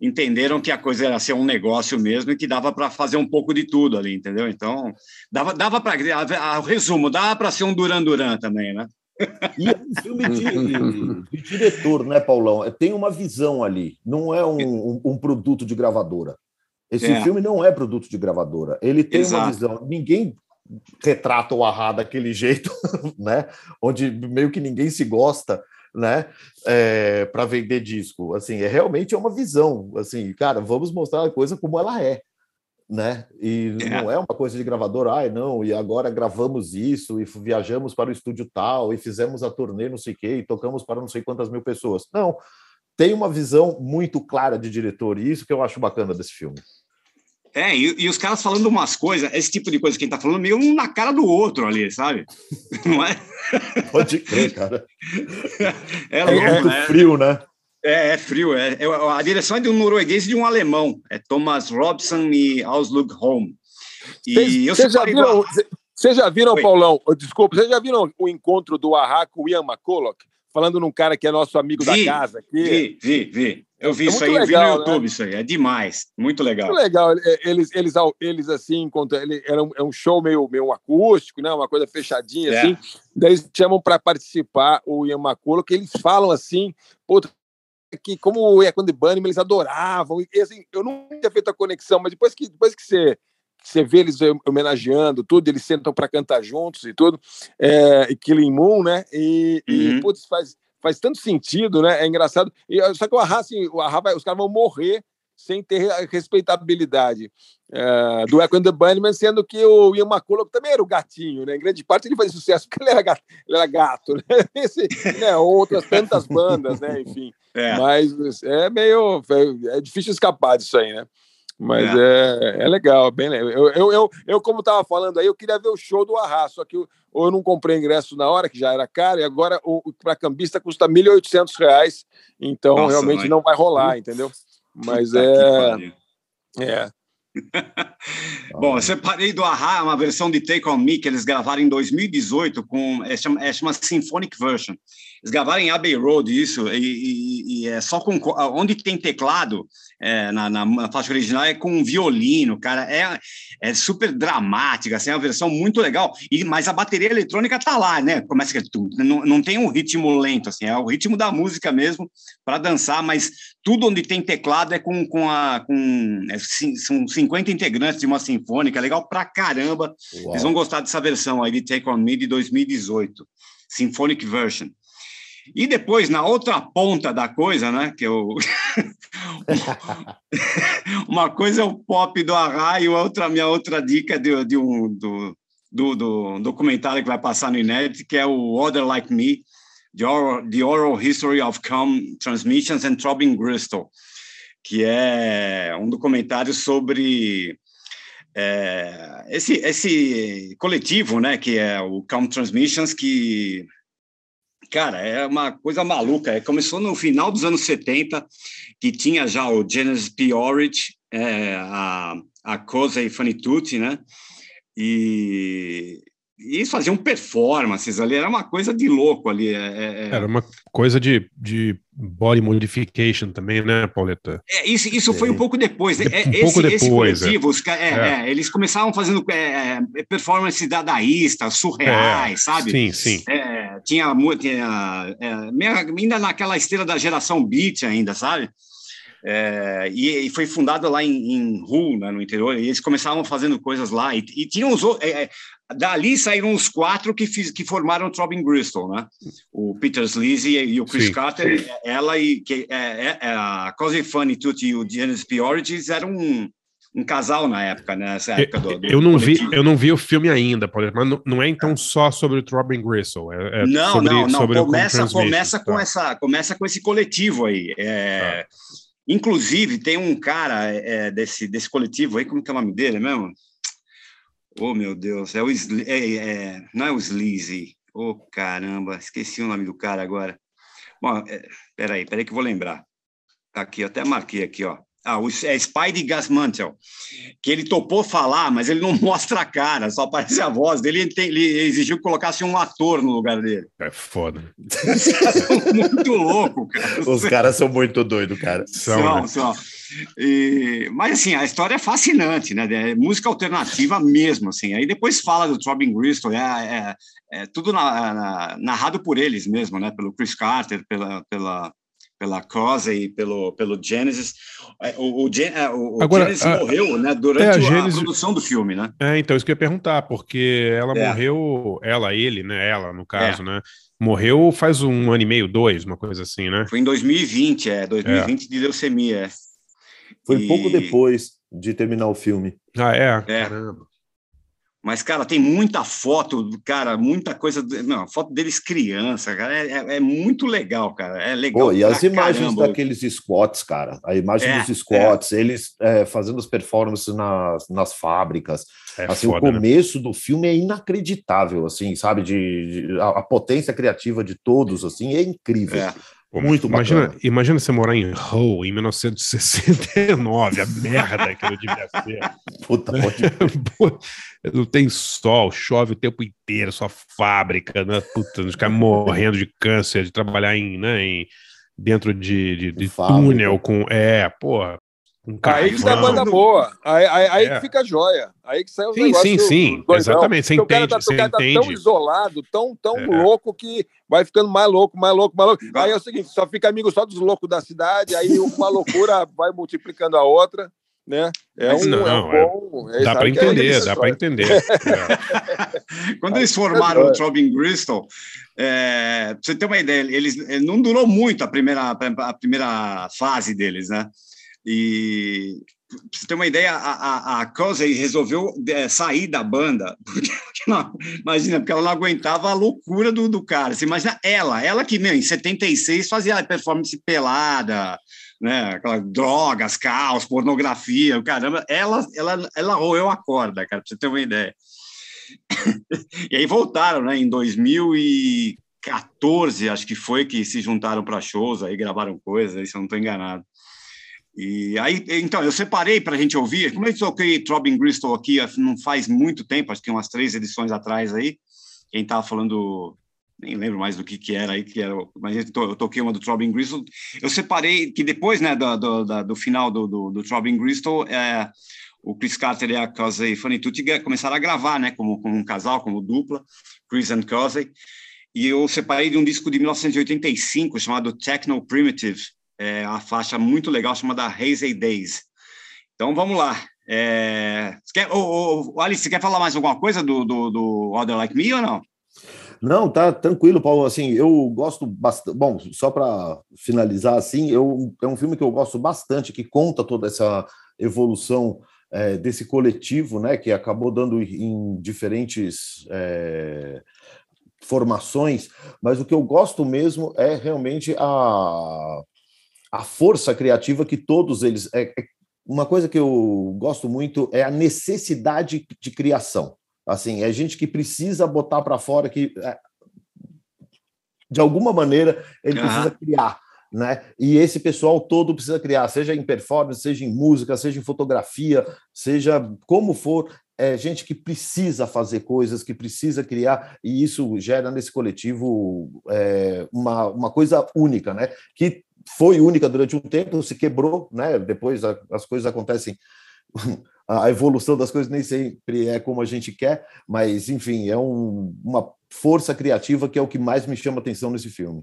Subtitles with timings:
[0.00, 3.28] entenderam que a coisa era ser um negócio mesmo e que dava para fazer um
[3.28, 4.48] pouco de tudo ali, entendeu?
[4.48, 4.92] Então,
[5.30, 5.96] dava, dava para.
[6.58, 8.86] O resumo, dava para ser um Duran Duran também, né?
[9.56, 12.68] E é um filme de, de, diretor, né, Paulão?
[12.72, 16.34] Tem uma visão ali, não é um, um, um produto de gravadora.
[16.94, 17.22] Esse é.
[17.22, 18.78] filme não é produto de gravadora.
[18.80, 19.42] Ele tem Exato.
[19.42, 19.86] uma visão.
[19.86, 20.36] Ninguém
[21.02, 22.70] retrata o Arra daquele jeito,
[23.18, 23.46] né?
[23.80, 25.62] Onde meio que ninguém se gosta,
[25.94, 26.26] né?
[26.66, 28.34] É, para vender disco.
[28.34, 29.92] Assim, é realmente é uma visão.
[29.96, 32.22] Assim, cara, vamos mostrar a coisa como ela é.
[32.88, 33.26] Né?
[33.40, 34.02] E é.
[34.02, 38.10] não é uma coisa de gravador, ai, não, e agora gravamos isso, e viajamos para
[38.10, 41.08] o estúdio tal, e fizemos a turnê, não sei o quê, e tocamos para não
[41.08, 42.04] sei quantas mil pessoas.
[42.12, 42.36] Não,
[42.94, 46.60] tem uma visão muito clara de diretor, e isso que eu acho bacana desse filme.
[47.54, 50.16] É, e, e, os caras falando umas coisas, esse tipo de coisa que a gente
[50.16, 52.26] tá falando, meio um na cara do outro ali, sabe?
[52.84, 53.14] Não é?
[53.92, 54.84] Pode crer, cara.
[56.10, 56.86] É, é, louco, é muito né?
[56.86, 57.38] frio, né?
[57.84, 58.54] É, é frio.
[58.54, 61.00] É, é, a direção é de um norueguês e de um alemão.
[61.08, 63.54] É Thomas Robson e Auslook Home.
[64.26, 65.44] E Vocês já viram,
[65.94, 67.00] Vocês já viram, Paulão?
[67.16, 70.18] Desculpa, vocês já viram o encontro do Arra com o Ian McCulloch?
[70.54, 72.62] Falando num cara que é nosso amigo vi, da casa aqui.
[72.62, 73.66] Vi, vi, vi.
[73.76, 74.70] Eu vi é isso aí, legal, eu vi no né?
[74.70, 75.06] YouTube né?
[75.06, 76.68] isso aí, é demais, muito legal.
[76.68, 77.12] Muito legal,
[77.44, 78.88] eles, eles, eles assim,
[79.20, 81.52] ele, era um, é um show meio, meio acústico, né?
[81.52, 82.58] uma coisa fechadinha, é.
[82.60, 82.78] assim,
[83.14, 86.72] daí eles chamam para participar o McCulloch, que eles falam assim,
[87.06, 87.28] puta,
[88.02, 91.54] que como o Equan de Bunnyman, eles adoravam, e assim, eu não tinha feito a
[91.54, 93.18] conexão, mas depois que, depois que você
[93.64, 97.18] você vê eles homenageando tudo, eles sentam para cantar juntos e tudo,
[97.58, 99.04] é, e Killing Moon, né?
[99.12, 99.74] E, uhum.
[99.74, 102.02] e putz, faz, faz tanto sentido, né?
[102.02, 102.52] É engraçado.
[102.68, 105.02] E, só que o Arra, assim, o Arra vai, os caras vão morrer
[105.36, 107.30] sem ter respeitabilidade
[107.72, 111.44] uh, do Echo and the Bunnymen, sendo que o Ian McCulloch também era o gatinho,
[111.44, 111.56] né?
[111.56, 114.22] Em grande parte ele fazia sucesso porque ele era gato, ele era gato né?
[114.54, 114.86] Esse,
[115.18, 115.36] né?
[115.36, 117.00] Outras tantas bandas, né?
[117.00, 117.32] Enfim.
[117.52, 117.76] É.
[117.78, 119.22] Mas é meio.
[119.72, 121.06] É difícil escapar disso aí, né?
[121.58, 122.56] Mas é.
[122.58, 123.48] é, é, legal, bem legal.
[123.50, 126.48] Eu, eu, eu, eu como estava falando aí, eu queria ver o show do Arra,
[126.48, 129.60] só que eu, eu não comprei ingresso na hora, que já era caro, e agora
[129.62, 132.04] o para cambista custa R$ 1.800,
[132.40, 133.28] então Nossa, realmente mãe.
[133.28, 134.30] não vai rolar, entendeu?
[134.74, 135.92] Mas é.
[136.58, 136.90] É.
[138.52, 141.68] Bom, eu separei do Ahá uma versão de Take On Me que eles gravaram em
[141.68, 144.74] 2018 com é chama, é chama Symphonic Version.
[145.24, 148.20] Eles gravaram em Abbey Road isso e, e, e é só com
[148.52, 149.66] onde tem teclado
[150.04, 153.18] é, na, na, faixa original é com um violino, cara, é,
[153.62, 157.78] é super dramática, assim, é uma versão muito legal, e, mas a bateria eletrônica tá
[157.78, 161.32] lá, né, começa que não, não tem um ritmo lento, assim, é o ritmo da
[161.32, 162.10] música mesmo,
[162.44, 163.30] para dançar, mas
[163.62, 166.36] tudo onde tem teclado é com, com a, com, é,
[166.76, 170.34] são 50 integrantes de uma sinfônica, é legal pra caramba, Uau.
[170.34, 173.26] eles vão gostar dessa versão aí de Take On Me de 2018,
[173.70, 174.68] Symphonic Version.
[175.54, 177.92] E depois, na outra ponta da coisa, né?
[177.96, 178.28] Que eu...
[181.08, 184.56] Uma coisa é o pop do Arra e outra, minha outra dica é de, de
[184.56, 185.36] um, do,
[185.70, 189.42] do, do documentário que vai passar no Inédito, que é o Other Like Me,
[189.96, 193.90] The Oral, The Oral History of Com Transmissions and Throbbing Bristol,
[194.62, 197.58] que é um documentário sobre
[198.34, 203.66] é, esse, esse coletivo, né, que é o Com Transmissions, que
[204.74, 206.32] Cara, é uma coisa maluca.
[206.32, 208.26] É, começou no final dos anos 70,
[208.80, 210.34] que tinha já o Genesis P.
[210.34, 214.00] Orridge, é, a, a Cosa e Funny Tutti, né?
[214.76, 216.02] E,
[216.38, 219.48] e eles faziam performances ali, era uma coisa de louco ali.
[219.48, 224.42] É, é, Era uma coisa de, de body modification também, né, Pauleta?
[224.50, 225.98] É, isso, isso foi um pouco depois.
[225.98, 226.06] né?
[226.10, 228.24] É, um esse, pouco depois, coletivo, os é, É.
[228.26, 232.70] é, eles começavam fazendo é, é, performances dadaístas, surreais, É, sabe?
[232.70, 233.22] Sim, sim.
[233.28, 235.32] É, tinha, tinha é,
[235.96, 238.50] ainda naquela esteira da geração beat ainda, sabe?
[239.26, 243.24] É, e, e foi fundado lá em, em Hull, né, no interior, e eles começavam
[243.24, 245.30] fazendo coisas lá, e, e tinham os é, é,
[245.74, 249.06] dali saíram os quatro que, fiz, que formaram o Throbbing Bristol, né?
[249.50, 253.74] O Peter Sleazy e o Chris Sim, Carter, ela e que, é, é, é, a
[253.76, 255.40] Cosy Funny Tutti e o Genesis P.
[255.40, 256.50] Origins eram um,
[256.94, 258.04] um casal na época, né?
[258.04, 261.22] Nessa época do, do Eu não, vi, eu não vi o filme ainda, mas não,
[261.24, 263.32] não é então só sobre o Throbbing Gristle.
[263.32, 264.40] É, é não, sobre, não, não.
[264.40, 265.82] sobre Começa, começa com tá.
[265.82, 267.74] essa, começa com esse coletivo aí.
[267.78, 268.46] É,
[269.06, 272.98] Inclusive tem um cara é, desse desse coletivo aí, como que é o nome dele
[272.98, 273.32] mesmo?
[274.58, 277.76] Oh meu Deus, é o é, é, não é o Sleazy.
[277.92, 280.40] Oh caramba, esqueci o nome do cara agora.
[281.02, 281.46] Bom, é,
[281.76, 282.84] peraí, peraí que eu vou lembrar.
[283.52, 284.78] Tá aqui, até marquei aqui, ó.
[285.04, 286.76] Ah, o é Spidey Gasmantel,
[287.42, 291.00] que ele topou falar, mas ele não mostra a cara, só aparece a voz dele.
[291.02, 293.66] Ele, tem- ele exigiu que colocasse um ator no lugar dele.
[293.80, 294.42] É foda.
[294.58, 297.00] Os caras são muito loucos, cara.
[297.10, 298.64] Os caras são muito doidos, cara.
[298.66, 299.26] São, né?
[299.26, 299.52] são.
[300.18, 302.66] E- mas assim, a história é fascinante, né?
[302.70, 304.72] É música alternativa mesmo, assim.
[304.74, 306.38] Aí depois fala do Throbbing Gristle, é,
[307.30, 309.90] é- é tudo na- na- narrado por eles mesmo, né?
[309.94, 311.72] Pelo Chris Carter, pela pela
[312.18, 314.34] pela Cosa e pelo pelo Genesis.
[314.82, 317.14] É, O, o, Gen- é, o- o Agora, Genesis a- morreu, né?
[317.14, 318.92] Durante é, a a, Genesis- produção do filme, né?
[319.00, 321.08] É, então, isso que eu ia perguntar, porque ela É.
[321.08, 322.68] morreu, ela, ele, né?
[322.68, 323.60] Ela, no caso, né?
[324.00, 326.66] Morreu faz um ano e meio, dois, uma coisa assim, né?
[326.68, 329.16] Foi em 2020, é, 2020 de leucemia.
[329.26, 329.30] é.
[330.26, 332.56] Foi E- pouco depois de terminar o filme.
[332.76, 333.24] Ah, é?
[333.28, 333.42] É.
[333.44, 333.86] Caramba.
[334.84, 337.64] Mas, cara, tem muita foto, cara, muita coisa.
[337.82, 339.56] Não, foto deles criança, cara.
[339.56, 341.22] É, é- é muito legal, cara.
[341.22, 341.68] É legal.
[341.68, 342.66] Pô, e as imagens caramba.
[342.68, 343.98] daqueles squats, cara.
[344.04, 348.66] A imagem É, dos squats, eles é, fazendo as performances nas, nas fábricas.
[348.98, 349.58] É assim, foda, o né?
[349.58, 352.22] começo do filme é inacreditável, assim, sabe?
[352.22, 355.80] De, de- a, a potência criativa de todos, assim, é incrível.
[355.80, 355.94] É.
[356.30, 357.20] Pô, Muito imagina, bacana.
[357.22, 362.20] imagina você morar em Hull em 1969, a merda que eu devia ser.
[362.66, 362.92] Puta,
[363.78, 363.98] pode...
[364.52, 368.00] Não tem sol, chove o tempo inteiro, só fábrica, né?
[368.14, 371.26] Puta, os caras morrendo de câncer, de trabalhar em, né, em
[371.78, 373.86] dentro de, de, de túnel com.
[373.90, 374.78] É, porra.
[375.24, 376.14] Com Aí que dá carvão.
[376.14, 376.70] banda boa.
[376.84, 377.54] Aí, aí, aí É.
[377.54, 378.30] que fica joia.
[378.44, 379.76] Aí que sai os Sim, negócios sim, sim.
[379.76, 379.96] doidão.
[379.96, 380.46] Exatamente.
[380.46, 381.72] Você o entende, tá, você o cara tá tão entende.
[381.72, 383.06] isolado, tão, tão É.
[383.06, 385.64] louco que vai ficando mais louco, mais louco, mais louco.
[385.74, 389.26] Aí é o seguinte, só fica amigo só dos loucos da cidade, aí uma loucura
[389.34, 390.70] vai multiplicando a outra,
[391.06, 391.30] né?
[391.58, 392.90] É Mas um, não, é um é- bom...
[392.90, 394.50] é, Dá para é entender, isso, dá para entender.
[394.50, 396.14] É.
[396.20, 398.06] Quando eles formaram o Throbbing Bristol,
[398.58, 403.08] é, pra você ter uma ideia, eles eh, não durou muito a primeira, a primeira
[403.18, 404.08] fase deles, né?
[404.64, 405.56] E
[405.88, 410.30] pra você ter uma ideia, a, a, a Cosey resolveu eh, sair da banda, porque,
[410.66, 413.74] não, imagina, porque ela não aguentava a loucura do, do cara.
[413.74, 417.98] Você imagina ela, ela que, meu, em 76 fazia performance pelada,
[418.44, 418.74] né?
[418.74, 424.06] Aquela drogas, caos, pornografia, caramba, ela, ela, ela roeu a corda, cara, pra você ter
[424.06, 424.54] uma ideia.
[426.30, 427.16] E aí voltaram, né?
[427.16, 432.76] Em 2014, acho que foi que se juntaram para shows, aí gravaram coisas, aí se
[432.76, 433.42] eu não estou enganado.
[434.36, 436.74] E aí, então, eu separei para a gente ouvir.
[436.74, 440.70] Como eu toquei Throbbing Bristol aqui não faz muito tempo, acho que umas três edições
[440.70, 441.38] atrás aí.
[441.90, 442.98] Quem estava falando,
[443.44, 446.02] nem lembro mais do que, que era aí, que era, mas eu to- eu toquei
[446.02, 446.84] uma do Throbbing Bristol.
[447.22, 451.50] Eu separei que depois, né, do, do, do final do, do, do Throbbing Bristol, é,
[452.02, 455.44] o Chris Carter e a Cosey Funny Tutti começaram a gravar, né, como, como um
[455.44, 456.44] casal, como dupla,
[456.88, 457.70] Chris and Cosey.
[458.34, 462.20] E eu separei de um disco de 1985 chamado Techno Primitive,
[462.58, 465.22] é, a faixa muito legal chamada Hazy Days.
[465.94, 466.60] Então vamos lá.
[466.88, 471.34] É, quer, ô, Alice, você quer falar mais alguma coisa do, do, do Other Like
[471.34, 471.82] Me ou não?
[472.64, 473.84] Não, tá tranquilo, Paulo.
[473.84, 475.36] Assim, eu gosto bastante.
[475.36, 479.84] Bom, só para finalizar, assim, eu, é um filme que eu gosto bastante, que conta
[479.84, 480.46] toda essa
[480.78, 481.60] evolução
[481.92, 486.80] é, desse coletivo, né, que acabou dando em diferentes é,
[487.60, 488.48] formações.
[488.80, 492.02] Mas o que eu gosto mesmo é realmente a,
[492.72, 494.72] a força criativa que todos eles.
[494.72, 495.04] É, é,
[495.46, 499.54] uma coisa que eu gosto muito é a necessidade de criação.
[499.86, 502.58] Assim, é gente que precisa botar para fora que é,
[504.30, 505.66] de alguma maneira ele Aham.
[505.66, 506.40] precisa criar,
[506.72, 507.02] né?
[507.18, 511.64] E esse pessoal todo precisa criar, seja em performance, seja em música, seja em fotografia,
[511.92, 517.70] seja como for, é gente que precisa fazer coisas, que precisa criar, e isso gera
[517.70, 521.28] nesse coletivo é, uma, uma coisa única, né?
[521.54, 521.84] Que
[522.16, 524.38] foi única durante um tempo, se quebrou, né?
[524.38, 525.96] Depois a- as coisas acontecem
[527.08, 531.54] a evolução das coisas nem sempre é como a gente quer, mas enfim, é um-
[531.64, 534.82] uma força criativa que é o que mais me chama atenção nesse filme.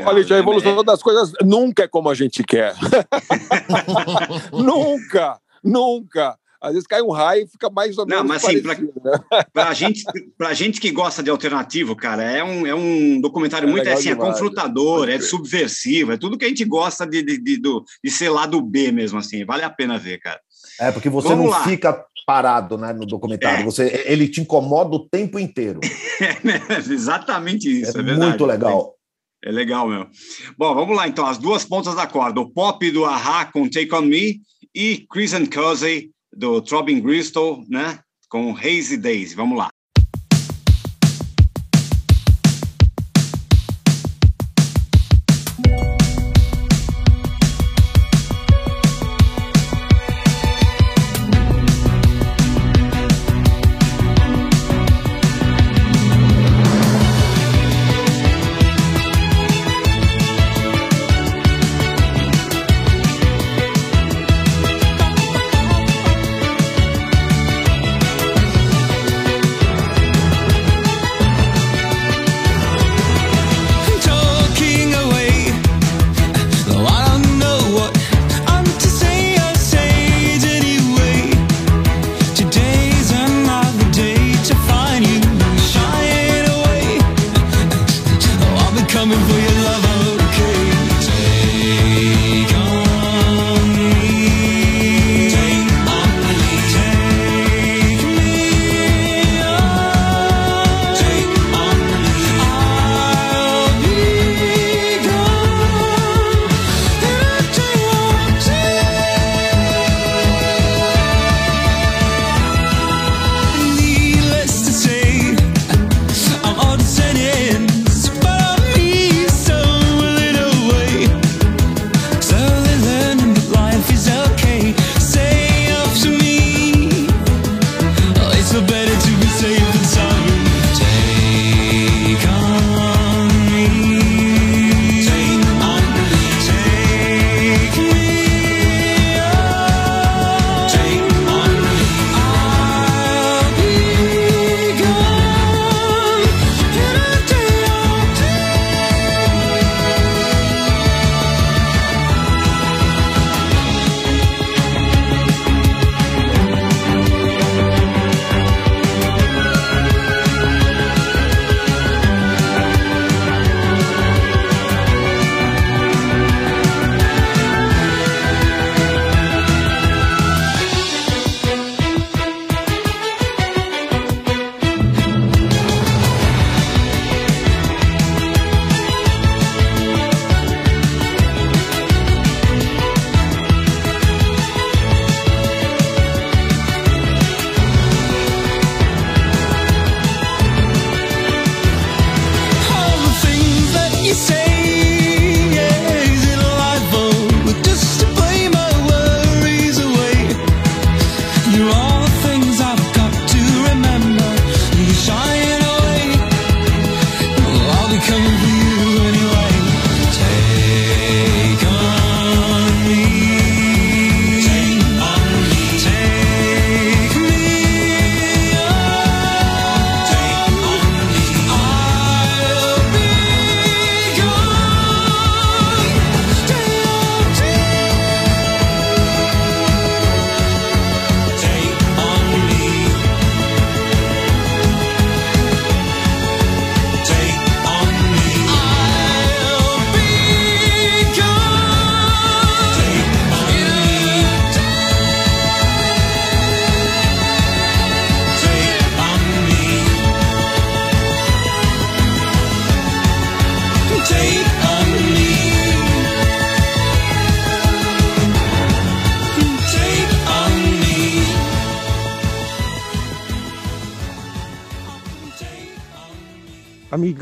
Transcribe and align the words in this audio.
Olha, 0.00 0.20
gente, 0.22 0.34
a 0.34 0.38
evolução 0.38 0.84
das 0.84 1.02
coisas 1.02 1.32
nunca 1.42 1.84
é 1.84 1.88
como 1.88 2.10
a 2.10 2.14
gente 2.14 2.44
quer. 2.44 2.74
nunca, 4.52 5.40
nunca. 5.62 6.38
Às 6.60 6.72
vezes 6.72 6.88
cai 6.88 7.00
um 7.00 7.10
raio 7.12 7.44
e 7.44 7.46
fica 7.46 7.70
mais 7.70 7.96
ou 7.98 8.04
menos 8.04 8.20
Não, 8.22 8.28
mas 8.28 8.44
assim, 8.44 8.60
pra, 8.60 8.74
parecido, 8.74 9.00
né? 9.04 9.74
gente, 9.74 10.04
pra 10.36 10.52
gente 10.54 10.80
que 10.80 10.90
gosta 10.90 11.22
de 11.22 11.30
alternativo, 11.30 11.94
cara, 11.94 12.24
é 12.24 12.42
um, 12.42 12.66
é 12.66 12.74
um 12.74 13.20
documentário 13.20 13.68
É 13.68 13.70
muito 13.70 13.88
assim, 13.88 14.08
é 14.08 14.14
demais, 14.14 14.32
confrontador, 14.32 14.98
pode 15.00 15.12
é 15.12 15.18
crer. 15.18 15.28
subversivo, 15.28 16.12
é 16.12 16.16
tudo 16.16 16.36
que 16.36 16.44
a 16.44 16.48
gente 16.48 16.64
gosta 16.64 17.06
de, 17.06 17.22
de, 17.22 17.38
de, 17.38 17.58
do- 17.58 17.84
de 18.02 18.10
ser 18.10 18.28
lado 18.30 18.60
B 18.60 18.90
mesmo, 18.90 19.18
assim. 19.20 19.44
Vale 19.44 19.62
a 19.62 19.70
pena 19.70 19.98
ver, 19.98 20.18
cara. 20.18 20.40
É 20.80 20.92
porque 20.92 21.08
você 21.08 21.28
Vamos 21.28 21.46
não 21.46 21.50
lá. 21.50 21.64
fica 21.64 22.04
parado 22.26 22.76
né, 22.76 22.92
no 22.92 23.06
documentário, 23.06 23.60
É. 23.60 23.64
você, 23.64 24.02
ele 24.06 24.28
te 24.28 24.40
incomoda 24.40 24.94
o 24.96 25.08
tempo 25.08 25.38
inteiro. 25.38 25.80
Exatamente 26.90 27.68
isso, 27.80 27.96
é, 27.96 28.00
é 28.00 28.04
verdade. 28.04 28.28
muito 28.28 28.44
legal. 28.46 28.94
É 29.44 29.50
legal 29.52 29.88
mesmo. 29.88 30.08
Bom, 30.56 30.74
vamos 30.74 30.96
lá 30.96 31.06
então, 31.06 31.24
as 31.26 31.38
duas 31.38 31.64
pontas 31.64 31.94
da 31.94 32.06
corda. 32.06 32.40
O 32.40 32.50
pop 32.50 32.90
do 32.90 33.04
Ahá 33.04 33.44
com 33.46 33.68
Take 33.68 33.94
On 33.94 34.02
Me 34.02 34.40
e 34.74 35.06
Chris 35.10 35.32
and 35.32 35.46
Cozy 35.46 36.10
do 36.32 36.60
Throbbing 36.60 37.00
Gristle, 37.00 37.64
né? 37.68 38.00
Com 38.28 38.54
Hazy 38.56 38.96
Days. 38.96 39.34
Vamos 39.34 39.56
lá. 39.56 39.68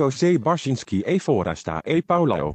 Amigo 0.07 0.11
se 0.11 0.39
Barsinski 0.39 1.03
e 1.05 1.19
Forasta 1.19 1.81
e 1.85 2.03
Paolo. 2.03 2.55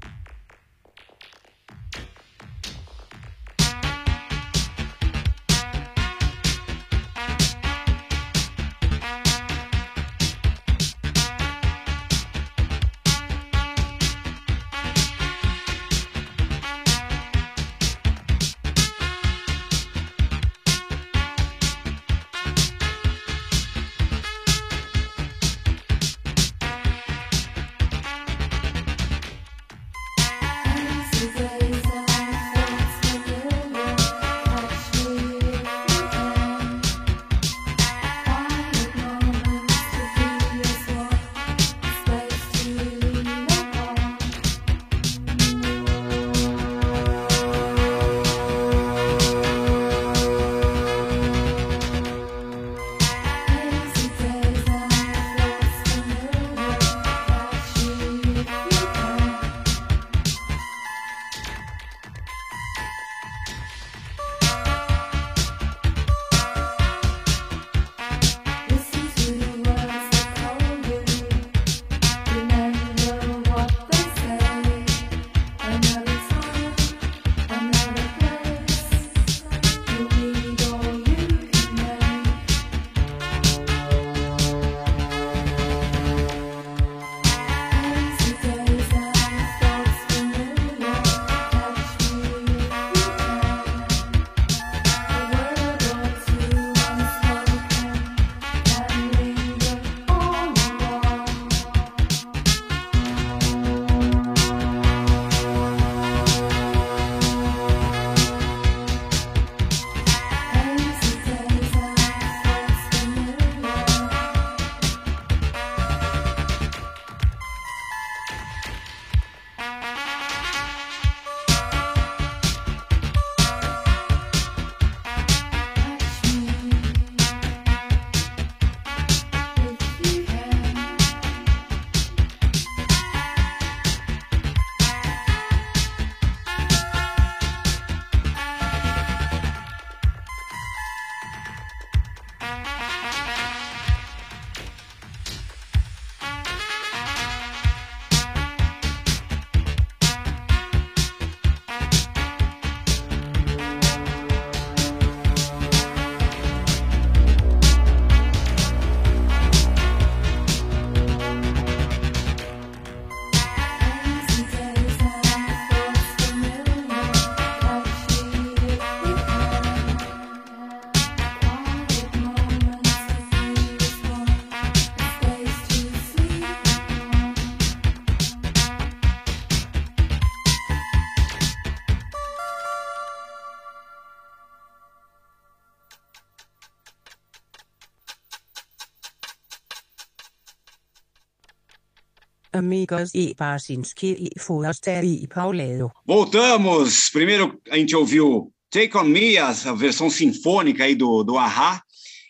Amigos 192.62 193.10
e 193.16 193.34
Barsinski 193.34 194.30
e 194.36 194.40
Forasta 194.40 195.04
e 195.04 195.28
Paulado. 195.28 195.92
Voltamos! 196.06 197.10
Primeiro 197.10 197.60
a 197.72 197.76
gente 197.76 197.96
ouviu 197.96 198.54
Take 198.70 198.96
On 198.96 199.04
Me, 199.04 199.36
a 199.40 199.52
versão 199.74 200.12
sinfônica 200.12 200.84
aí 200.84 200.94
do, 200.94 201.24
do 201.24 201.40
Ahá, 201.40 201.82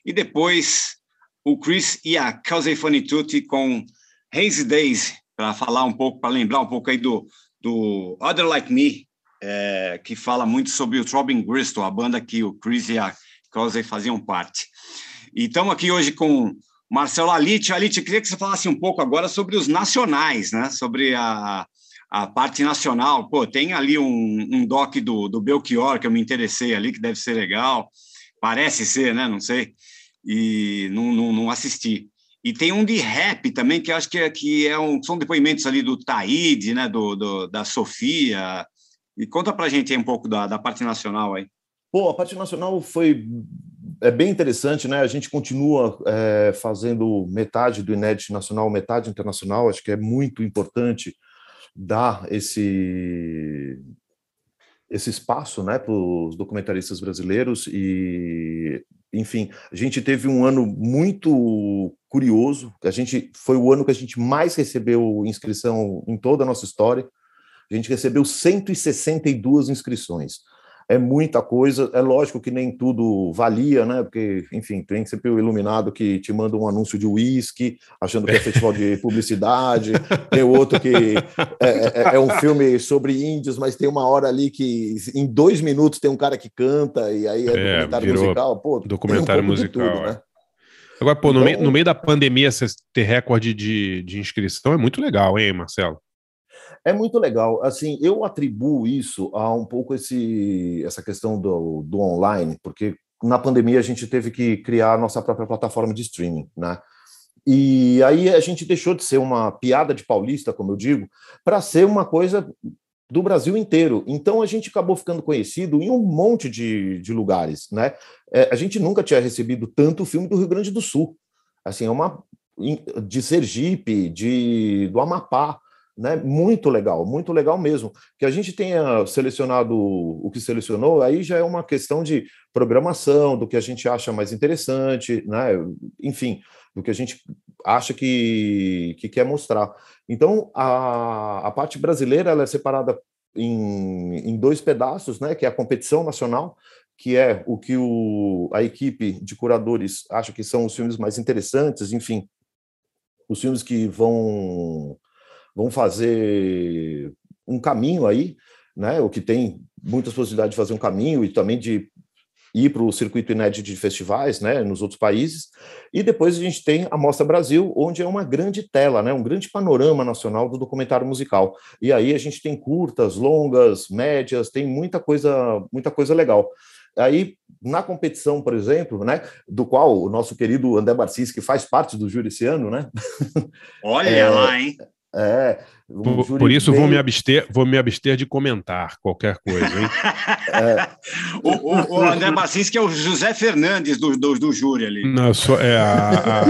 e 0.05 0.13
depois 0.13 0.95
o 1.43 1.59
Chris 1.59 1.99
e 2.05 2.17
a 2.17 2.31
Cause 2.31 2.73
Funny 2.77 3.01
Tutti 3.01 3.41
com 3.41 3.85
Hazy 4.33 4.63
Days, 4.63 5.13
para 5.35 5.53
falar 5.53 5.83
um 5.83 5.91
pouco, 5.91 6.21
para 6.21 6.29
lembrar 6.29 6.61
um 6.61 6.67
pouco 6.67 6.89
aí 6.89 6.97
do, 6.97 7.27
do 7.59 8.17
Other 8.21 8.47
Like 8.47 8.71
Me, 8.71 9.05
é, 9.43 9.99
que 10.01 10.15
fala 10.15 10.45
muito 10.45 10.69
sobre 10.69 10.97
o 10.97 11.03
Throbbing 11.03 11.41
Gristle, 11.45 11.83
a 11.83 11.91
banda 11.91 12.21
que 12.21 12.41
o 12.41 12.53
Chris 12.53 12.87
e 12.87 12.97
a 12.97 13.13
Cause 13.51 13.83
faziam 13.83 14.17
parte. 14.17 14.67
E 15.35 15.47
estamos 15.47 15.73
aqui 15.73 15.91
hoje 15.91 16.13
com 16.13 16.55
Marcelo 16.91 17.31
Alite. 17.31 17.71
Alite, 17.71 18.01
queria 18.01 18.19
que 18.19 18.27
você 18.27 18.35
falasse 18.35 18.67
um 18.67 18.77
pouco 18.77 19.01
agora 19.01 19.29
sobre 19.29 19.55
os 19.55 19.65
nacionais, 19.65 20.51
né? 20.51 20.69
Sobre 20.69 21.15
a, 21.15 21.65
a 22.09 22.27
parte 22.27 22.65
nacional. 22.65 23.29
Pô, 23.29 23.47
tem 23.47 23.71
ali 23.71 23.97
um, 23.97 24.47
um 24.51 24.65
doc 24.65 24.97
do, 24.97 25.29
do 25.29 25.39
Belchior 25.39 25.99
que 25.99 26.05
eu 26.05 26.11
me 26.11 26.19
interessei 26.19 26.75
ali, 26.75 26.91
que 26.91 26.99
deve 26.99 27.17
ser 27.17 27.33
legal. 27.33 27.89
Parece 28.41 28.85
ser, 28.85 29.15
né? 29.15 29.25
Não 29.25 29.39
sei. 29.39 29.73
E 30.25 30.89
não, 30.91 31.13
não, 31.13 31.31
não 31.31 31.49
assisti. 31.49 32.09
E 32.43 32.51
tem 32.51 32.73
um 32.73 32.83
de 32.83 32.97
rap 32.97 33.49
também, 33.51 33.79
que 33.79 33.91
acho 33.91 34.09
que, 34.09 34.17
é, 34.17 34.29
que 34.29 34.67
é 34.67 34.77
um, 34.77 35.01
são 35.01 35.17
depoimentos 35.17 35.65
ali 35.65 35.81
do 35.81 35.97
Taíde, 35.97 36.73
né? 36.73 36.89
Do, 36.89 37.15
do, 37.15 37.47
da 37.47 37.63
Sofia. 37.63 38.67
E 39.17 39.25
conta 39.25 39.53
pra 39.53 39.69
gente 39.69 39.93
aí 39.93 39.97
um 39.97 40.03
pouco 40.03 40.27
da, 40.27 40.45
da 40.45 40.59
parte 40.59 40.83
nacional 40.83 41.35
aí. 41.35 41.47
Pô, 41.89 42.09
a 42.09 42.13
parte 42.13 42.35
nacional 42.35 42.81
foi 42.81 43.25
é 44.01 44.09
bem 44.09 44.29
interessante, 44.29 44.87
né? 44.87 44.99
A 44.99 45.07
gente 45.07 45.29
continua 45.29 45.97
é, 46.07 46.51
fazendo 46.53 47.27
metade 47.29 47.83
do 47.83 47.93
inédito 47.93 48.33
nacional, 48.33 48.69
metade 48.69 49.09
internacional. 49.09 49.69
Acho 49.69 49.83
que 49.83 49.91
é 49.91 49.95
muito 49.97 50.41
importante 50.41 51.15
dar 51.75 52.25
esse 52.31 53.79
esse 54.89 55.09
espaço, 55.09 55.63
né, 55.63 55.79
para 55.79 55.93
os 55.93 56.35
documentaristas 56.35 56.99
brasileiros 56.99 57.65
e, 57.67 58.83
enfim, 59.13 59.49
a 59.71 59.75
gente 59.75 60.01
teve 60.01 60.27
um 60.27 60.43
ano 60.43 60.65
muito 60.65 61.95
curioso. 62.09 62.73
A 62.83 62.91
gente 62.91 63.31
foi 63.33 63.55
o 63.55 63.71
ano 63.71 63.85
que 63.85 63.91
a 63.91 63.95
gente 63.95 64.19
mais 64.19 64.53
recebeu 64.53 65.23
inscrição 65.25 66.03
em 66.05 66.17
toda 66.17 66.43
a 66.43 66.45
nossa 66.45 66.65
história. 66.65 67.07
A 67.71 67.73
gente 67.73 67.87
recebeu 67.87 68.25
162 68.25 69.69
inscrições 69.69 70.41
é 70.91 70.97
muita 70.97 71.41
coisa. 71.41 71.89
É 71.93 72.01
lógico 72.01 72.39
que 72.39 72.51
nem 72.51 72.69
tudo 72.75 73.31
valia, 73.33 73.85
né? 73.85 74.03
Porque, 74.03 74.43
enfim, 74.51 74.83
tem 74.83 75.05
sempre 75.05 75.31
o 75.31 75.39
iluminado 75.39 75.89
que 75.89 76.19
te 76.19 76.33
manda 76.33 76.57
um 76.57 76.67
anúncio 76.67 76.99
de 76.99 77.07
uísque, 77.07 77.77
achando 77.99 78.25
que 78.27 78.33
é 78.33 78.39
festival 78.39 78.73
de 78.73 78.97
publicidade. 78.97 79.93
Tem 80.29 80.43
outro 80.43 80.77
que 80.81 80.93
é, 81.61 82.11
é, 82.11 82.15
é, 82.15 82.19
um 82.19 82.29
filme 82.31 82.77
sobre 82.77 83.23
índios, 83.23 83.57
mas 83.57 83.77
tem 83.77 83.87
uma 83.87 84.05
hora 84.05 84.27
ali 84.27 84.49
que 84.49 84.95
em 85.15 85.25
dois 85.25 85.61
minutos 85.61 85.97
tem 85.97 86.11
um 86.11 86.17
cara 86.17 86.37
que 86.37 86.49
canta 86.49 87.09
e 87.11 87.25
aí 87.25 87.47
é, 87.47 87.51
É, 87.51 87.87
documentário 87.87 88.13
musical. 88.13 88.59
Pô, 88.59 88.77
um 88.79 88.87
documentário 88.87 89.41
de 89.43 89.47
musical, 89.47 89.91
tudo, 89.93 90.03
é. 90.03 90.07
né? 90.07 90.19
Agora, 90.99 91.15
pô, 91.15 91.31
no, 91.31 91.39
Então- 91.39 91.45
meio, 91.45 91.63
no 91.63 91.71
meio 91.71 91.85
da 91.85 91.95
pandemia, 91.95 92.51
você 92.51 92.65
ter 92.93 93.03
recorde 93.03 93.53
de, 93.53 94.03
de 94.03 94.19
inscrição 94.19 94.73
é 94.73 94.77
muito 94.77 94.99
legal, 95.01 95.39
hein, 95.39 95.53
Marcelo? 95.53 95.99
É 96.83 96.91
muito 96.91 97.19
legal. 97.19 97.63
Assim, 97.63 97.97
eu 98.01 98.25
atribuo 98.25 98.87
isso 98.87 99.31
a 99.35 99.53
um 99.53 99.65
pouco 99.65 99.93
esse, 99.93 100.83
essa 100.85 101.01
questão 101.03 101.39
do, 101.39 101.83
do 101.85 101.99
online, 101.99 102.57
porque 102.63 102.95
na 103.23 103.37
pandemia 103.37 103.79
a 103.79 103.83
gente 103.83 104.07
teve 104.07 104.31
que 104.31 104.57
criar 104.57 104.93
a 104.93 104.97
nossa 104.97 105.21
própria 105.21 105.45
plataforma 105.45 105.93
de 105.93 106.01
streaming, 106.01 106.49
né? 106.57 106.79
E 107.45 108.01
aí 108.03 108.29
a 108.29 108.39
gente 108.39 108.65
deixou 108.65 108.93
de 108.93 109.03
ser 109.03 109.17
uma 109.17 109.51
piada 109.51 109.93
de 109.93 110.05
paulista, 110.05 110.53
como 110.53 110.71
eu 110.71 110.75
digo, 110.75 111.07
para 111.43 111.59
ser 111.59 111.85
uma 111.85 112.05
coisa 112.05 112.51
do 113.11 113.21
Brasil 113.21 113.57
inteiro. 113.57 114.03
Então 114.07 114.41
a 114.41 114.45
gente 114.45 114.69
acabou 114.69 114.95
ficando 114.95 115.21
conhecido 115.21 115.81
em 115.81 115.89
um 115.89 115.99
monte 115.99 116.49
de, 116.49 116.99
de 116.99 117.13
lugares, 117.13 117.67
né? 117.71 117.93
É, 118.33 118.49
a 118.51 118.55
gente 118.55 118.79
nunca 118.79 119.03
tinha 119.03 119.19
recebido 119.19 119.67
tanto 119.67 120.05
filme 120.05 120.27
do 120.27 120.37
Rio 120.37 120.47
Grande 120.47 120.71
do 120.71 120.81
Sul. 120.81 121.17
Assim, 121.65 121.85
é 121.85 121.91
uma 121.91 122.23
de 123.03 123.21
Sergipe, 123.21 124.09
de 124.09 124.89
do 124.91 124.99
Amapá, 124.99 125.59
né? 126.01 126.15
Muito 126.15 126.69
legal, 126.69 127.05
muito 127.05 127.31
legal 127.31 127.57
mesmo. 127.57 127.93
Que 128.17 128.25
a 128.25 128.31
gente 128.31 128.51
tenha 128.53 129.05
selecionado 129.05 129.77
o 129.77 130.29
que 130.31 130.41
selecionou, 130.41 131.01
aí 131.01 131.21
já 131.21 131.37
é 131.37 131.43
uma 131.43 131.63
questão 131.63 132.03
de 132.03 132.25
programação, 132.51 133.37
do 133.37 133.47
que 133.47 133.55
a 133.55 133.61
gente 133.61 133.87
acha 133.87 134.11
mais 134.11 134.33
interessante, 134.33 135.23
né? 135.27 135.51
Enfim, 136.01 136.41
do 136.75 136.81
que 136.81 136.89
a 136.89 136.93
gente 136.93 137.21
acha 137.63 137.93
que, 137.93 138.95
que 138.99 139.07
quer 139.07 139.23
mostrar. 139.23 139.71
Então, 140.09 140.49
a, 140.55 141.47
a 141.47 141.51
parte 141.51 141.77
brasileira 141.77 142.31
ela 142.31 142.43
é 142.43 142.47
separada 142.47 142.99
em, 143.35 144.15
em 144.27 144.37
dois 144.37 144.59
pedaços, 144.59 145.19
né? 145.19 145.35
Que 145.35 145.45
é 145.45 145.49
a 145.49 145.55
competição 145.55 146.03
nacional, 146.03 146.57
que 146.97 147.15
é 147.15 147.43
o 147.45 147.59
que 147.59 147.77
o, 147.77 148.49
a 148.53 148.63
equipe 148.63 149.23
de 149.23 149.35
curadores 149.35 150.05
acha 150.09 150.33
que 150.33 150.43
são 150.43 150.65
os 150.65 150.75
filmes 150.75 150.97
mais 150.97 151.19
interessantes, 151.19 151.93
enfim, 151.93 152.27
os 153.29 153.39
filmes 153.39 153.63
que 153.63 153.87
vão 153.87 154.97
vão 155.55 155.69
fazer 155.71 157.11
um 157.47 157.59
caminho 157.59 158.07
aí, 158.07 158.35
né? 158.75 158.99
O 158.99 159.09
que 159.09 159.21
tem 159.21 159.61
muitas 159.83 160.13
possibilidades 160.13 160.51
de 160.51 160.57
fazer 160.57 160.73
um 160.73 160.77
caminho 160.77 161.23
e 161.25 161.29
também 161.29 161.57
de 161.57 161.89
ir 162.53 162.69
para 162.69 162.83
o 162.83 162.91
circuito 162.91 163.31
inédito 163.31 163.63
de 163.63 163.75
festivais, 163.75 164.41
né, 164.41 164.61
nos 164.61 164.81
outros 164.81 164.99
países. 164.99 165.47
E 165.93 166.03
depois 166.03 166.37
a 166.37 166.41
gente 166.41 166.63
tem 166.63 166.87
a 166.91 166.97
Mostra 166.97 167.25
Brasil, 167.25 167.73
onde 167.77 168.01
é 168.01 168.05
uma 168.05 168.23
grande 168.23 168.69
tela, 168.69 169.01
né, 169.01 169.13
um 169.13 169.23
grande 169.23 169.49
panorama 169.49 170.03
nacional 170.03 170.49
do 170.49 170.57
documentário 170.57 171.07
musical. 171.07 171.55
E 171.81 171.93
aí 171.93 172.13
a 172.13 172.17
gente 172.17 172.41
tem 172.41 172.59
curtas, 172.59 173.15
longas, 173.15 173.87
médias, 173.89 174.49
tem 174.49 174.67
muita 174.67 174.99
coisa, 174.99 175.63
muita 175.71 175.89
coisa 175.89 176.13
legal. 176.13 176.49
Aí, 176.97 177.35
na 177.61 177.81
competição, 177.81 178.41
por 178.41 178.53
exemplo, 178.53 179.05
né, 179.05 179.21
do 179.47 179.65
qual 179.65 179.97
o 179.97 180.09
nosso 180.09 180.35
querido 180.35 180.77
André 180.77 180.93
Barcis, 180.93 181.31
que 181.31 181.39
faz 181.39 181.63
parte 181.63 181.95
do 181.95 182.09
júri 182.09 182.27
esse 182.27 182.45
ano, 182.45 182.69
né? 182.69 182.89
Olha 183.81 184.09
É, 184.09 184.29
lá, 184.29 184.59
hein? 184.59 184.75
É, 185.13 185.59
um 185.89 186.01
Por, 186.03 186.25
júri 186.25 186.39
por 186.39 186.51
isso, 186.51 186.71
bem- 186.71 186.79
vou 186.79 186.89
me 186.89 186.97
abster, 186.97 187.45
vou 187.49 187.65
me 187.65 187.77
abster 187.77 188.15
de 188.15 188.25
comentar 188.25 188.95
qualquer 189.01 189.35
coisa, 189.45 189.65
hein? 189.79 189.89
O, 191.43 191.49
o, 191.49 191.99
o 191.99 192.01
André 192.03 192.31
Bassins, 192.31 192.69
que 192.69 192.77
é 192.77 192.81
o 192.81 192.89
José 192.89 193.33
Fernandes 193.33 193.97
do, 193.99 194.15
do, 194.15 194.37
do 194.39 194.53
júri 194.53 194.85
ali. 194.85 195.03
Não, 195.11 195.33
sou, 195.33 195.59
é 195.59 195.77
a, 195.77 196.43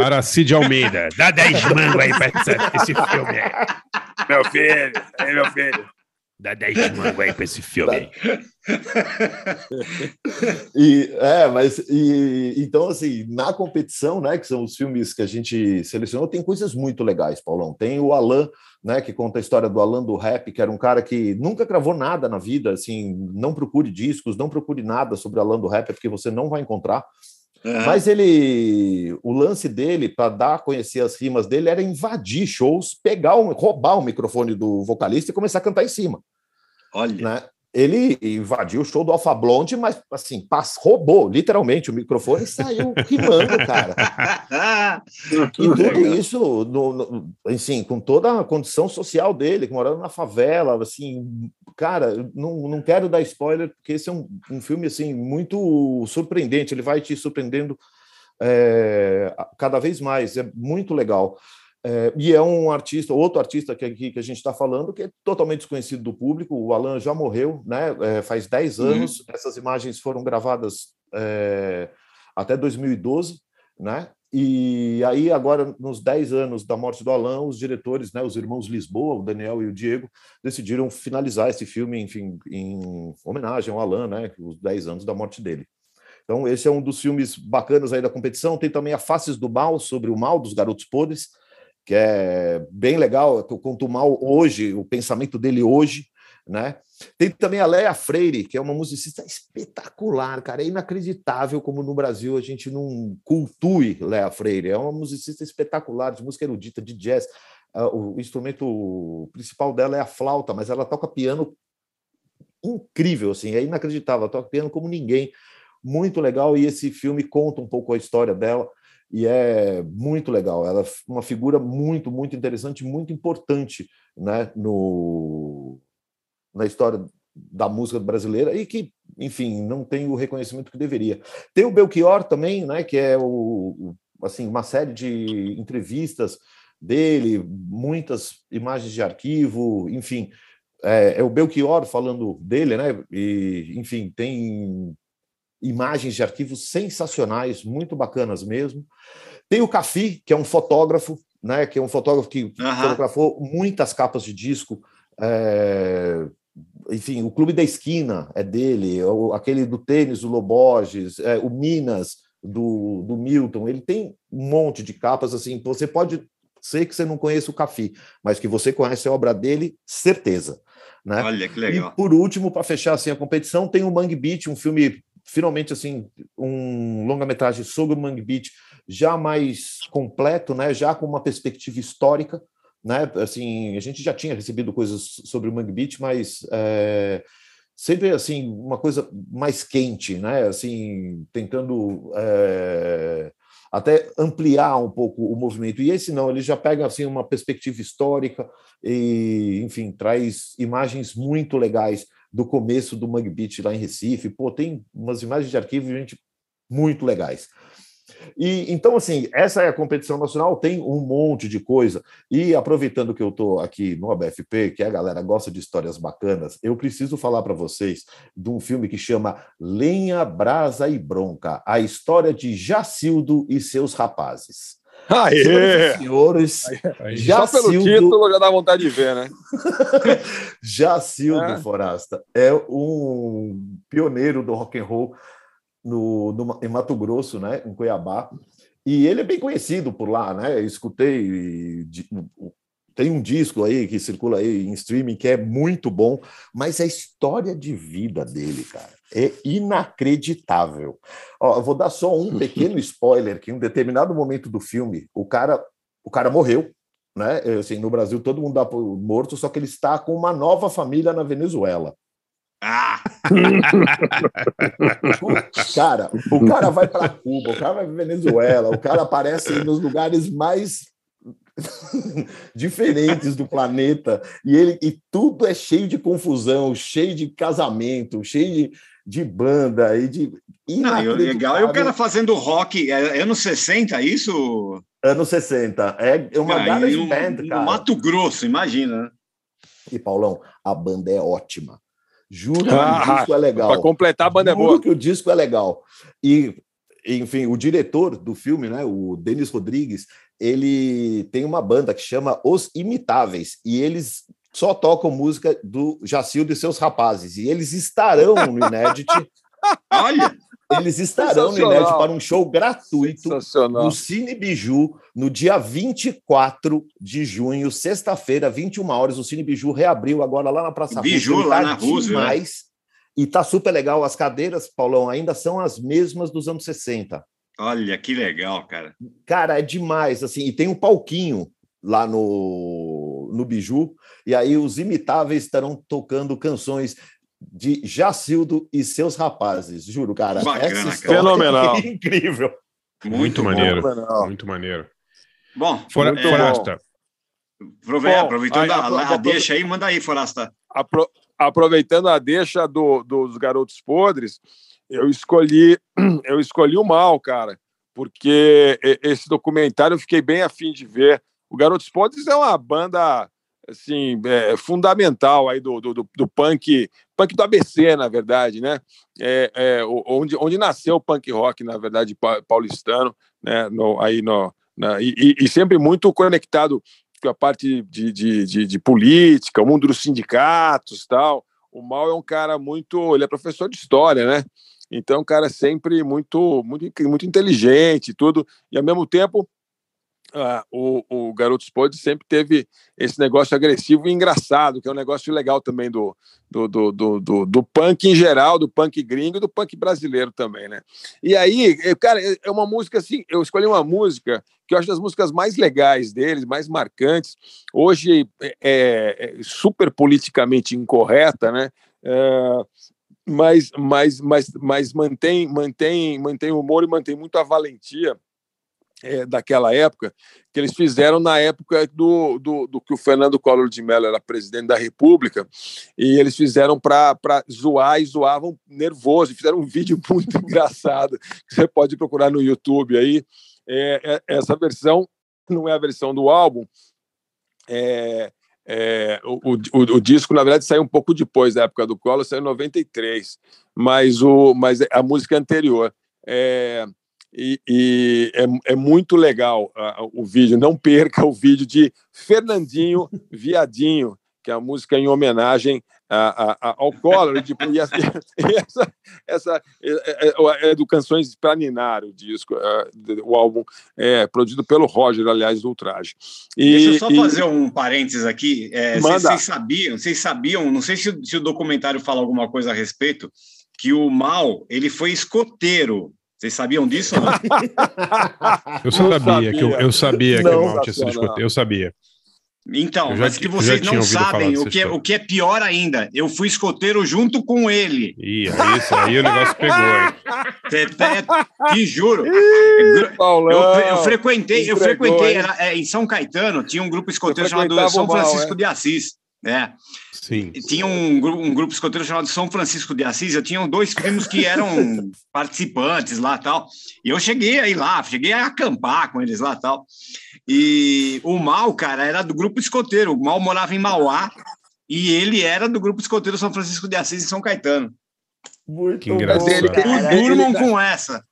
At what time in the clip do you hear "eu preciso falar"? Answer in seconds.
216.62-217.42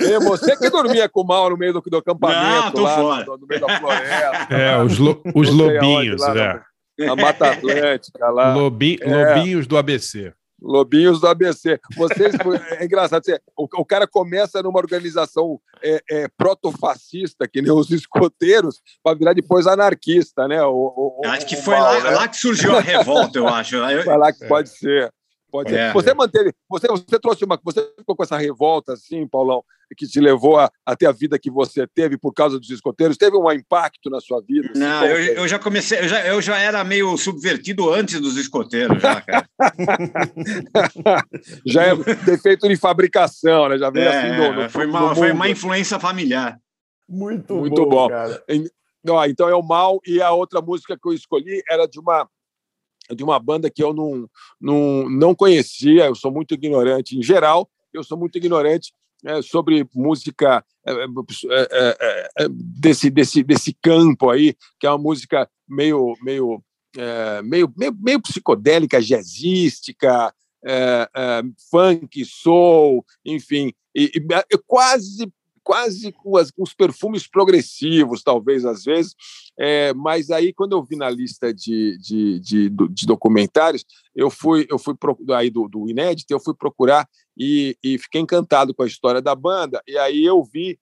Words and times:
É 0.00 0.18
você 0.20 0.56
que 0.56 0.70
dormia 0.70 1.08
com 1.08 1.20
o 1.22 1.26
mal 1.26 1.50
no 1.50 1.56
meio 1.56 1.72
do, 1.72 1.80
do 1.80 1.96
acampamento, 1.98 2.64
Não, 2.64 2.70
tô 2.72 2.80
lá, 2.82 2.96
fora. 2.96 3.24
no, 3.26 3.38
no 3.38 3.46
meio 3.46 3.60
da 3.60 3.78
floresta. 3.78 4.54
É, 4.54 4.82
os, 4.82 4.98
lo- 4.98 5.20
os 5.34 5.50
lobinhos, 5.50 6.20
lá 6.20 6.34
né? 6.34 6.62
Na 6.98 7.14
Mata 7.16 7.50
Atlântica 7.52 8.28
lá. 8.30 8.54
Lobi- 8.54 8.98
É. 9.00 9.34
Lobinhos 9.36 9.66
do 9.66 9.76
ABC. 9.76 10.32
Lobinhos 10.60 11.20
do 11.20 11.28
ABC. 11.28 11.78
Vocês, 11.96 12.34
é 12.80 12.84
engraçado, 12.84 13.24
você- 13.24 13.40
o, 13.56 13.68
o 13.80 13.84
cara 13.84 14.08
começa 14.08 14.60
numa 14.60 14.78
organização 14.80 15.60
é, 15.80 16.00
é, 16.10 16.28
protofascista, 16.36 17.46
que 17.46 17.62
nem 17.62 17.70
os 17.70 17.90
escoteiros, 17.90 18.80
para 19.02 19.16
virar 19.16 19.32
depois 19.34 19.68
anarquista, 19.68 20.48
né? 20.48 20.60
O, 20.64 21.20
o- 21.24 21.26
acho 21.26 21.46
que 21.46 21.54
foi 21.56 21.74
mal, 21.76 21.94
lá, 21.94 22.02
né? 22.02 22.10
lá 22.10 22.26
que 22.28 22.36
surgiu 22.36 22.76
a 22.76 22.80
revolta, 22.80 23.38
eu 23.38 23.46
acho. 23.46 23.76
Eu- 23.76 24.04
Vai 24.04 24.18
lá 24.18 24.32
que 24.32 24.44
pode 24.46 24.68
ser. 24.70 25.12
Pode 25.50 25.70
ser. 25.70 25.78
É. 25.78 25.92
Você 25.92 26.12
manteve, 26.14 26.52
você, 26.68 26.86
você 26.88 27.18
trouxe 27.18 27.44
uma, 27.44 27.58
você 27.62 27.92
ficou 27.96 28.14
com 28.14 28.22
essa 28.22 28.36
revolta 28.36 28.92
assim, 28.92 29.26
Paulão, 29.26 29.62
que 29.96 30.06
te 30.06 30.20
levou 30.20 30.58
a, 30.58 30.70
a 30.84 30.94
ter 30.94 31.06
a 31.06 31.12
vida 31.12 31.38
que 31.38 31.50
você 31.50 31.86
teve 31.86 32.18
por 32.18 32.32
causa 32.34 32.58
dos 32.58 32.68
escoteiros. 32.70 33.16
Teve 33.16 33.36
um 33.36 33.50
impacto 33.50 34.10
na 34.10 34.20
sua 34.20 34.42
vida? 34.42 34.70
assim, 34.70 34.80
Não, 34.80 35.04
eu, 35.06 35.16
foi? 35.16 35.38
eu 35.44 35.48
já 35.48 35.58
comecei, 35.58 36.00
eu 36.00 36.08
já, 36.08 36.26
eu 36.26 36.42
já 36.42 36.58
era 36.58 36.84
meio 36.84 37.16
subvertido 37.16 37.92
antes 37.92 38.20
dos 38.20 38.36
escoteiros, 38.36 39.00
já, 39.00 39.20
cara. 39.22 39.48
já 41.64 41.82
é 41.84 41.96
defeito 42.24 42.68
de 42.68 42.76
fabricação, 42.76 43.68
né? 43.68 43.78
Já 43.78 43.90
vem 43.90 44.02
É, 44.02 44.08
assim 44.08 44.36
no, 44.36 44.62
no, 44.62 44.70
foi, 44.70 44.86
no 44.86 44.92
uma, 44.92 45.14
foi 45.14 45.32
uma 45.32 45.48
influência 45.48 45.98
familiar. 45.98 46.58
Muito, 47.08 47.54
Muito 47.54 47.86
bom, 47.86 47.90
bom. 47.90 48.08
cara. 48.08 48.44
Ó, 49.08 49.24
então 49.24 49.48
é 49.48 49.54
o 49.54 49.62
mal 49.62 49.98
e 50.06 50.20
a 50.20 50.30
outra 50.32 50.60
música 50.60 50.98
que 51.00 51.08
eu 51.08 51.14
escolhi 51.14 51.62
era 51.70 51.86
de 51.86 51.98
uma 51.98 52.28
de 53.14 53.24
uma 53.24 53.38
banda 53.38 53.70
que 53.70 53.82
eu 53.82 53.92
não, 53.92 54.28
não, 54.60 55.08
não 55.08 55.34
conhecia, 55.34 56.06
eu 56.06 56.14
sou 56.14 56.30
muito 56.30 56.54
ignorante 56.54 57.16
em 57.16 57.22
geral, 57.22 57.68
eu 57.92 58.02
sou 58.04 58.18
muito 58.18 58.36
ignorante 58.36 58.92
é, 59.24 59.42
sobre 59.42 59.86
música 59.94 60.64
é, 60.86 60.92
é, 60.92 61.96
é, 62.00 62.28
é, 62.44 62.48
desse, 62.50 63.10
desse, 63.10 63.42
desse 63.42 63.76
campo 63.82 64.30
aí, 64.30 64.54
que 64.78 64.86
é 64.86 64.90
uma 64.90 64.98
música 64.98 65.48
meio, 65.68 66.14
meio, 66.22 66.62
é, 66.96 67.42
meio, 67.42 67.72
meio, 67.76 67.96
meio 67.98 68.22
psicodélica, 68.22 69.02
jazzística, 69.02 70.32
é, 70.64 71.08
é, 71.14 71.42
funk, 71.70 72.24
soul, 72.24 73.04
enfim, 73.24 73.72
e, 73.94 74.12
e 74.14 74.58
quase 74.66 75.30
quase 75.68 76.10
com, 76.12 76.34
as, 76.38 76.50
com, 76.50 76.62
os 76.62 76.72
perfumes 76.72 77.28
progressivos, 77.28 78.22
talvez, 78.22 78.64
às 78.64 78.84
vezes. 78.84 79.14
É, 79.58 79.92
mas 79.92 80.30
aí, 80.30 80.50
quando 80.50 80.72
eu 80.72 80.82
vi 80.82 80.96
na 80.96 81.10
lista 81.10 81.52
de, 81.52 81.98
de, 81.98 82.40
de, 82.40 82.70
de 82.70 83.06
documentários, 83.06 83.84
eu 84.16 84.30
fui, 84.30 84.66
eu 84.70 84.78
fui 84.78 84.94
aí 85.34 85.50
do, 85.50 85.68
do 85.68 85.86
inédito, 85.86 86.32
eu 86.32 86.40
fui 86.40 86.54
procurar 86.54 87.06
e, 87.36 87.76
e, 87.84 87.98
fiquei 87.98 88.22
encantado 88.22 88.72
com 88.72 88.82
a 88.82 88.86
história 88.86 89.20
da 89.20 89.34
banda. 89.34 89.82
E 89.86 89.98
aí 89.98 90.24
eu 90.24 90.42
vi, 90.42 90.78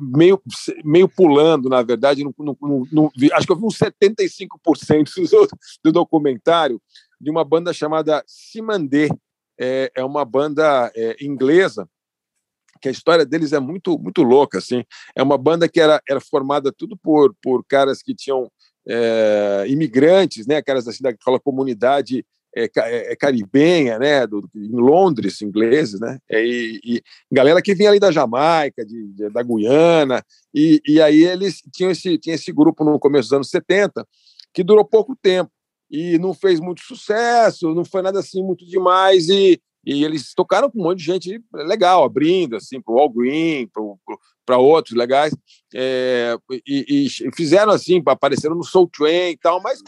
meio, 0.00 0.42
meio 0.84 1.08
pulando, 1.08 1.68
na 1.68 1.82
verdade, 1.82 2.24
no, 2.24 2.34
no, 2.36 2.88
no, 2.90 3.12
acho 3.34 3.46
que 3.46 3.52
eu 3.52 3.56
vi 3.56 3.64
uns 3.64 3.78
75% 3.78 5.14
do, 5.30 5.48
do 5.84 5.92
documentário 5.92 6.82
de 7.20 7.30
uma 7.30 7.44
banda 7.44 7.72
chamada 7.72 8.24
Simandê. 8.26 9.08
É, 9.56 9.92
é 9.94 10.04
uma 10.04 10.24
banda 10.24 10.90
é, 10.96 11.24
inglesa 11.24 11.88
que 12.84 12.88
a 12.88 12.92
história 12.92 13.24
deles 13.24 13.54
é 13.54 13.58
muito 13.58 13.98
muito 13.98 14.22
louca 14.22 14.58
assim. 14.58 14.84
É 15.16 15.22
uma 15.22 15.38
banda 15.38 15.66
que 15.66 15.80
era, 15.80 16.02
era 16.06 16.20
formada 16.20 16.70
tudo 16.70 16.98
por 16.98 17.34
por 17.42 17.64
caras 17.64 18.02
que 18.02 18.14
tinham 18.14 18.50
é, 18.86 19.64
imigrantes 19.68 20.46
né 20.46 20.60
caras 20.60 20.86
assim 20.86 21.02
daquela 21.02 21.40
comunidade 21.40 22.26
é, 22.54 22.70
é, 22.74 23.16
caribenha 23.16 23.98
né 23.98 24.26
do, 24.26 24.46
em 24.54 24.76
Londres 24.76 25.40
ingleses 25.40 25.98
né 25.98 26.18
e, 26.30 26.78
e, 26.84 27.02
galera 27.32 27.62
que 27.62 27.74
vinha 27.74 27.88
ali 27.88 27.98
da 27.98 28.12
Jamaica 28.12 28.84
de, 28.84 29.14
de, 29.14 29.30
da 29.30 29.42
Guiana 29.42 30.22
e, 30.54 30.82
e 30.86 31.00
aí 31.00 31.24
eles 31.24 31.62
tinham 31.72 31.90
esse 31.90 32.18
tinha 32.18 32.34
esse 32.34 32.52
grupo 32.52 32.84
no 32.84 32.98
começo 32.98 33.30
dos 33.30 33.32
anos 33.32 33.48
70 33.48 34.06
que 34.52 34.62
durou 34.62 34.84
pouco 34.84 35.16
tempo 35.16 35.50
e 35.90 36.18
não 36.18 36.34
fez 36.34 36.60
muito 36.60 36.82
sucesso 36.82 37.74
não 37.74 37.84
foi 37.86 38.02
nada 38.02 38.20
assim 38.20 38.42
muito 38.42 38.66
demais 38.66 39.30
e 39.30 39.58
e 39.86 40.04
eles 40.04 40.34
tocaram 40.34 40.70
com 40.70 40.80
um 40.80 40.84
monte 40.84 40.98
de 40.98 41.04
gente 41.04 41.44
legal, 41.52 42.04
abrindo 42.04 42.56
assim 42.56 42.80
para 42.80 42.94
o 42.94 42.98
All 42.98 43.10
Green, 43.10 43.68
para 44.44 44.58
outros 44.58 44.96
legais, 44.96 45.34
é, 45.74 46.36
e, 46.66 47.06
e, 47.06 47.08
fizeram 47.34 47.72
assim, 47.72 48.02
apareceram 48.06 48.54
no 48.54 48.64
Soul 48.64 48.88
Train 48.88 49.30
e 49.30 49.36
tal, 49.36 49.60
mas 49.62 49.80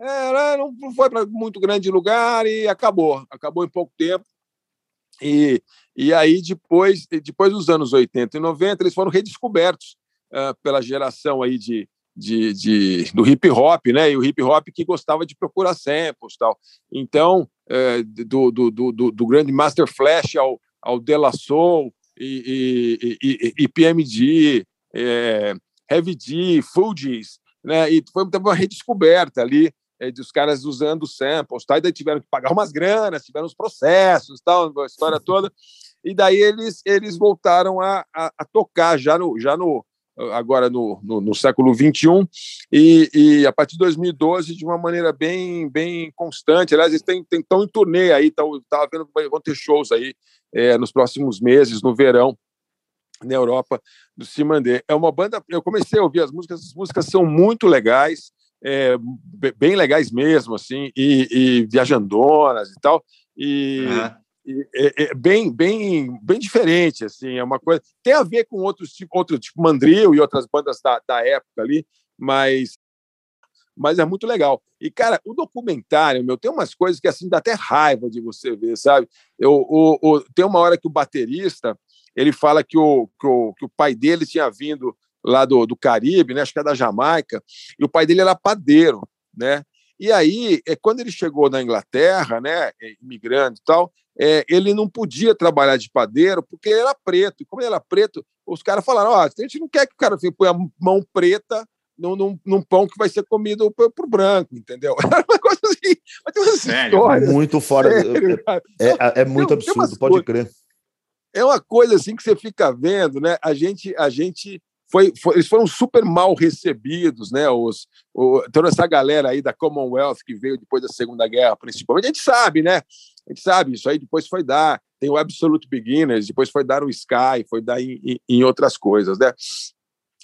é, 0.00 0.56
não 0.56 0.94
foi 0.94 1.10
para 1.10 1.26
muito 1.26 1.58
grande 1.58 1.90
lugar 1.90 2.46
e 2.46 2.68
acabou, 2.68 3.26
acabou 3.30 3.64
em 3.64 3.68
pouco 3.68 3.92
tempo. 3.96 4.24
E, 5.20 5.60
e 5.96 6.14
aí, 6.14 6.40
depois, 6.40 7.06
depois 7.06 7.52
dos 7.52 7.68
anos 7.68 7.92
80 7.92 8.36
e 8.36 8.40
90, 8.40 8.82
eles 8.82 8.94
foram 8.94 9.10
redescobertos 9.10 9.96
uh, 10.32 10.56
pela 10.62 10.80
geração 10.80 11.42
aí 11.42 11.58
de, 11.58 11.88
de, 12.18 12.52
de, 12.52 13.12
do 13.12 13.24
hip 13.26 13.48
hop, 13.48 13.86
né? 13.86 14.10
E 14.10 14.16
o 14.16 14.24
hip 14.24 14.42
hop 14.42 14.66
que 14.74 14.84
gostava 14.84 15.24
de 15.24 15.36
procurar 15.36 15.74
samples 15.74 16.36
tal. 16.36 16.58
Então, 16.92 17.48
é, 17.70 18.02
do, 18.02 18.50
do, 18.50 18.70
do, 18.70 18.92
do, 19.12 19.26
grande 19.26 19.52
Master 19.52 19.86
Flash 19.86 20.34
ao, 20.34 20.60
ao 20.82 20.98
De 20.98 21.16
La 21.16 21.32
Soul 21.32 21.94
e, 22.18 22.98
e, 23.00 23.18
e, 23.22 23.54
e 23.64 23.68
PMD, 23.68 24.66
é, 24.92 25.54
Heavy 25.88 26.16
D, 26.16 26.60
Fugees, 26.62 27.38
né? 27.62 27.88
E 27.88 28.02
foi 28.12 28.24
uma 28.24 28.54
redescoberta 28.54 29.40
ali 29.40 29.72
é, 30.00 30.10
dos 30.10 30.32
caras 30.32 30.64
usando 30.64 31.06
samples, 31.06 31.64
tá? 31.64 31.78
E 31.78 31.80
daí 31.80 31.92
tiveram 31.92 32.20
que 32.20 32.26
pagar 32.28 32.52
umas 32.52 32.72
granas, 32.72 33.24
tiveram 33.24 33.46
os 33.46 33.54
processos, 33.54 34.40
tal, 34.44 34.72
a 34.80 34.86
história 34.86 35.20
toda. 35.20 35.52
E 36.04 36.14
daí 36.14 36.36
eles 36.36 36.82
eles 36.84 37.16
voltaram 37.16 37.80
a, 37.80 38.04
a, 38.14 38.32
a 38.38 38.44
tocar 38.44 38.98
já 38.98 39.16
no 39.16 39.38
já 39.38 39.56
no 39.56 39.84
agora 40.32 40.68
no, 40.68 41.00
no, 41.02 41.20
no 41.20 41.34
século 41.34 41.72
21 41.72 42.26
e, 42.72 43.10
e, 43.14 43.46
a 43.46 43.52
partir 43.52 43.72
de 43.72 43.78
2012 43.78 44.56
de 44.56 44.64
uma 44.64 44.76
maneira 44.76 45.12
bem 45.12 45.68
bem 45.68 46.12
constante. 46.16 46.74
Aliás 46.74 46.92
eles 46.92 47.02
têm, 47.02 47.24
estão 47.32 47.62
em 47.62 47.68
turnê 47.68 48.12
aí 48.12 48.26
estão 48.26 48.50
tava 48.68 48.88
vendo 48.90 49.06
que 49.06 49.28
vão 49.28 49.40
ter 49.40 49.54
shows 49.54 49.92
aí 49.92 50.14
é, 50.52 50.76
nos 50.76 50.90
próximos 50.90 51.40
meses 51.40 51.82
no 51.82 51.94
verão 51.94 52.36
na 53.22 53.34
Europa 53.34 53.80
do 54.16 54.24
Simandê. 54.24 54.82
É 54.88 54.94
uma 54.94 55.12
banda 55.12 55.42
eu 55.48 55.62
comecei 55.62 55.98
a 55.98 56.02
ouvir 56.02 56.22
as 56.22 56.32
músicas 56.32 56.60
as 56.60 56.74
músicas 56.74 57.06
são 57.06 57.24
muito 57.24 57.66
legais 57.66 58.32
é, 58.64 58.96
bem 59.56 59.76
legais 59.76 60.10
mesmo 60.10 60.54
assim 60.54 60.90
e, 60.96 61.28
e 61.30 61.66
viajandonas 61.66 62.70
e 62.70 62.80
tal 62.80 63.04
e 63.36 63.86
é, 64.74 65.04
é, 65.04 65.14
bem, 65.14 65.52
bem, 65.52 66.18
bem 66.22 66.38
diferente, 66.38 67.04
assim, 67.04 67.36
é 67.36 67.44
uma 67.44 67.58
coisa. 67.58 67.82
Tem 68.02 68.14
a 68.14 68.22
ver 68.22 68.44
com 68.44 68.56
outros 68.58 68.92
tipo, 68.92 69.16
outro 69.16 69.38
tipo 69.38 69.62
Mandril 69.62 70.14
e 70.14 70.20
outras 70.20 70.46
bandas 70.46 70.80
da, 70.82 71.00
da 71.06 71.26
época 71.26 71.62
ali, 71.62 71.86
mas, 72.16 72.78
mas 73.76 73.98
é 73.98 74.04
muito 74.04 74.26
legal. 74.26 74.62
E 74.80 74.90
cara, 74.90 75.20
o 75.24 75.34
documentário, 75.34 76.24
meu, 76.24 76.36
tem 76.36 76.50
umas 76.50 76.74
coisas 76.74 77.00
que 77.00 77.08
assim 77.08 77.28
dá 77.28 77.38
até 77.38 77.52
raiva 77.52 78.08
de 78.08 78.20
você 78.20 78.56
ver, 78.56 78.76
sabe? 78.76 79.08
Eu, 79.38 79.52
o, 79.52 79.98
o, 80.00 80.20
tem 80.34 80.44
uma 80.44 80.58
hora 80.60 80.78
que 80.78 80.86
o 80.86 80.90
baterista 80.90 81.78
ele 82.16 82.32
fala 82.32 82.64
que 82.64 82.76
o, 82.76 83.08
que 83.20 83.26
o, 83.26 83.54
que 83.54 83.64
o 83.64 83.68
pai 83.68 83.94
dele 83.94 84.26
tinha 84.26 84.50
vindo 84.50 84.96
lá 85.24 85.44
do, 85.44 85.66
do 85.66 85.76
Caribe, 85.76 86.34
né? 86.34 86.40
Acho 86.40 86.52
que 86.52 86.58
é 86.58 86.64
da 86.64 86.74
Jamaica, 86.74 87.42
e 87.78 87.84
o 87.84 87.88
pai 87.88 88.06
dele 88.06 88.20
era 88.22 88.34
padeiro, 88.34 89.06
né? 89.36 89.62
E 89.98 90.12
aí, 90.12 90.60
é, 90.66 90.76
quando 90.76 91.00
ele 91.00 91.10
chegou 91.10 91.50
na 91.50 91.62
Inglaterra, 91.62 92.40
né, 92.40 92.70
imigrante 93.02 93.60
e 93.60 93.64
tal, 93.64 93.92
é, 94.20 94.44
ele 94.48 94.74
não 94.74 94.88
podia 94.88 95.34
trabalhar 95.34 95.76
de 95.76 95.90
padeiro 95.90 96.42
porque 96.42 96.68
ele 96.68 96.80
era 96.80 96.94
preto. 97.04 97.36
E 97.40 97.46
como 97.46 97.62
ele 97.62 97.68
era 97.68 97.80
preto, 97.80 98.24
os 98.46 98.62
caras 98.62 98.84
falaram: 98.84 99.12
oh, 99.12 99.14
a 99.14 99.30
gente 99.38 99.60
não 99.60 99.68
quer 99.68 99.86
que 99.86 99.94
o 99.94 99.98
cara 99.98 100.16
ponha 100.36 100.50
a 100.50 100.58
mão 100.80 101.04
preta 101.12 101.64
num, 101.96 102.16
num, 102.16 102.38
num, 102.44 102.62
pão 102.62 102.86
que 102.86 102.96
vai 102.96 103.08
ser 103.08 103.24
comido 103.24 103.70
por, 103.72 103.92
por 103.92 104.08
branco, 104.08 104.56
entendeu? 104.56 104.94
Era 105.02 105.24
uma 105.28 105.38
coisa 105.38 105.60
assim. 105.64 105.96
Mas 106.24 106.34
tem 106.34 106.42
umas 106.42 106.64
histórias. 106.64 107.32
Muito 107.32 107.60
fora. 107.60 107.90
Sério, 107.90 108.40
é, 108.80 108.86
é, 108.86 109.20
é, 109.22 109.24
muito 109.24 109.48
tem, 109.48 109.56
absurdo, 109.56 109.88
tem 109.90 109.98
pode 109.98 110.22
crer. 110.24 110.48
É 111.34 111.44
uma 111.44 111.60
coisa 111.60 111.96
assim 111.96 112.16
que 112.16 112.22
você 112.22 112.34
fica 112.34 112.72
vendo, 112.72 113.20
né? 113.20 113.36
A 113.42 113.52
gente, 113.52 113.94
a 113.96 114.08
gente 114.08 114.62
foi, 114.90 115.12
foi- 115.20 115.34
eles 115.34 115.48
foram 115.48 115.66
super 115.66 116.04
mal 116.04 116.34
recebidos, 116.34 117.30
né? 117.30 117.48
Os, 117.48 117.86
o- 118.14 118.42
toda 118.52 118.68
essa 118.68 118.86
galera 118.86 119.30
aí 119.30 119.42
da 119.42 119.52
Commonwealth 119.52 120.18
que 120.24 120.34
veio 120.34 120.58
depois 120.58 120.82
da 120.82 120.88
Segunda 120.88 121.26
Guerra, 121.28 121.56
principalmente, 121.56 122.04
a 122.04 122.08
gente 122.08 122.20
sabe, 122.22 122.62
né? 122.62 122.78
A 122.78 123.32
gente 123.32 123.42
sabe, 123.42 123.74
isso 123.74 123.88
aí 123.88 123.98
depois 123.98 124.26
foi 124.26 124.42
dar. 124.42 124.80
Tem 125.00 125.10
o 125.10 125.16
Absolute 125.16 125.68
Beginners, 125.68 126.26
depois 126.26 126.50
foi 126.50 126.64
dar 126.64 126.82
o 126.82 126.88
Sky, 126.90 127.44
foi 127.48 127.60
dar 127.60 127.80
em, 127.80 128.00
em- 128.04 128.20
em 128.28 128.44
outras 128.44 128.76
coisas, 128.76 129.18
né? 129.18 129.32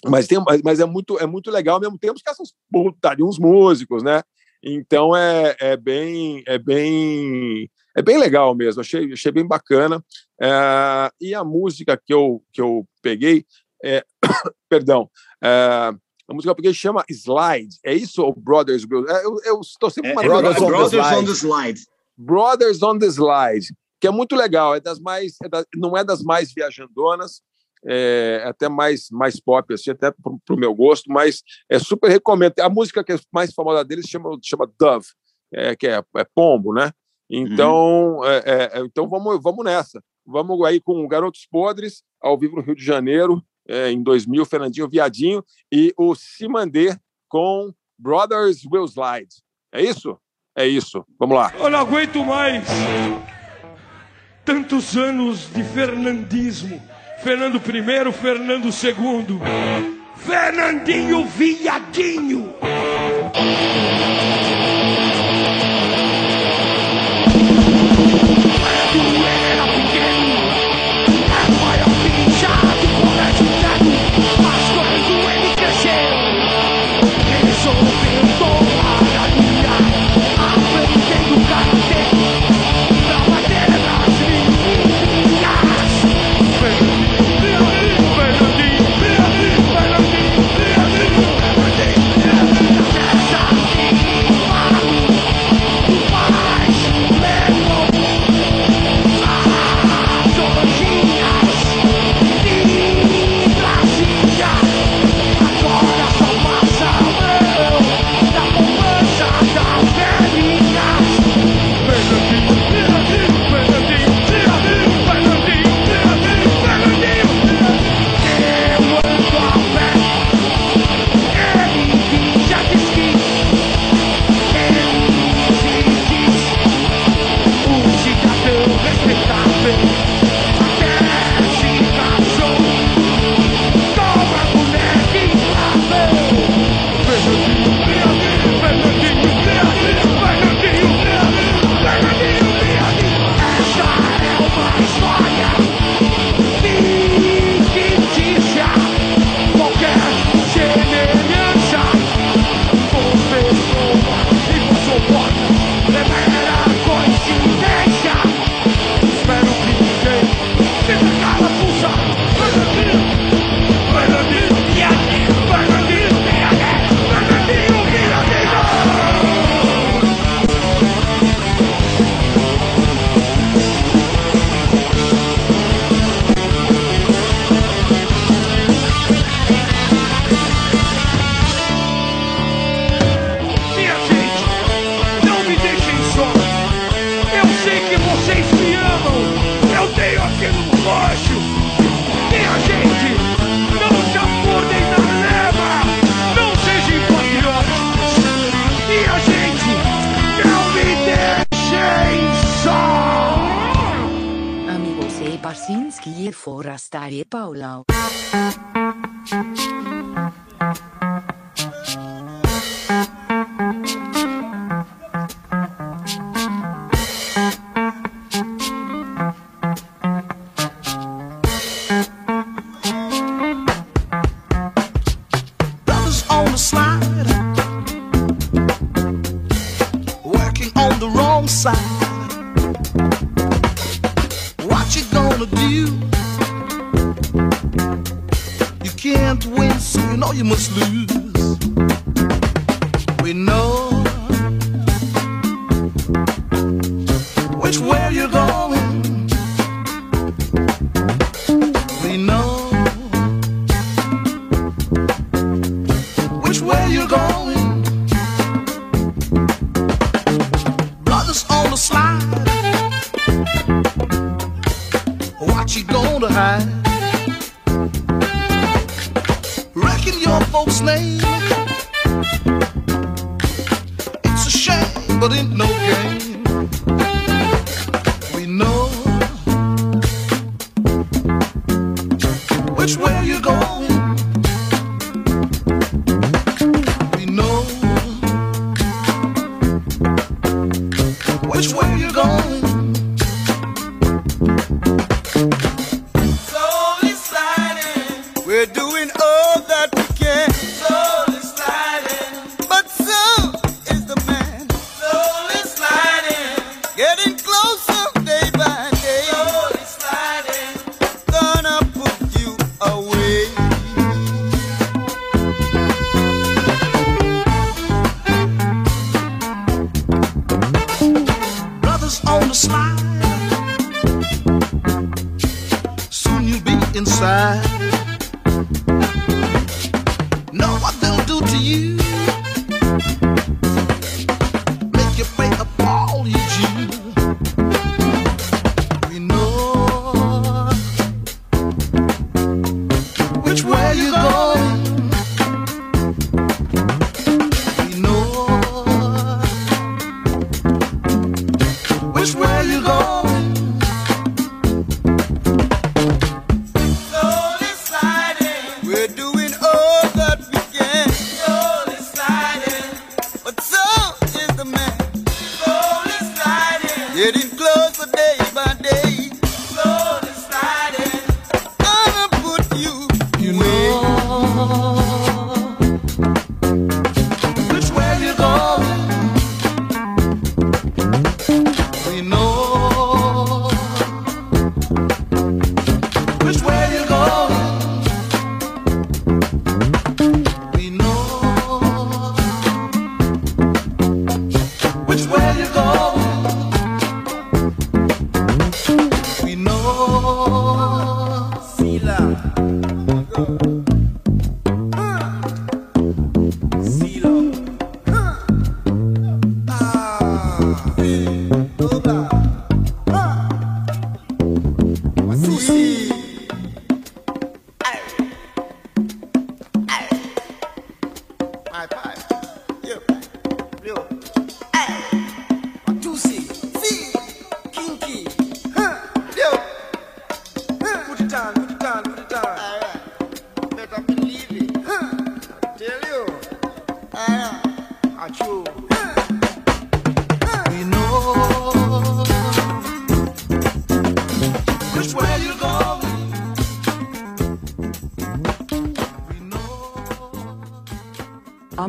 Mas, 0.07 0.27
tem, 0.27 0.37
mas- 0.63 0.79
é 0.79 0.85
muito, 0.85 1.17
é 1.19 1.25
muito 1.25 1.49
legal 1.49 1.75
ao 1.75 1.81
mesmo 1.81 1.97
tempo 1.97 2.19
que 2.23 2.29
essas 2.29 2.53
puta 2.71 3.15
de 3.15 3.23
uns 3.23 3.39
músicos, 3.39 4.03
né? 4.03 4.21
Então 4.61 5.15
é, 5.15 5.55
é 5.59 5.77
bem 5.77 6.43
é 6.47 6.57
bem 6.57 7.69
é 7.95 8.01
bem 8.01 8.17
legal 8.17 8.53
mesmo. 8.55 8.81
Achei, 8.81 9.13
achei 9.13 9.31
bem 9.31 9.45
bacana. 9.47 10.03
É, 10.41 11.09
e 11.21 11.33
a 11.35 11.43
música 11.43 11.95
que 12.03 12.13
eu 12.13 12.43
que 12.51 12.59
eu 12.61 12.85
peguei 13.01 13.45
é, 13.85 14.03
perdão, 14.69 15.09
é, 15.43 15.93
a 16.27 16.33
música 16.33 16.47
que 16.47 16.49
eu 16.49 16.55
peguei 16.55 16.73
chama 16.73 17.05
Slide. 17.09 17.75
É 17.85 17.93
isso 17.93 18.23
ou 18.23 18.33
Brothers? 18.35 18.83
É, 18.83 19.25
eu, 19.25 19.37
eu 19.45 19.61
estou 19.61 19.89
sempre 19.89 20.09
É, 20.09 20.13
é 20.13 20.15
mandando- 20.15 20.41
Brothers 20.41 20.61
on 20.61 20.65
the 20.65 20.71
Brothers 20.71 21.13
on 21.13 21.25
the 21.25 21.31
Slide. 21.31 21.79
Brothers 22.17 22.83
on 22.83 22.97
the 22.99 23.05
Slide, 23.07 23.67
que 24.01 24.07
é 24.07 24.11
muito 24.11 24.35
legal. 24.35 24.75
É 24.75 24.79
das 24.79 24.99
mais, 24.99 25.35
é 25.43 25.49
da- 25.49 25.65
não 25.75 25.95
é 25.95 26.03
das 26.03 26.23
mais 26.23 26.51
viajandonas, 26.53 27.41
é 27.87 28.43
até 28.45 28.67
mais, 28.67 29.07
mais 29.11 29.39
pop, 29.39 29.71
assim, 29.73 29.91
até 29.91 30.09
pro, 30.09 30.39
pro 30.43 30.57
meu 30.57 30.73
gosto, 30.73 31.11
mas 31.11 31.43
é 31.69 31.77
super 31.77 32.09
recomendo. 32.09 32.59
A 32.59 32.69
música 32.69 33.03
que 33.03 33.11
é 33.11 33.19
mais 33.31 33.53
famosa 33.53 33.85
deles 33.85 34.07
chama, 34.09 34.35
chama 34.41 34.71
Dove, 34.79 35.05
é, 35.53 35.75
que 35.75 35.87
é, 35.87 36.01
é 36.17 36.25
pombo, 36.33 36.73
né? 36.73 36.91
Então, 37.29 38.21
é, 38.23 38.37
é, 38.37 38.79
é, 38.79 38.79
então 38.81 39.07
vamos, 39.07 39.41
vamos 39.41 39.63
nessa. 39.63 40.01
Vamos 40.25 40.63
aí 40.65 40.79
com 40.79 41.07
Garotos 41.07 41.47
Podres, 41.51 42.01
ao 42.21 42.37
vivo 42.37 42.55
no 42.55 42.61
Rio 42.63 42.75
de 42.75 42.83
Janeiro, 42.83 43.43
é, 43.67 43.91
em 43.91 44.01
2000, 44.01 44.45
Fernandinho 44.45 44.89
Viadinho, 44.89 45.43
e 45.71 45.93
o 45.97 46.15
Simandê 46.15 46.97
com 47.27 47.73
Brothers 47.97 48.65
Will 48.71 48.85
Slide. 48.85 49.29
É 49.71 49.81
isso? 49.81 50.17
É 50.55 50.65
isso. 50.65 51.05
Vamos 51.19 51.35
lá. 51.35 51.51
Eu 51.57 51.69
não 51.69 51.79
aguento 51.79 52.23
mais 52.23 52.65
tantos 54.45 54.95
anos 54.95 55.51
de 55.53 55.63
fernandismo. 55.63 56.81
Fernando 57.23 57.57
I, 57.57 58.11
Fernando 58.13 58.65
II. 58.65 59.39
Fernandinho 60.15 61.25
Viadinho. 61.25 62.53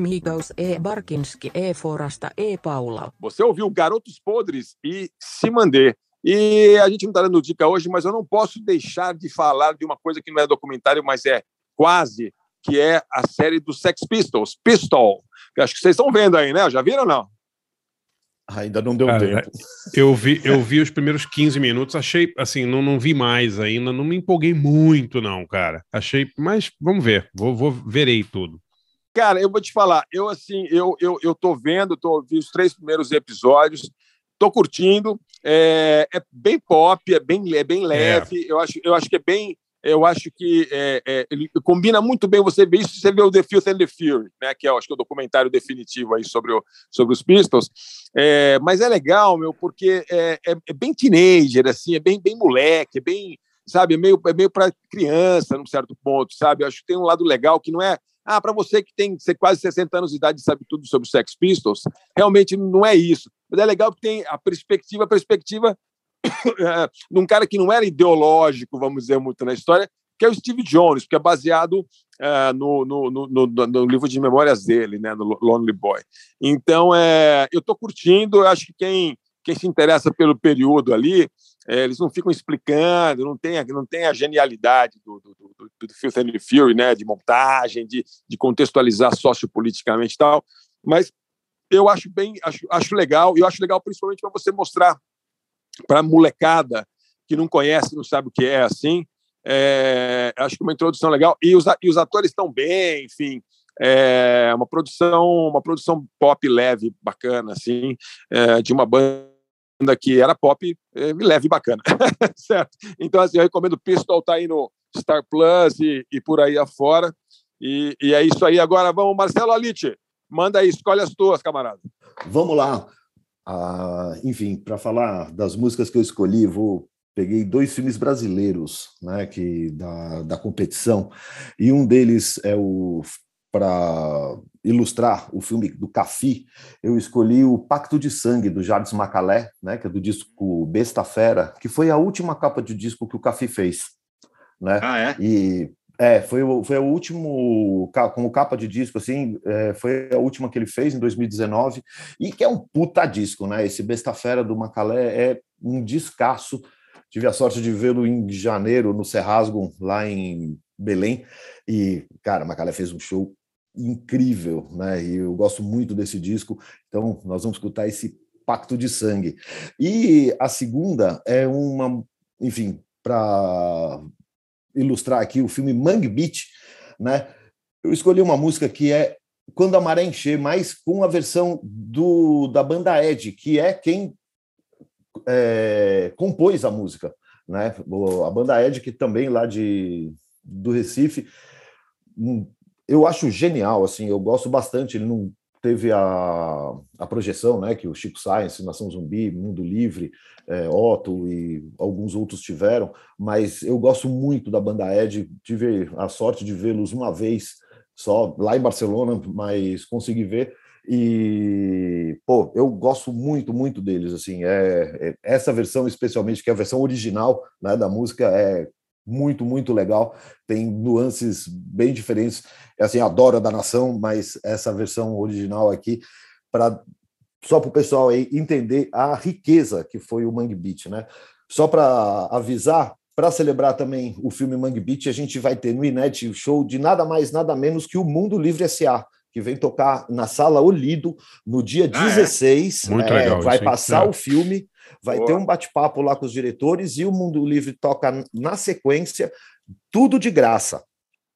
Amigos 0.06 0.52
e 0.56 0.78
Barkinski 0.78 1.50
e 1.52 1.74
Forasta 1.74 2.32
e 2.36 2.56
Paula. 2.56 3.12
Você 3.18 3.42
ouviu 3.42 3.68
Garotos 3.68 4.20
Podres 4.24 4.76
e 4.84 5.10
Simandê. 5.18 5.96
E 6.22 6.78
a 6.78 6.88
gente 6.88 7.02
não 7.02 7.10
está 7.10 7.22
dando 7.22 7.42
dica 7.42 7.66
hoje, 7.66 7.88
mas 7.88 8.04
eu 8.04 8.12
não 8.12 8.24
posso 8.24 8.60
deixar 8.60 9.12
de 9.12 9.28
falar 9.28 9.72
de 9.72 9.84
uma 9.84 9.96
coisa 9.96 10.22
que 10.22 10.30
não 10.30 10.40
é 10.40 10.46
documentário, 10.46 11.02
mas 11.02 11.26
é 11.26 11.42
quase, 11.74 12.32
que 12.62 12.78
é 12.78 13.02
a 13.12 13.26
série 13.26 13.58
dos 13.58 13.80
Sex 13.80 14.02
Pistols, 14.08 14.56
Pistol. 14.62 15.24
Que 15.52 15.60
acho 15.60 15.74
que 15.74 15.80
vocês 15.80 15.94
estão 15.94 16.12
vendo 16.12 16.36
aí, 16.36 16.52
né? 16.52 16.70
Já 16.70 16.82
viram 16.82 17.00
ou 17.00 17.08
não? 17.08 17.26
Ainda 18.48 18.80
não 18.80 18.96
deu 18.96 19.08
Cara, 19.08 19.42
tempo. 19.42 19.50
Eu 19.92 20.14
vi, 20.14 20.40
eu 20.44 20.62
vi 20.62 20.80
os 20.80 20.88
primeiros 20.88 21.26
15 21.26 21.58
minutos, 21.58 21.96
achei, 21.96 22.32
assim, 22.38 22.64
não, 22.64 22.80
não 22.80 22.96
vi 22.96 23.12
mais 23.12 23.58
ainda, 23.58 23.92
não 23.92 24.04
me 24.04 24.14
empolguei 24.14 24.54
muito, 24.54 25.20
não, 25.20 25.44
cara. 25.44 25.84
Achei, 25.92 26.30
mas 26.38 26.70
vamos 26.80 27.04
ver, 27.04 27.28
vou, 27.34 27.56
vou 27.56 27.72
verei 27.72 28.22
tudo. 28.22 28.60
Cara, 29.16 29.40
eu 29.40 29.48
vou 29.48 29.62
te 29.62 29.72
falar, 29.72 30.04
eu 30.12 30.28
assim, 30.28 30.66
eu, 30.70 30.94
eu, 31.00 31.16
eu 31.22 31.34
tô 31.34 31.56
vendo, 31.56 31.96
tô 31.96 32.20
vi 32.20 32.36
os 32.36 32.50
três 32.50 32.74
primeiros 32.74 33.10
episódios, 33.12 33.90
tô 34.38 34.50
curtindo, 34.50 35.18
é, 35.42 36.06
é 36.14 36.20
bem 36.30 36.60
pop, 36.60 37.02
é 37.14 37.18
bem, 37.18 37.56
é 37.56 37.64
bem 37.64 37.86
leve, 37.86 38.46
eu, 38.46 38.60
acho, 38.60 38.78
eu 38.84 38.94
acho 38.94 39.08
que 39.08 39.16
é 39.16 39.22
bem, 39.26 39.56
eu 39.82 40.04
acho 40.04 40.30
que 40.36 40.68
é, 40.70 41.02
é, 41.08 41.26
ele 41.30 41.48
combina 41.64 41.98
muito 42.02 42.28
bem 42.28 42.42
você 42.42 42.66
ver 42.66 42.80
isso, 42.80 43.00
você 43.00 43.10
vê 43.10 43.22
o 43.22 43.30
The 43.30 43.42
Filth 43.42 43.66
and 43.68 43.78
the 43.78 43.86
Fury, 43.86 44.28
né, 44.42 44.52
que 44.54 44.68
é, 44.68 44.70
acho 44.70 44.86
que 44.86 44.92
é 44.92 44.96
o 44.96 44.98
documentário 44.98 45.50
definitivo 45.50 46.14
aí 46.14 46.22
sobre, 46.22 46.52
o, 46.52 46.62
sobre 46.90 47.14
os 47.14 47.22
Pistols, 47.22 47.70
é, 48.14 48.58
mas 48.60 48.82
é 48.82 48.88
legal, 48.90 49.38
meu, 49.38 49.54
porque 49.54 50.04
é, 50.10 50.38
é, 50.46 50.56
é 50.68 50.74
bem 50.74 50.92
teenager, 50.92 51.66
assim, 51.66 51.94
é 51.94 52.00
bem, 52.00 52.20
bem 52.20 52.36
moleque, 52.36 52.98
é 52.98 53.00
bem, 53.00 53.38
sabe, 53.66 53.94
é 53.94 53.96
meio, 53.96 54.20
é 54.26 54.34
meio 54.34 54.50
para 54.50 54.70
criança, 54.90 55.56
num 55.56 55.64
certo 55.64 55.96
ponto, 56.04 56.34
sabe, 56.34 56.64
eu 56.64 56.68
acho 56.68 56.80
que 56.80 56.86
tem 56.86 56.98
um 56.98 57.06
lado 57.06 57.24
legal 57.24 57.58
que 57.58 57.72
não 57.72 57.80
é 57.80 57.96
ah, 58.26 58.40
para 58.40 58.52
você 58.52 58.82
que 58.82 58.92
tem 58.94 59.16
quase 59.38 59.60
60 59.60 59.98
anos 59.98 60.10
de 60.10 60.16
idade 60.16 60.40
e 60.40 60.42
sabe 60.42 60.64
tudo 60.68 60.86
sobre 60.86 61.08
Sex 61.08 61.36
Pistols, 61.38 61.82
realmente 62.16 62.56
não 62.56 62.84
é 62.84 62.94
isso. 62.94 63.30
Mas 63.48 63.60
é 63.60 63.64
legal 63.64 63.92
que 63.92 64.00
tem 64.00 64.24
a 64.26 64.36
perspectiva, 64.36 65.04
a 65.04 65.06
perspectiva 65.06 65.78
eh, 66.26 66.90
de 67.10 67.20
um 67.20 67.26
cara 67.26 67.46
que 67.46 67.56
não 67.56 67.72
era 67.72 67.84
ideológico, 67.84 68.78
vamos 68.78 69.04
dizer, 69.04 69.18
muito 69.18 69.44
na 69.44 69.52
história, 69.52 69.88
que 70.18 70.24
é 70.24 70.28
o 70.28 70.34
Steve 70.34 70.62
Jones, 70.62 71.06
que 71.06 71.14
é 71.14 71.18
baseado 71.18 71.86
no, 72.54 72.84
no, 72.86 73.10
no, 73.10 73.26
no, 73.28 73.46
no 73.46 73.86
livro 73.86 74.08
de 74.08 74.18
memórias 74.18 74.64
dele, 74.64 74.98
né, 74.98 75.14
no 75.14 75.38
Lonely 75.42 75.72
Boy. 75.72 76.00
Então, 76.40 76.94
é, 76.94 77.46
eu 77.52 77.60
estou 77.60 77.76
curtindo, 77.76 78.38
eu 78.38 78.46
acho 78.46 78.66
que 78.66 78.74
quem, 78.78 79.18
quem 79.44 79.54
se 79.54 79.66
interessa 79.66 80.10
pelo 80.10 80.34
período 80.34 80.94
ali, 80.94 81.28
é, 81.68 81.84
eles 81.84 81.98
não 81.98 82.08
ficam 82.08 82.30
explicando, 82.30 83.24
não 83.24 83.36
tem, 83.36 83.62
não 83.66 83.84
tem 83.84 84.06
a 84.06 84.12
genialidade 84.12 85.00
do, 85.04 85.20
do, 85.20 85.34
do, 85.34 85.70
do, 85.80 85.94
Filth 85.94 86.16
and 86.18 86.38
Fury, 86.38 86.74
né, 86.74 86.94
de 86.94 87.04
montagem, 87.04 87.86
de, 87.86 88.04
de 88.28 88.36
contextualizar 88.36 89.14
sociopoliticamente 89.16 90.14
e 90.14 90.18
tal, 90.18 90.44
mas 90.84 91.12
eu 91.70 91.88
acho 91.88 92.08
bem, 92.10 92.34
acho, 92.42 92.66
acho 92.70 92.94
legal, 92.94 93.34
eu 93.36 93.46
acho 93.46 93.60
legal 93.60 93.80
principalmente 93.80 94.20
para 94.20 94.30
você 94.30 94.52
mostrar 94.52 94.96
para 95.86 96.00
a 96.00 96.02
molecada 96.02 96.86
que 97.26 97.36
não 97.36 97.48
conhece, 97.48 97.96
não 97.96 98.04
sabe 98.04 98.28
o 98.28 98.30
que 98.30 98.44
é 98.44 98.62
assim, 98.62 99.04
é, 99.44 100.32
acho 100.36 100.56
que 100.56 100.62
uma 100.62 100.72
introdução 100.72 101.10
legal, 101.10 101.36
e 101.42 101.56
os, 101.56 101.64
e 101.82 101.90
os 101.90 101.96
atores 101.96 102.30
estão 102.30 102.52
bem, 102.52 103.04
enfim, 103.04 103.42
é 103.80 104.52
uma 104.54 104.66
produção, 104.66 105.48
uma 105.48 105.60
produção 105.60 106.06
pop 106.18 106.48
leve, 106.48 106.94
bacana, 107.02 107.52
assim, 107.52 107.96
é, 108.30 108.62
de 108.62 108.72
uma 108.72 108.86
banda 108.86 109.35
que 110.00 110.20
era 110.20 110.34
pop 110.34 110.76
eh, 110.94 111.12
leve 111.12 111.46
e 111.46 111.48
bacana, 111.48 111.82
certo? 112.36 112.76
Então, 112.98 113.20
assim, 113.20 113.38
eu 113.38 113.42
recomendo 113.42 113.78
Pistol, 113.78 114.22
tá 114.22 114.34
aí 114.34 114.48
no 114.48 114.70
Star 114.96 115.22
Plus 115.28 115.78
e, 115.80 116.06
e 116.10 116.20
por 116.20 116.40
aí 116.40 116.56
afora. 116.56 117.14
E, 117.60 117.96
e 118.00 118.14
é 118.14 118.22
isso 118.22 118.44
aí. 118.44 118.58
Agora 118.58 118.92
vamos, 118.92 119.16
Marcelo 119.16 119.52
Alite, 119.52 119.96
manda 120.30 120.58
aí, 120.58 120.68
escolhe 120.68 121.00
as 121.00 121.14
tuas, 121.14 121.42
camarada. 121.42 121.80
Vamos 122.26 122.56
lá. 122.56 122.86
Ah, 123.46 124.14
enfim, 124.24 124.56
para 124.56 124.76
falar 124.78 125.30
das 125.30 125.54
músicas 125.54 125.88
que 125.90 125.98
eu 125.98 126.02
escolhi, 126.02 126.46
vou 126.46 126.88
peguei 127.14 127.42
dois 127.44 127.74
filmes 127.74 127.96
brasileiros, 127.96 128.90
né, 129.00 129.24
que 129.24 129.70
da, 129.70 130.22
da 130.22 130.36
competição, 130.36 131.10
e 131.58 131.72
um 131.72 131.86
deles 131.86 132.38
é 132.44 132.54
o 132.54 133.00
para 133.56 134.36
ilustrar 134.62 135.28
o 135.32 135.40
filme 135.40 135.70
do 135.70 135.88
Cafi, 135.88 136.44
eu 136.82 136.98
escolhi 136.98 137.42
o 137.42 137.58
Pacto 137.58 137.98
de 137.98 138.10
Sangue 138.10 138.50
do 138.50 138.62
Jardim 138.62 138.94
Macalé, 138.96 139.48
né, 139.62 139.78
que 139.78 139.86
é 139.86 139.90
do 139.90 139.98
disco 139.98 140.66
Besta 140.66 141.02
Fera, 141.04 141.54
que 141.58 141.68
foi 141.68 141.88
a 141.88 141.96
última 141.96 142.34
capa 142.34 142.60
de 142.60 142.74
disco 142.74 143.08
que 143.08 143.16
o 143.16 143.20
Cafi 143.20 143.48
fez, 143.48 143.84
né? 144.60 144.78
Ah, 144.82 144.98
é? 144.98 145.16
E 145.18 145.70
é, 145.98 146.20
foi 146.20 146.42
foi 146.64 146.76
o 146.76 146.84
último, 146.84 147.90
como 148.14 148.30
capa 148.30 148.56
de 148.58 148.68
disco, 148.68 148.98
assim, 148.98 149.38
é, 149.46 149.72
foi 149.72 150.10
a 150.12 150.18
última 150.18 150.50
que 150.50 150.58
ele 150.58 150.66
fez 150.66 150.94
em 150.94 150.98
2019, 150.98 151.82
e 152.20 152.30
que 152.30 152.44
é 152.44 152.48
um 152.48 152.58
puta 152.58 153.06
disco, 153.06 153.46
né? 153.46 153.64
Esse 153.64 153.82
Besta 153.82 154.12
Fera 154.12 154.44
do 154.44 154.54
Macalé 154.54 155.30
é 155.30 155.40
um 155.62 155.82
descasso. 155.82 156.60
Tive 157.08 157.26
a 157.26 157.32
sorte 157.32 157.62
de 157.62 157.72
vê-lo 157.72 158.06
em 158.06 158.28
janeiro 158.28 158.92
no 158.92 159.04
Serrasgo, 159.04 159.72
lá 159.80 160.06
em 160.06 160.58
Belém, 160.78 161.24
e, 161.66 162.04
cara, 162.22 162.44
Macalé 162.44 162.72
fez 162.72 162.92
um 162.92 162.98
show 162.98 163.34
incrível, 163.76 164.68
né? 164.72 165.02
E 165.02 165.16
eu 165.16 165.34
gosto 165.34 165.62
muito 165.62 165.94
desse 165.94 166.18
disco, 166.18 166.58
então 166.88 167.20
nós 167.24 167.42
vamos 167.42 167.56
escutar 167.56 167.86
esse 167.86 168.18
Pacto 168.44 168.76
de 168.76 168.88
Sangue. 168.88 169.36
E 169.78 170.34
a 170.38 170.48
segunda 170.48 171.20
é 171.26 171.46
uma, 171.46 172.04
enfim, 172.40 172.80
para 173.02 174.02
ilustrar 174.74 175.20
aqui 175.20 175.42
o 175.42 175.48
filme 175.48 175.72
Mangue 175.72 176.08
Beach, 176.08 176.46
né? 176.98 177.28
Eu 177.82 177.92
escolhi 177.92 178.20
uma 178.20 178.36
música 178.36 178.68
que 178.68 178.92
é 178.92 179.16
Quando 179.54 179.76
a 179.76 179.80
Maré 179.80 180.04
Encher, 180.04 180.38
mas 180.38 180.74
com 180.74 181.04
a 181.04 181.08
versão 181.08 181.60
do, 181.62 182.48
da 182.48 182.62
banda 182.62 183.04
Ed, 183.04 183.32
que 183.32 183.58
é 183.58 183.72
quem 183.72 184.14
é, 185.26 186.12
compôs 186.16 186.64
a 186.64 186.70
música, 186.70 187.14
né? 187.48 187.74
A 188.26 188.30
banda 188.30 188.64
Ed, 188.64 188.80
que 188.80 188.92
também 188.92 189.28
lá 189.28 189.46
de, 189.46 190.12
do 190.44 190.72
Recife, 190.72 191.26
hum, 192.16 192.46
eu 192.88 193.06
acho 193.06 193.30
genial, 193.30 193.84
assim, 193.84 194.08
eu 194.08 194.18
gosto 194.20 194.48
bastante. 194.48 194.96
Ele 194.96 195.06
não 195.06 195.32
teve 195.62 195.90
a, 195.92 195.98
a 196.98 197.06
projeção, 197.06 197.60
né? 197.60 197.74
Que 197.74 197.88
o 197.88 197.94
Chico 197.94 198.18
Science, 198.18 198.64
Nação 198.64 198.90
Zumbi, 198.90 199.30
Mundo 199.30 199.62
Livre, 199.62 200.12
é, 200.46 200.68
Otto 200.68 201.26
e 201.28 201.68
alguns 201.78 202.14
outros 202.14 202.40
tiveram, 202.40 202.92
mas 203.18 203.62
eu 203.62 203.76
gosto 203.78 204.08
muito 204.08 204.50
da 204.50 204.60
banda 204.60 204.94
Ed. 204.94 205.28
Tive 205.42 205.90
a 205.96 206.08
sorte 206.08 206.44
de 206.44 206.52
vê-los 206.52 206.92
uma 206.92 207.12
vez 207.12 207.54
só 207.96 208.34
lá 208.38 208.56
em 208.56 208.60
Barcelona, 208.60 209.20
mas 209.26 209.84
consegui 209.84 210.24
ver. 210.24 210.54
E, 210.88 212.16
pô, 212.24 212.52
eu 212.54 212.68
gosto 212.70 213.12
muito, 213.12 213.52
muito 213.52 213.82
deles, 213.82 214.12
assim, 214.12 214.44
é, 214.44 215.08
é- 215.08 215.14
essa 215.22 215.52
versão 215.52 215.88
especialmente, 215.88 216.44
que 216.44 216.50
é 216.50 216.52
a 216.52 216.56
versão 216.56 216.80
original, 216.80 217.42
né, 217.60 217.76
da 217.76 217.88
música, 217.88 218.26
é 218.30 218.68
muito, 219.06 219.44
muito 219.44 219.72
legal, 219.72 220.14
tem 220.46 220.66
nuances 220.70 221.46
bem 221.48 221.92
diferentes, 221.92 222.42
é 222.78 222.84
assim, 222.84 223.00
adoro 223.00 223.36
a 223.36 223.40
da 223.40 223.50
Nação, 223.50 223.98
mas 223.98 224.38
essa 224.44 224.72
versão 224.72 225.16
original 225.16 225.70
aqui, 225.70 226.00
para 226.50 226.82
só 227.44 227.60
para 227.60 227.68
o 227.68 227.72
pessoal 227.72 228.08
aí 228.08 228.28
entender 228.32 228.88
a 228.92 229.14
riqueza 229.14 229.84
que 229.84 230.00
foi 230.00 230.24
o 230.24 230.32
Mangue 230.32 230.54
Beach, 230.56 230.88
né? 230.88 231.06
Só 231.48 231.68
para 231.68 232.26
avisar, 232.32 232.94
para 233.14 233.30
celebrar 233.30 233.74
também 233.76 234.16
o 234.20 234.30
filme 234.30 234.56
Mangue 234.56 234.80
Beach, 234.80 235.08
a 235.08 235.12
gente 235.12 235.38
vai 235.38 235.54
ter 235.54 235.72
no 235.72 235.84
Inet 235.84 236.26
o 236.26 236.34
show 236.34 236.64
de 236.64 236.76
nada 236.78 237.04
mais, 237.04 237.30
nada 237.30 237.54
menos 237.54 237.86
que 237.86 237.96
o 237.96 238.04
Mundo 238.04 238.36
Livre 238.36 238.64
S.A., 238.64 239.06
que 239.32 239.40
vem 239.40 239.56
tocar 239.56 240.06
na 240.08 240.26
Sala 240.26 240.60
Olido 240.60 241.14
no 241.46 241.62
dia 241.62 241.84
Ah, 241.84 241.86
é? 241.86 242.14
16. 242.16 242.86
Muito 242.88 243.12
É, 243.12 243.18
legal 243.18 243.42
Vai 243.42 243.58
passar 243.60 244.06
É. 244.06 244.08
o 244.08 244.12
filme, 244.12 244.66
vai 245.02 245.16
Boa. 245.16 245.26
ter 245.26 245.34
um 245.34 245.44
bate-papo 245.44 246.02
lá 246.02 246.16
com 246.16 246.26
os 246.26 246.32
diretores 246.32 246.96
e 246.98 247.04
o 247.04 247.12
Mundo 247.12 247.44
Livre 247.44 247.72
toca 247.72 248.24
na 248.32 248.56
sequência, 248.56 249.32
tudo 249.90 250.18
de 250.18 250.30
graça. 250.30 250.84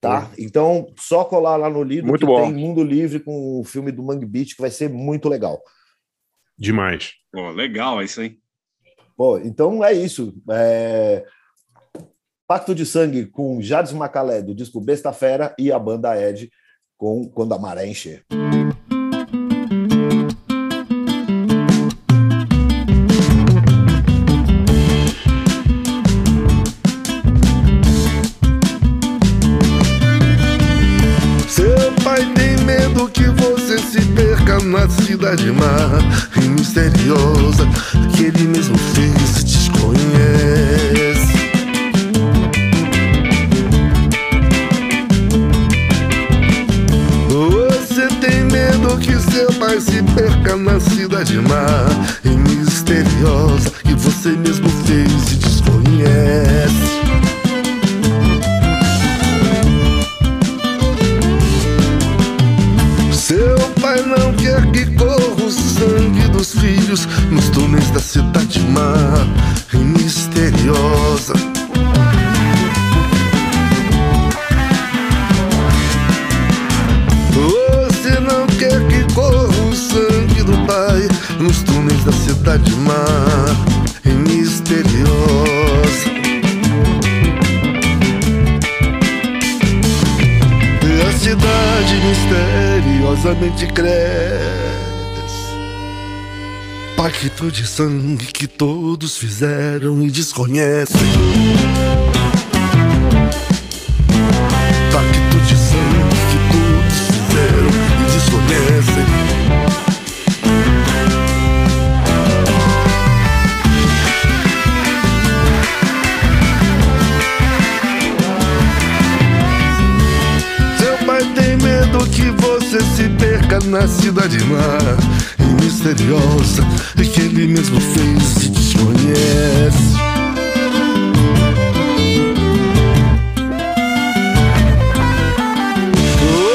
Tá? 0.00 0.30
Então, 0.38 0.86
só 0.98 1.24
colar 1.24 1.56
lá 1.56 1.68
no 1.68 1.82
Lido 1.82 2.08
Muito 2.08 2.20
que 2.20 2.26
bom. 2.26 2.42
tem 2.42 2.54
Mundo 2.54 2.82
Livre 2.82 3.20
com 3.20 3.60
o 3.60 3.64
filme 3.64 3.92
do 3.92 4.02
Mangue 4.02 4.24
Beach, 4.24 4.56
que 4.56 4.62
vai 4.62 4.70
ser 4.70 4.88
muito 4.88 5.28
legal. 5.28 5.62
Demais. 6.56 7.12
Pô, 7.30 7.50
legal 7.50 8.02
isso, 8.02 8.22
hein? 8.22 8.38
Pô, 9.14 9.38
então 9.38 9.84
é 9.84 9.92
isso. 9.92 10.34
É, 10.50 11.26
Pacto 12.50 12.74
de 12.74 12.84
Sangue 12.84 13.26
com 13.26 13.60
Jades 13.60 13.92
Macalé, 13.92 14.42
do 14.42 14.54
disco 14.54 14.80
Besta 14.80 15.12
Fera, 15.12 15.54
e 15.58 15.70
a 15.70 15.78
banda 15.78 16.20
Ed 16.20 16.50
com 16.98 17.28
Quando 17.28 17.54
a 17.54 17.58
Maré 17.58 17.86
Encher. 17.86 18.24
Na 34.62 34.88
cidade 34.88 35.50
má 35.52 35.98
e 36.36 36.48
misteriosa 36.48 37.66
que 38.14 38.24
ele 38.24 38.46
mesmo 38.48 38.76
fez 38.78 39.44
desconhece. 39.44 39.90
Você 47.28 48.08
tem 48.20 48.44
medo 48.44 48.98
que 48.98 49.18
seu 49.30 49.52
pai 49.54 49.80
se 49.80 50.02
perca 50.14 50.56
na 50.56 50.78
cidade 50.78 51.36
má 51.40 51.86
e 52.24 52.30
misteriosa 52.30 53.70
que 53.82 53.94
você 53.94 54.30
mesmo 54.30 54.68
fez 54.86 55.32
e 55.32 55.36
desconhece. 55.36 57.09
Quer 64.50 64.72
que 64.72 64.86
corra 64.96 65.44
o 65.44 65.50
sangue 65.50 66.28
dos 66.32 66.54
filhos 66.54 67.06
nos 67.30 67.48
túneis 67.50 67.88
da 67.90 68.00
cidade 68.00 68.60
má 68.60 68.94
e 69.72 69.76
misteriosa. 69.76 71.34
Você 77.32 78.20
não 78.20 78.46
quer 78.58 78.80
que 78.88 79.14
corra 79.14 79.46
o 79.46 79.74
sangue 79.74 80.42
do 80.42 80.66
pai 80.66 81.08
nos 81.38 81.62
túneis 81.62 82.02
da 82.04 82.12
cidade 82.12 82.74
má 82.76 83.04
e 84.04 84.10
misteriosa. 84.10 85.59
Misteriosamente 93.10 93.66
cresce. 93.66 93.90
Pacto 96.96 97.50
de 97.50 97.66
sangue 97.66 98.26
que 98.26 98.46
todos 98.46 99.16
fizeram 99.16 100.02
e 100.02 100.10
desconhecem. 100.10 101.00
Na 123.70 123.86
cidade 123.86 124.36
má 124.46 124.78
e 125.38 125.64
misteriosa 125.64 126.66
que 127.12 127.20
ele 127.20 127.46
mesmo 127.46 127.80
fez 127.80 128.44
e 128.44 128.48
desconhece. 128.48 129.94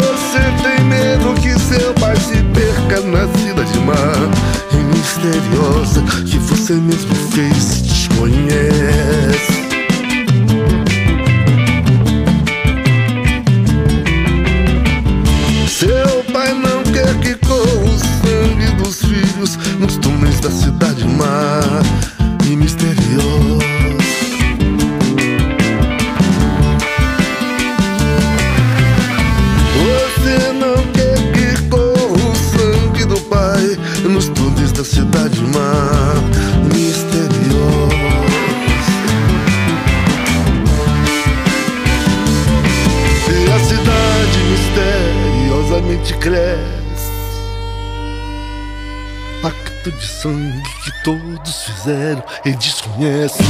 Você 0.02 0.40
tem 0.62 0.86
medo 0.86 1.34
que 1.42 1.58
seu 1.58 1.94
pai 1.94 2.18
se 2.18 2.44
perca 2.54 3.00
na 3.08 3.28
cidade 3.40 3.80
má 3.80 3.96
e 4.74 4.78
misteriosa 4.98 6.02
que 6.26 6.38
você 6.38 6.74
mesmo 6.74 7.16
fez 7.32 7.78
e 7.78 7.82
desconhece. 7.84 9.05
Da 20.46 20.52
cidade 20.52 21.06
má 21.06 21.60
fizeram 51.86 52.24
e 52.44 52.52
desconhecem. 52.52 53.46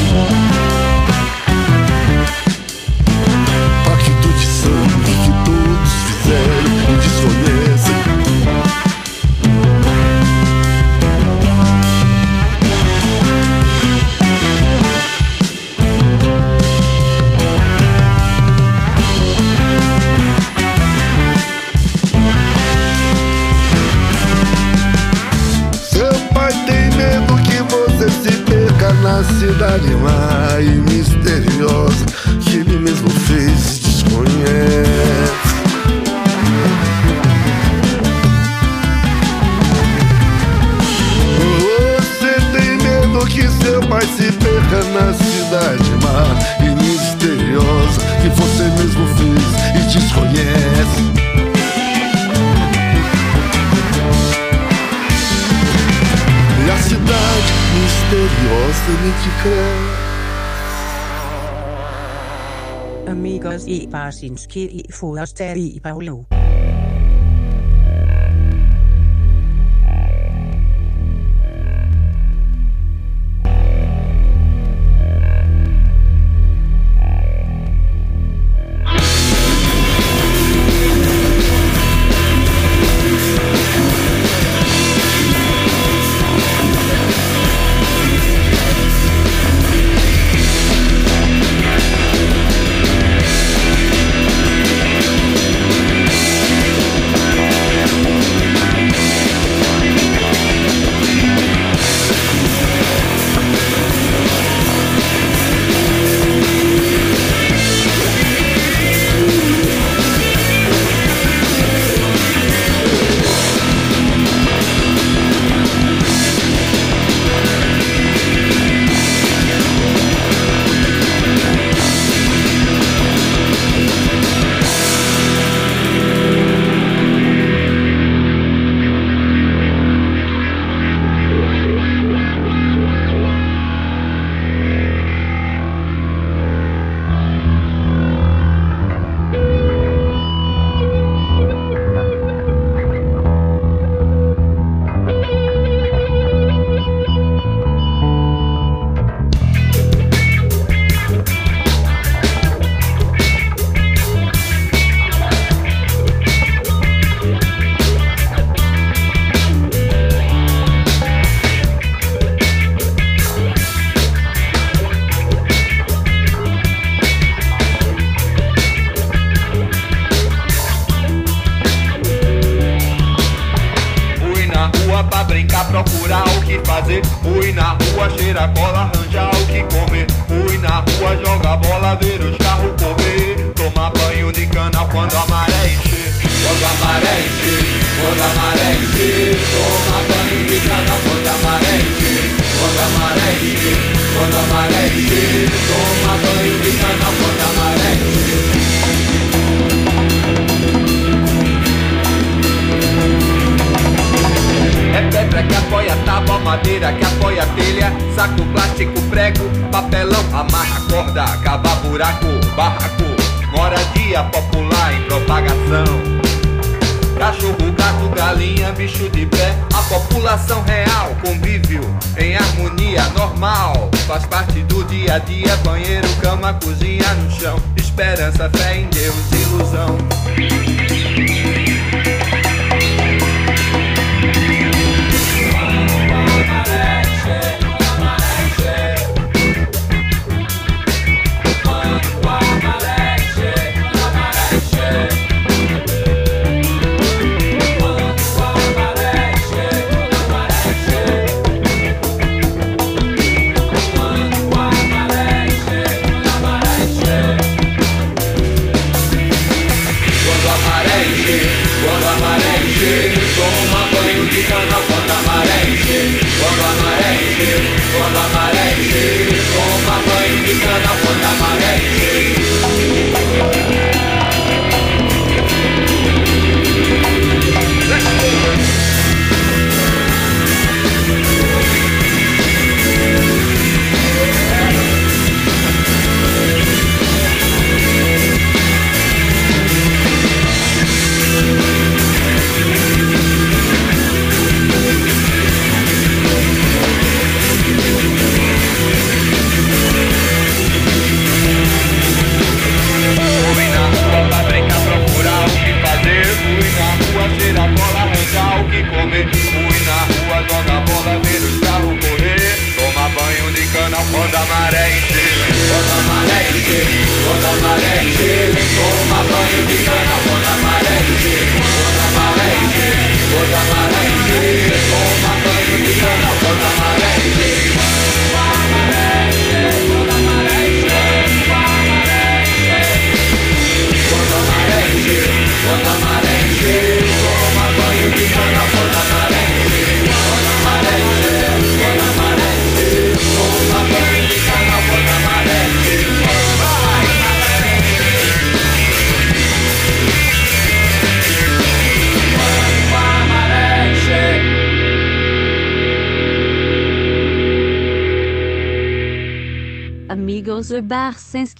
Barsinski 65.14 65.14
i 65.14 65.18
Forster 65.18 65.58
i 65.58 65.80
Paulo. 65.80 66.35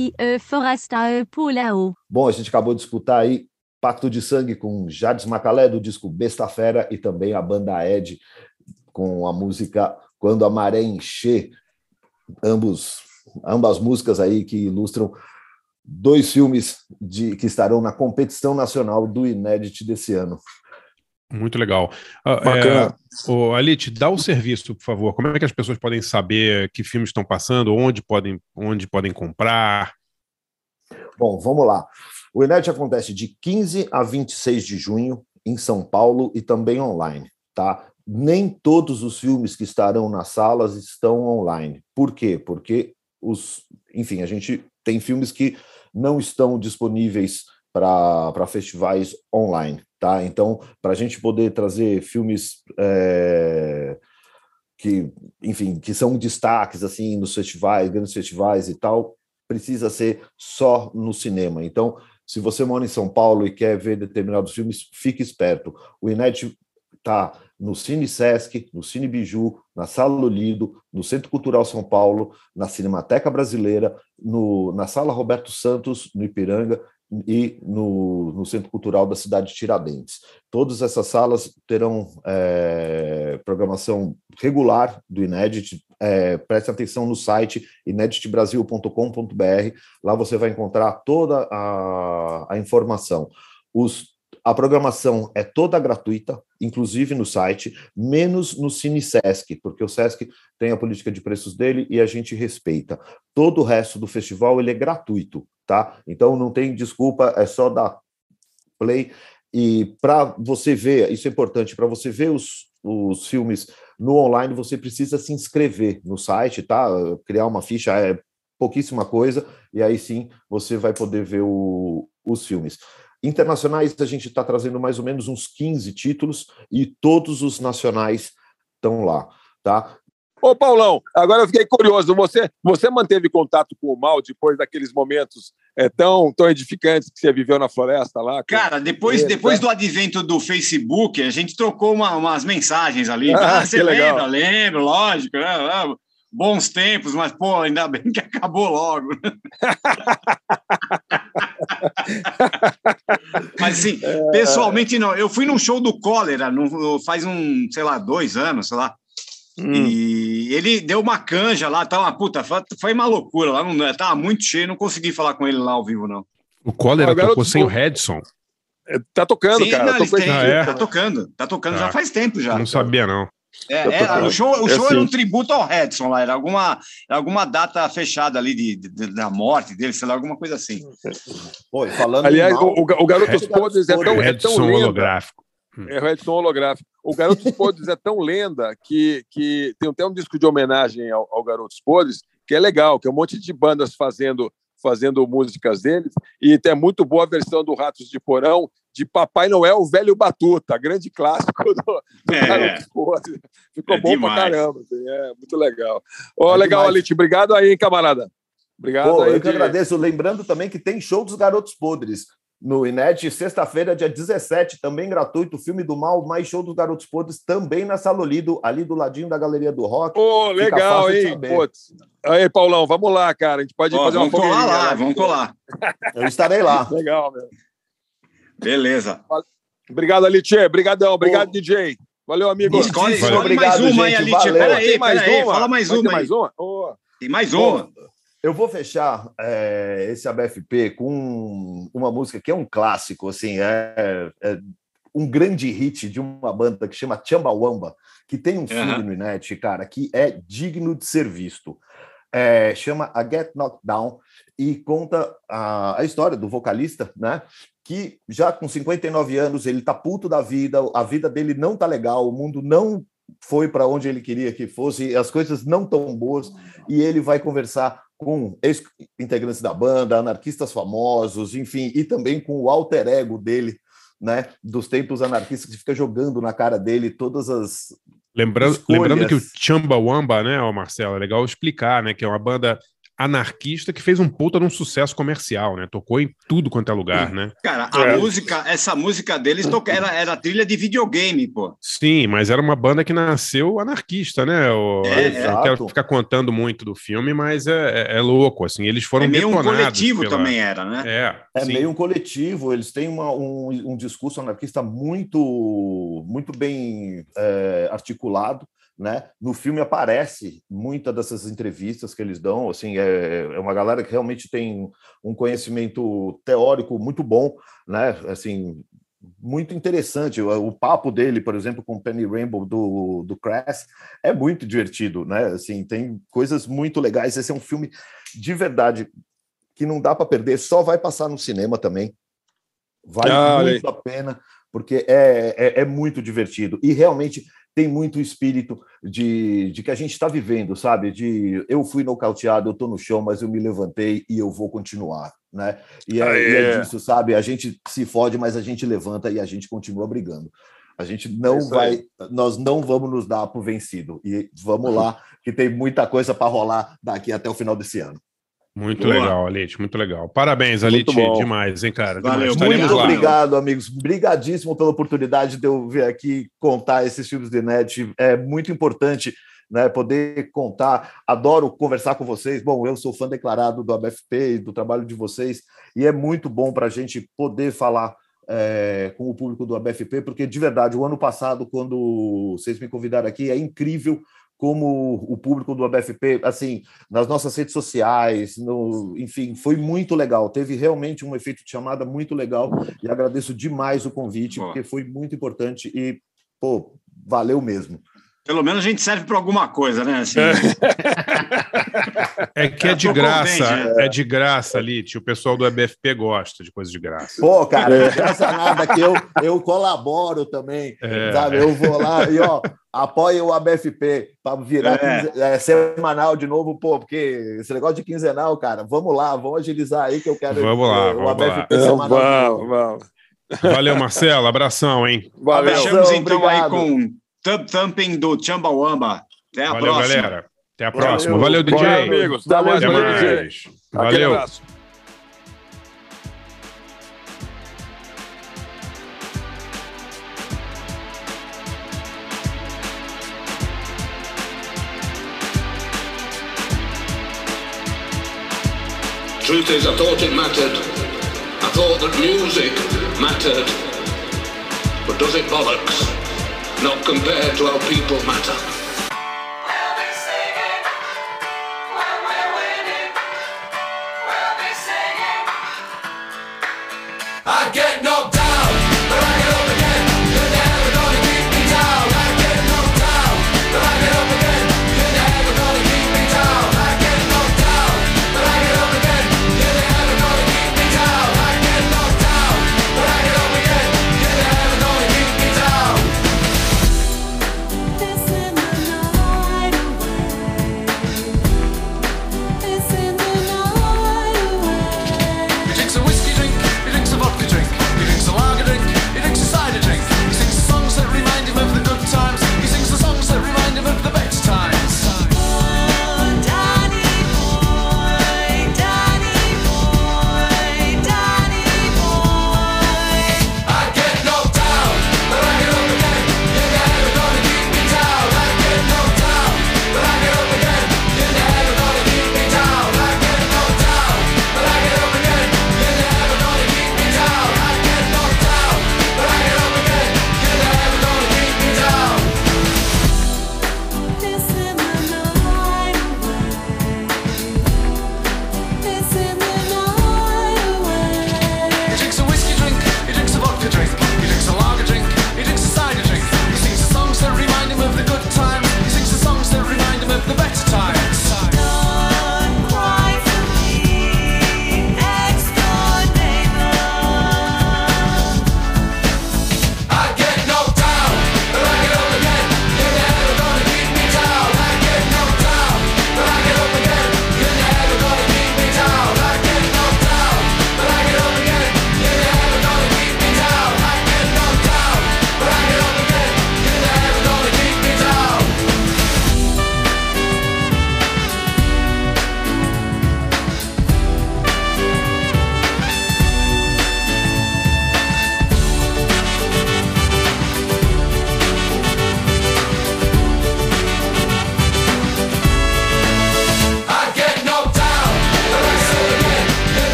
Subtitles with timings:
[0.00, 1.94] Barcinski e Forasta e Pulao.
[2.08, 3.46] Bom, a gente acabou de escutar aí
[3.80, 8.18] Pacto de Sangue com Jades Macalé, do disco Besta Fera, e também a banda Ed
[8.92, 11.50] com a música Quando a Maré Encher.
[12.42, 12.98] Ambos,
[13.44, 15.12] ambas músicas aí que ilustram
[15.84, 20.38] dois filmes de, que estarão na competição nacional do Inédit desse ano.
[21.32, 21.92] Muito legal.
[22.24, 22.96] Ah, Bacana.
[23.28, 25.14] É, ô, Alite, dá o serviço, por favor.
[25.14, 29.12] Como é que as pessoas podem saber que filmes estão passando, onde podem, onde podem
[29.12, 29.94] comprar?
[31.18, 31.86] Bom, vamos lá.
[32.34, 37.30] O Inédit acontece de 15 a 26 de junho em São Paulo e também online,
[37.54, 37.86] tá?
[38.06, 41.82] Nem todos os filmes que estarão nas salas estão online.
[41.94, 42.38] Por quê?
[42.38, 45.56] Porque os, enfim, a gente tem filmes que
[45.94, 50.24] não estão disponíveis para festivais online, tá?
[50.24, 53.98] Então, para a gente poder trazer filmes é,
[54.78, 59.16] que, enfim, que são destaques assim nos festivais, grandes festivais e tal,
[59.46, 61.64] precisa ser só no cinema.
[61.64, 65.74] Então, se você mora em São Paulo e quer ver determinados filmes, fique esperto.
[66.00, 66.56] O Inet
[66.96, 72.32] está no Cine Sesc, no Cine Biju, na Sala Lolido, no Centro Cultural São Paulo,
[72.54, 76.80] na Cinemateca Brasileira, no, na Sala Roberto Santos, no Ipiranga,
[77.26, 80.20] e no, no, Centro Cultural da cidade de Tiradentes.
[80.50, 85.84] Todas essas salas terão é, programação regular do Inédit.
[85.98, 89.76] É, preste atenção no site ineditbrasil.com.br.
[90.02, 93.28] Lá você vai encontrar toda a, a informação.
[93.74, 94.14] Os,
[94.44, 100.28] a programação é toda gratuita, inclusive no site, menos no Cine Sesc, porque o Sesc
[100.58, 102.98] tem a política de preços dele e a gente respeita.
[103.34, 106.02] Todo o resto do festival ele é gratuito, tá?
[106.04, 107.96] Então não tem desculpa, é só dar
[108.76, 109.12] play.
[109.54, 114.52] E para você ver, isso é importante, para você ver os, os filmes no online,
[114.52, 116.88] você precisa se inscrever no site, tá?
[117.24, 118.18] Criar uma ficha é
[118.58, 122.76] pouquíssima coisa, e aí sim você vai poder ver o, os filmes.
[123.22, 128.32] Internacionais, a gente está trazendo mais ou menos uns 15 títulos e todos os nacionais
[128.74, 129.28] estão lá,
[129.62, 129.96] tá?
[130.42, 132.14] Ô, Paulão, agora eu fiquei curioso.
[132.14, 137.20] Você, você manteve contato com o mal depois daqueles momentos é, tão, tão edificantes que
[137.20, 138.42] você viveu na floresta lá?
[138.44, 139.66] Cara, depois, ele, depois tá?
[139.66, 143.34] do advento do Facebook, a gente trocou uma, umas mensagens ali.
[143.34, 144.26] Ah, ah você lembra?
[144.26, 145.36] Lembro, lógico.
[145.36, 145.96] Né?
[146.32, 149.08] bons tempos, mas, pô, ainda bem que acabou logo.
[153.58, 154.30] mas, assim, é...
[154.30, 155.16] pessoalmente, não.
[155.16, 158.94] Eu fui num show do Cólera no, faz um, sei lá, dois anos, sei lá.
[159.60, 159.72] Hum.
[159.74, 162.42] E ele deu uma canja lá, tá uma puta,
[162.80, 165.84] foi uma loucura lá, não, tava muito cheio, não consegui falar com ele lá ao
[165.84, 166.24] vivo, não.
[166.64, 168.20] O Cólera tocou sem o Redson.
[168.88, 169.98] É, tá tocando, Sim, cara.
[169.98, 170.64] Não, tem, ah, é?
[170.64, 172.58] Tá tocando, tá tocando já faz tempo já.
[172.58, 173.28] Não sabia, não.
[173.68, 174.94] É, é, o show, o show assim.
[174.94, 176.78] era um tributo ao Redson lá, era alguma,
[177.08, 180.80] alguma data fechada ali de, de, da morte dele, sei lá, alguma coisa assim.
[181.72, 184.76] Oi, falando Aliás, mal, o, o Garotos Podres é tão, é tão lenda.
[184.76, 185.44] holográfico.
[185.88, 186.88] É o Redson holográfico.
[187.02, 191.28] O Garotos Podres é tão lenda que, que tem até um disco de homenagem ao,
[191.30, 194.52] ao Garotos Podres, que é legal, que é um monte de bandas fazendo
[194.82, 199.46] fazendo músicas deles, e tem muito boa a versão do Ratos de Porão, de Papai
[199.46, 202.80] Noel Velho Batuta, grande clássico do, do é.
[202.80, 203.14] Ficou
[203.94, 204.34] é bom demais.
[204.34, 206.02] pra caramba, assim, é muito legal.
[206.36, 208.30] Oh, é legal, Alite, obrigado aí, hein, camarada.
[208.78, 209.34] Obrigado Pô, aí.
[209.34, 212.26] Eu que agradeço, lembrando também que tem show dos Garotos Podres
[212.60, 217.42] no Inet, sexta-feira, dia 17, também gratuito, filme do mal, mais show dos Garotos Podres,
[217.42, 220.14] também na Salolido, ali do ladinho da Galeria do Rock.
[220.14, 221.38] Pô, legal, hein?
[221.40, 221.94] Putz.
[222.26, 223.60] Aí, Paulão, vamos lá, cara.
[223.60, 225.54] A gente pode fazer vamos uma colar lá, vamos colar.
[226.14, 226.86] Eu estarei lá.
[226.92, 227.48] legal, meu.
[228.58, 229.24] Beleza.
[229.88, 230.66] Obrigado, Alitia.
[230.66, 231.14] Obrigadão.
[231.14, 231.96] Obrigado, DJ.
[232.26, 232.78] Valeu, amigo.
[232.78, 234.52] Escolhe, escolhe obrigado, mais uma aí, Alitia.
[234.52, 235.52] Peraí, mais uma?
[235.54, 236.12] Fala mais uma.
[236.12, 236.52] Mais uma?
[236.58, 236.92] Oh.
[237.18, 237.90] Tem mais uma.
[238.42, 244.32] Eu vou fechar é, esse ABFP com uma música que é um clássico, assim, é,
[244.42, 244.58] é,
[245.14, 247.94] um grande hit de uma banda que chama Chumbawamba,
[248.26, 249.02] que tem um filme uhum.
[249.02, 251.78] no net, cara, que é digno de ser visto.
[252.32, 254.20] É, chama A Get Knocked Down
[254.56, 257.42] e conta a, a história do vocalista, né?
[257.84, 261.86] Que já com 59 anos ele tá puto da vida, a vida dele não tá
[261.86, 263.04] legal, o mundo não
[263.42, 266.52] foi para onde ele queria que fosse, as coisas não tão boas,
[266.88, 272.68] e ele vai conversar com ex-integrantes da banda, anarquistas famosos, enfim, e também com o
[272.68, 273.80] alter ego dele,
[274.20, 277.88] né, dos tempos anarquistas que fica jogando na cara dele todas as
[278.36, 282.38] lembrando, lembrando que o Chamba Wamba, né, Marcelo, é legal explicar, né, que é uma
[282.38, 282.78] banda
[283.24, 285.86] anarquista que fez um puta de um sucesso comercial, né?
[285.90, 287.52] Tocou em tudo quanto é lugar, né?
[287.62, 291.76] Cara, a música, essa música deles toca, era, era trilha de videogame, pô.
[291.80, 294.70] Sim, mas era uma banda que nasceu anarquista, né?
[294.70, 298.64] O, É, eu não quero ficar contando muito do filme, mas é, é- é louco,
[298.64, 298.86] assim.
[298.86, 301.02] Eles foram É meio um coletivo pela- também era, né?
[301.06, 301.72] É, É sim.
[301.74, 308.66] meio um coletivo, eles têm uma- um, um discurso anarquista muito, muito bem é, articulado.
[309.00, 309.30] Né?
[309.40, 314.10] No filme aparece muitas dessas entrevistas que eles dão, assim, é, é uma galera que
[314.10, 314.90] realmente tem
[315.24, 317.56] um conhecimento teórico muito bom,
[317.88, 318.10] né?
[318.28, 318.84] Assim,
[319.40, 320.42] muito interessante.
[320.42, 323.86] O, o papo dele, por exemplo, com o Penny Rainbow do, do Crash
[324.22, 325.46] é muito divertido, né?
[325.46, 327.38] Assim, tem coisas muito legais.
[327.38, 327.90] Esse é um filme
[328.34, 329.08] de verdade
[329.74, 332.14] que não dá para perder, só vai passar no cinema também.
[333.02, 334.38] Vale Ah, muito a pena,
[334.70, 336.78] porque é, é, é muito divertido.
[336.82, 341.10] E realmente tem muito espírito de, de que a gente está vivendo, sabe?
[341.10, 344.70] De eu fui nocauteado, eu estou no chão, mas eu me levantei e eu vou
[344.70, 345.78] continuar, né?
[346.08, 346.80] E é, e é é.
[346.80, 347.34] disso, sabe?
[347.34, 350.50] A gente se fode, mas a gente levanta e a gente continua brigando.
[350.98, 354.20] A gente É não isso vai, nós não vamos nos dar por vencido.
[354.22, 358.20] E vamos lá, que tem muita coisa para rolar daqui até o final desse ano.
[358.80, 359.12] Muito Boa.
[359.12, 360.26] legal, Alite, muito legal.
[360.30, 361.34] Parabéns, Alite, bom.
[361.34, 362.22] demais, hein, cara?
[362.22, 362.56] Demais.
[362.56, 363.04] Muito lá.
[363.04, 363.90] obrigado, amigos.
[363.90, 368.10] Obrigadíssimo pela oportunidade de eu vir aqui contar esses filmes de net.
[368.16, 369.34] É muito importante
[369.70, 371.20] né, poder contar.
[371.26, 372.64] Adoro conversar com vocês.
[372.64, 375.60] Bom, eu sou fã declarado do ABFP e do trabalho de vocês,
[375.94, 378.16] e é muito bom para a gente poder falar
[378.48, 382.88] é, com o público do ABFP, porque de verdade, o ano passado, quando vocês me
[382.88, 384.22] convidaram aqui, é incrível
[384.60, 390.50] como o público do ABFP, assim, nas nossas redes sociais, no, enfim, foi muito legal.
[390.50, 392.70] Teve realmente um efeito de chamada muito legal
[393.02, 396.20] e agradeço demais o convite, porque foi muito importante e,
[396.60, 396.94] pô,
[397.26, 398.02] valeu mesmo.
[398.46, 400.20] Pelo menos a gente serve para alguma coisa, né?
[400.20, 400.40] Assim,
[402.54, 405.18] É que é de Tô graça, contente, é de graça, Alite.
[405.18, 407.40] O pessoal do EBFP gosta de coisa de graça.
[407.40, 409.12] Pô, cara, não graça nada que eu,
[409.42, 411.32] eu colaboro também, É.
[411.32, 411.58] sabe?
[411.58, 412.60] Eu vou lá e, ó,
[412.92, 415.22] apoia o ABFP para virar É.
[415.26, 419.60] quinze- é, semanal de novo, pô, porque esse negócio de quinzenal, cara, vamos lá, vamos
[419.60, 421.82] agilizar aí que eu quero Vamos lá, o vamos ABFP lá.
[421.82, 422.08] semanal.
[422.58, 423.20] de Vamos, vamos.
[423.62, 424.46] Valeu, Marcelo.
[424.46, 425.30] Abração, hein?
[425.36, 425.74] Valeu.
[425.74, 426.64] Fechamos então obrigado.
[426.64, 427.12] aí com
[427.42, 429.24] Thumping do Chumbawamba.
[429.52, 430.14] Até a Valeu, próxima.
[430.22, 430.46] galera.
[430.74, 431.38] Até a próxima.
[431.38, 431.78] Valeu, DJ.
[431.78, 432.46] Bora, amigos.
[432.46, 433.34] Até mais, Até valeu, DJ.
[433.36, 433.64] mais.
[433.94, 434.32] Aquele Valeu.
[434.34, 434.62] abraço.
[449.40, 450.76] Truth is, I thought it mattered.
[451.66, 452.70] I thought that music
[453.18, 453.66] mattered.
[455.06, 456.06] But does it bollocks?
[456.82, 458.79] Not compared to how people matter.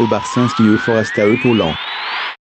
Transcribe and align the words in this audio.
Amigos 0.00 0.06
e 0.06 0.06
Barcinski 0.06 0.62
e 0.66 0.78
Foresta 0.78 1.22
e 1.26 1.36
Poulon. 1.36 1.89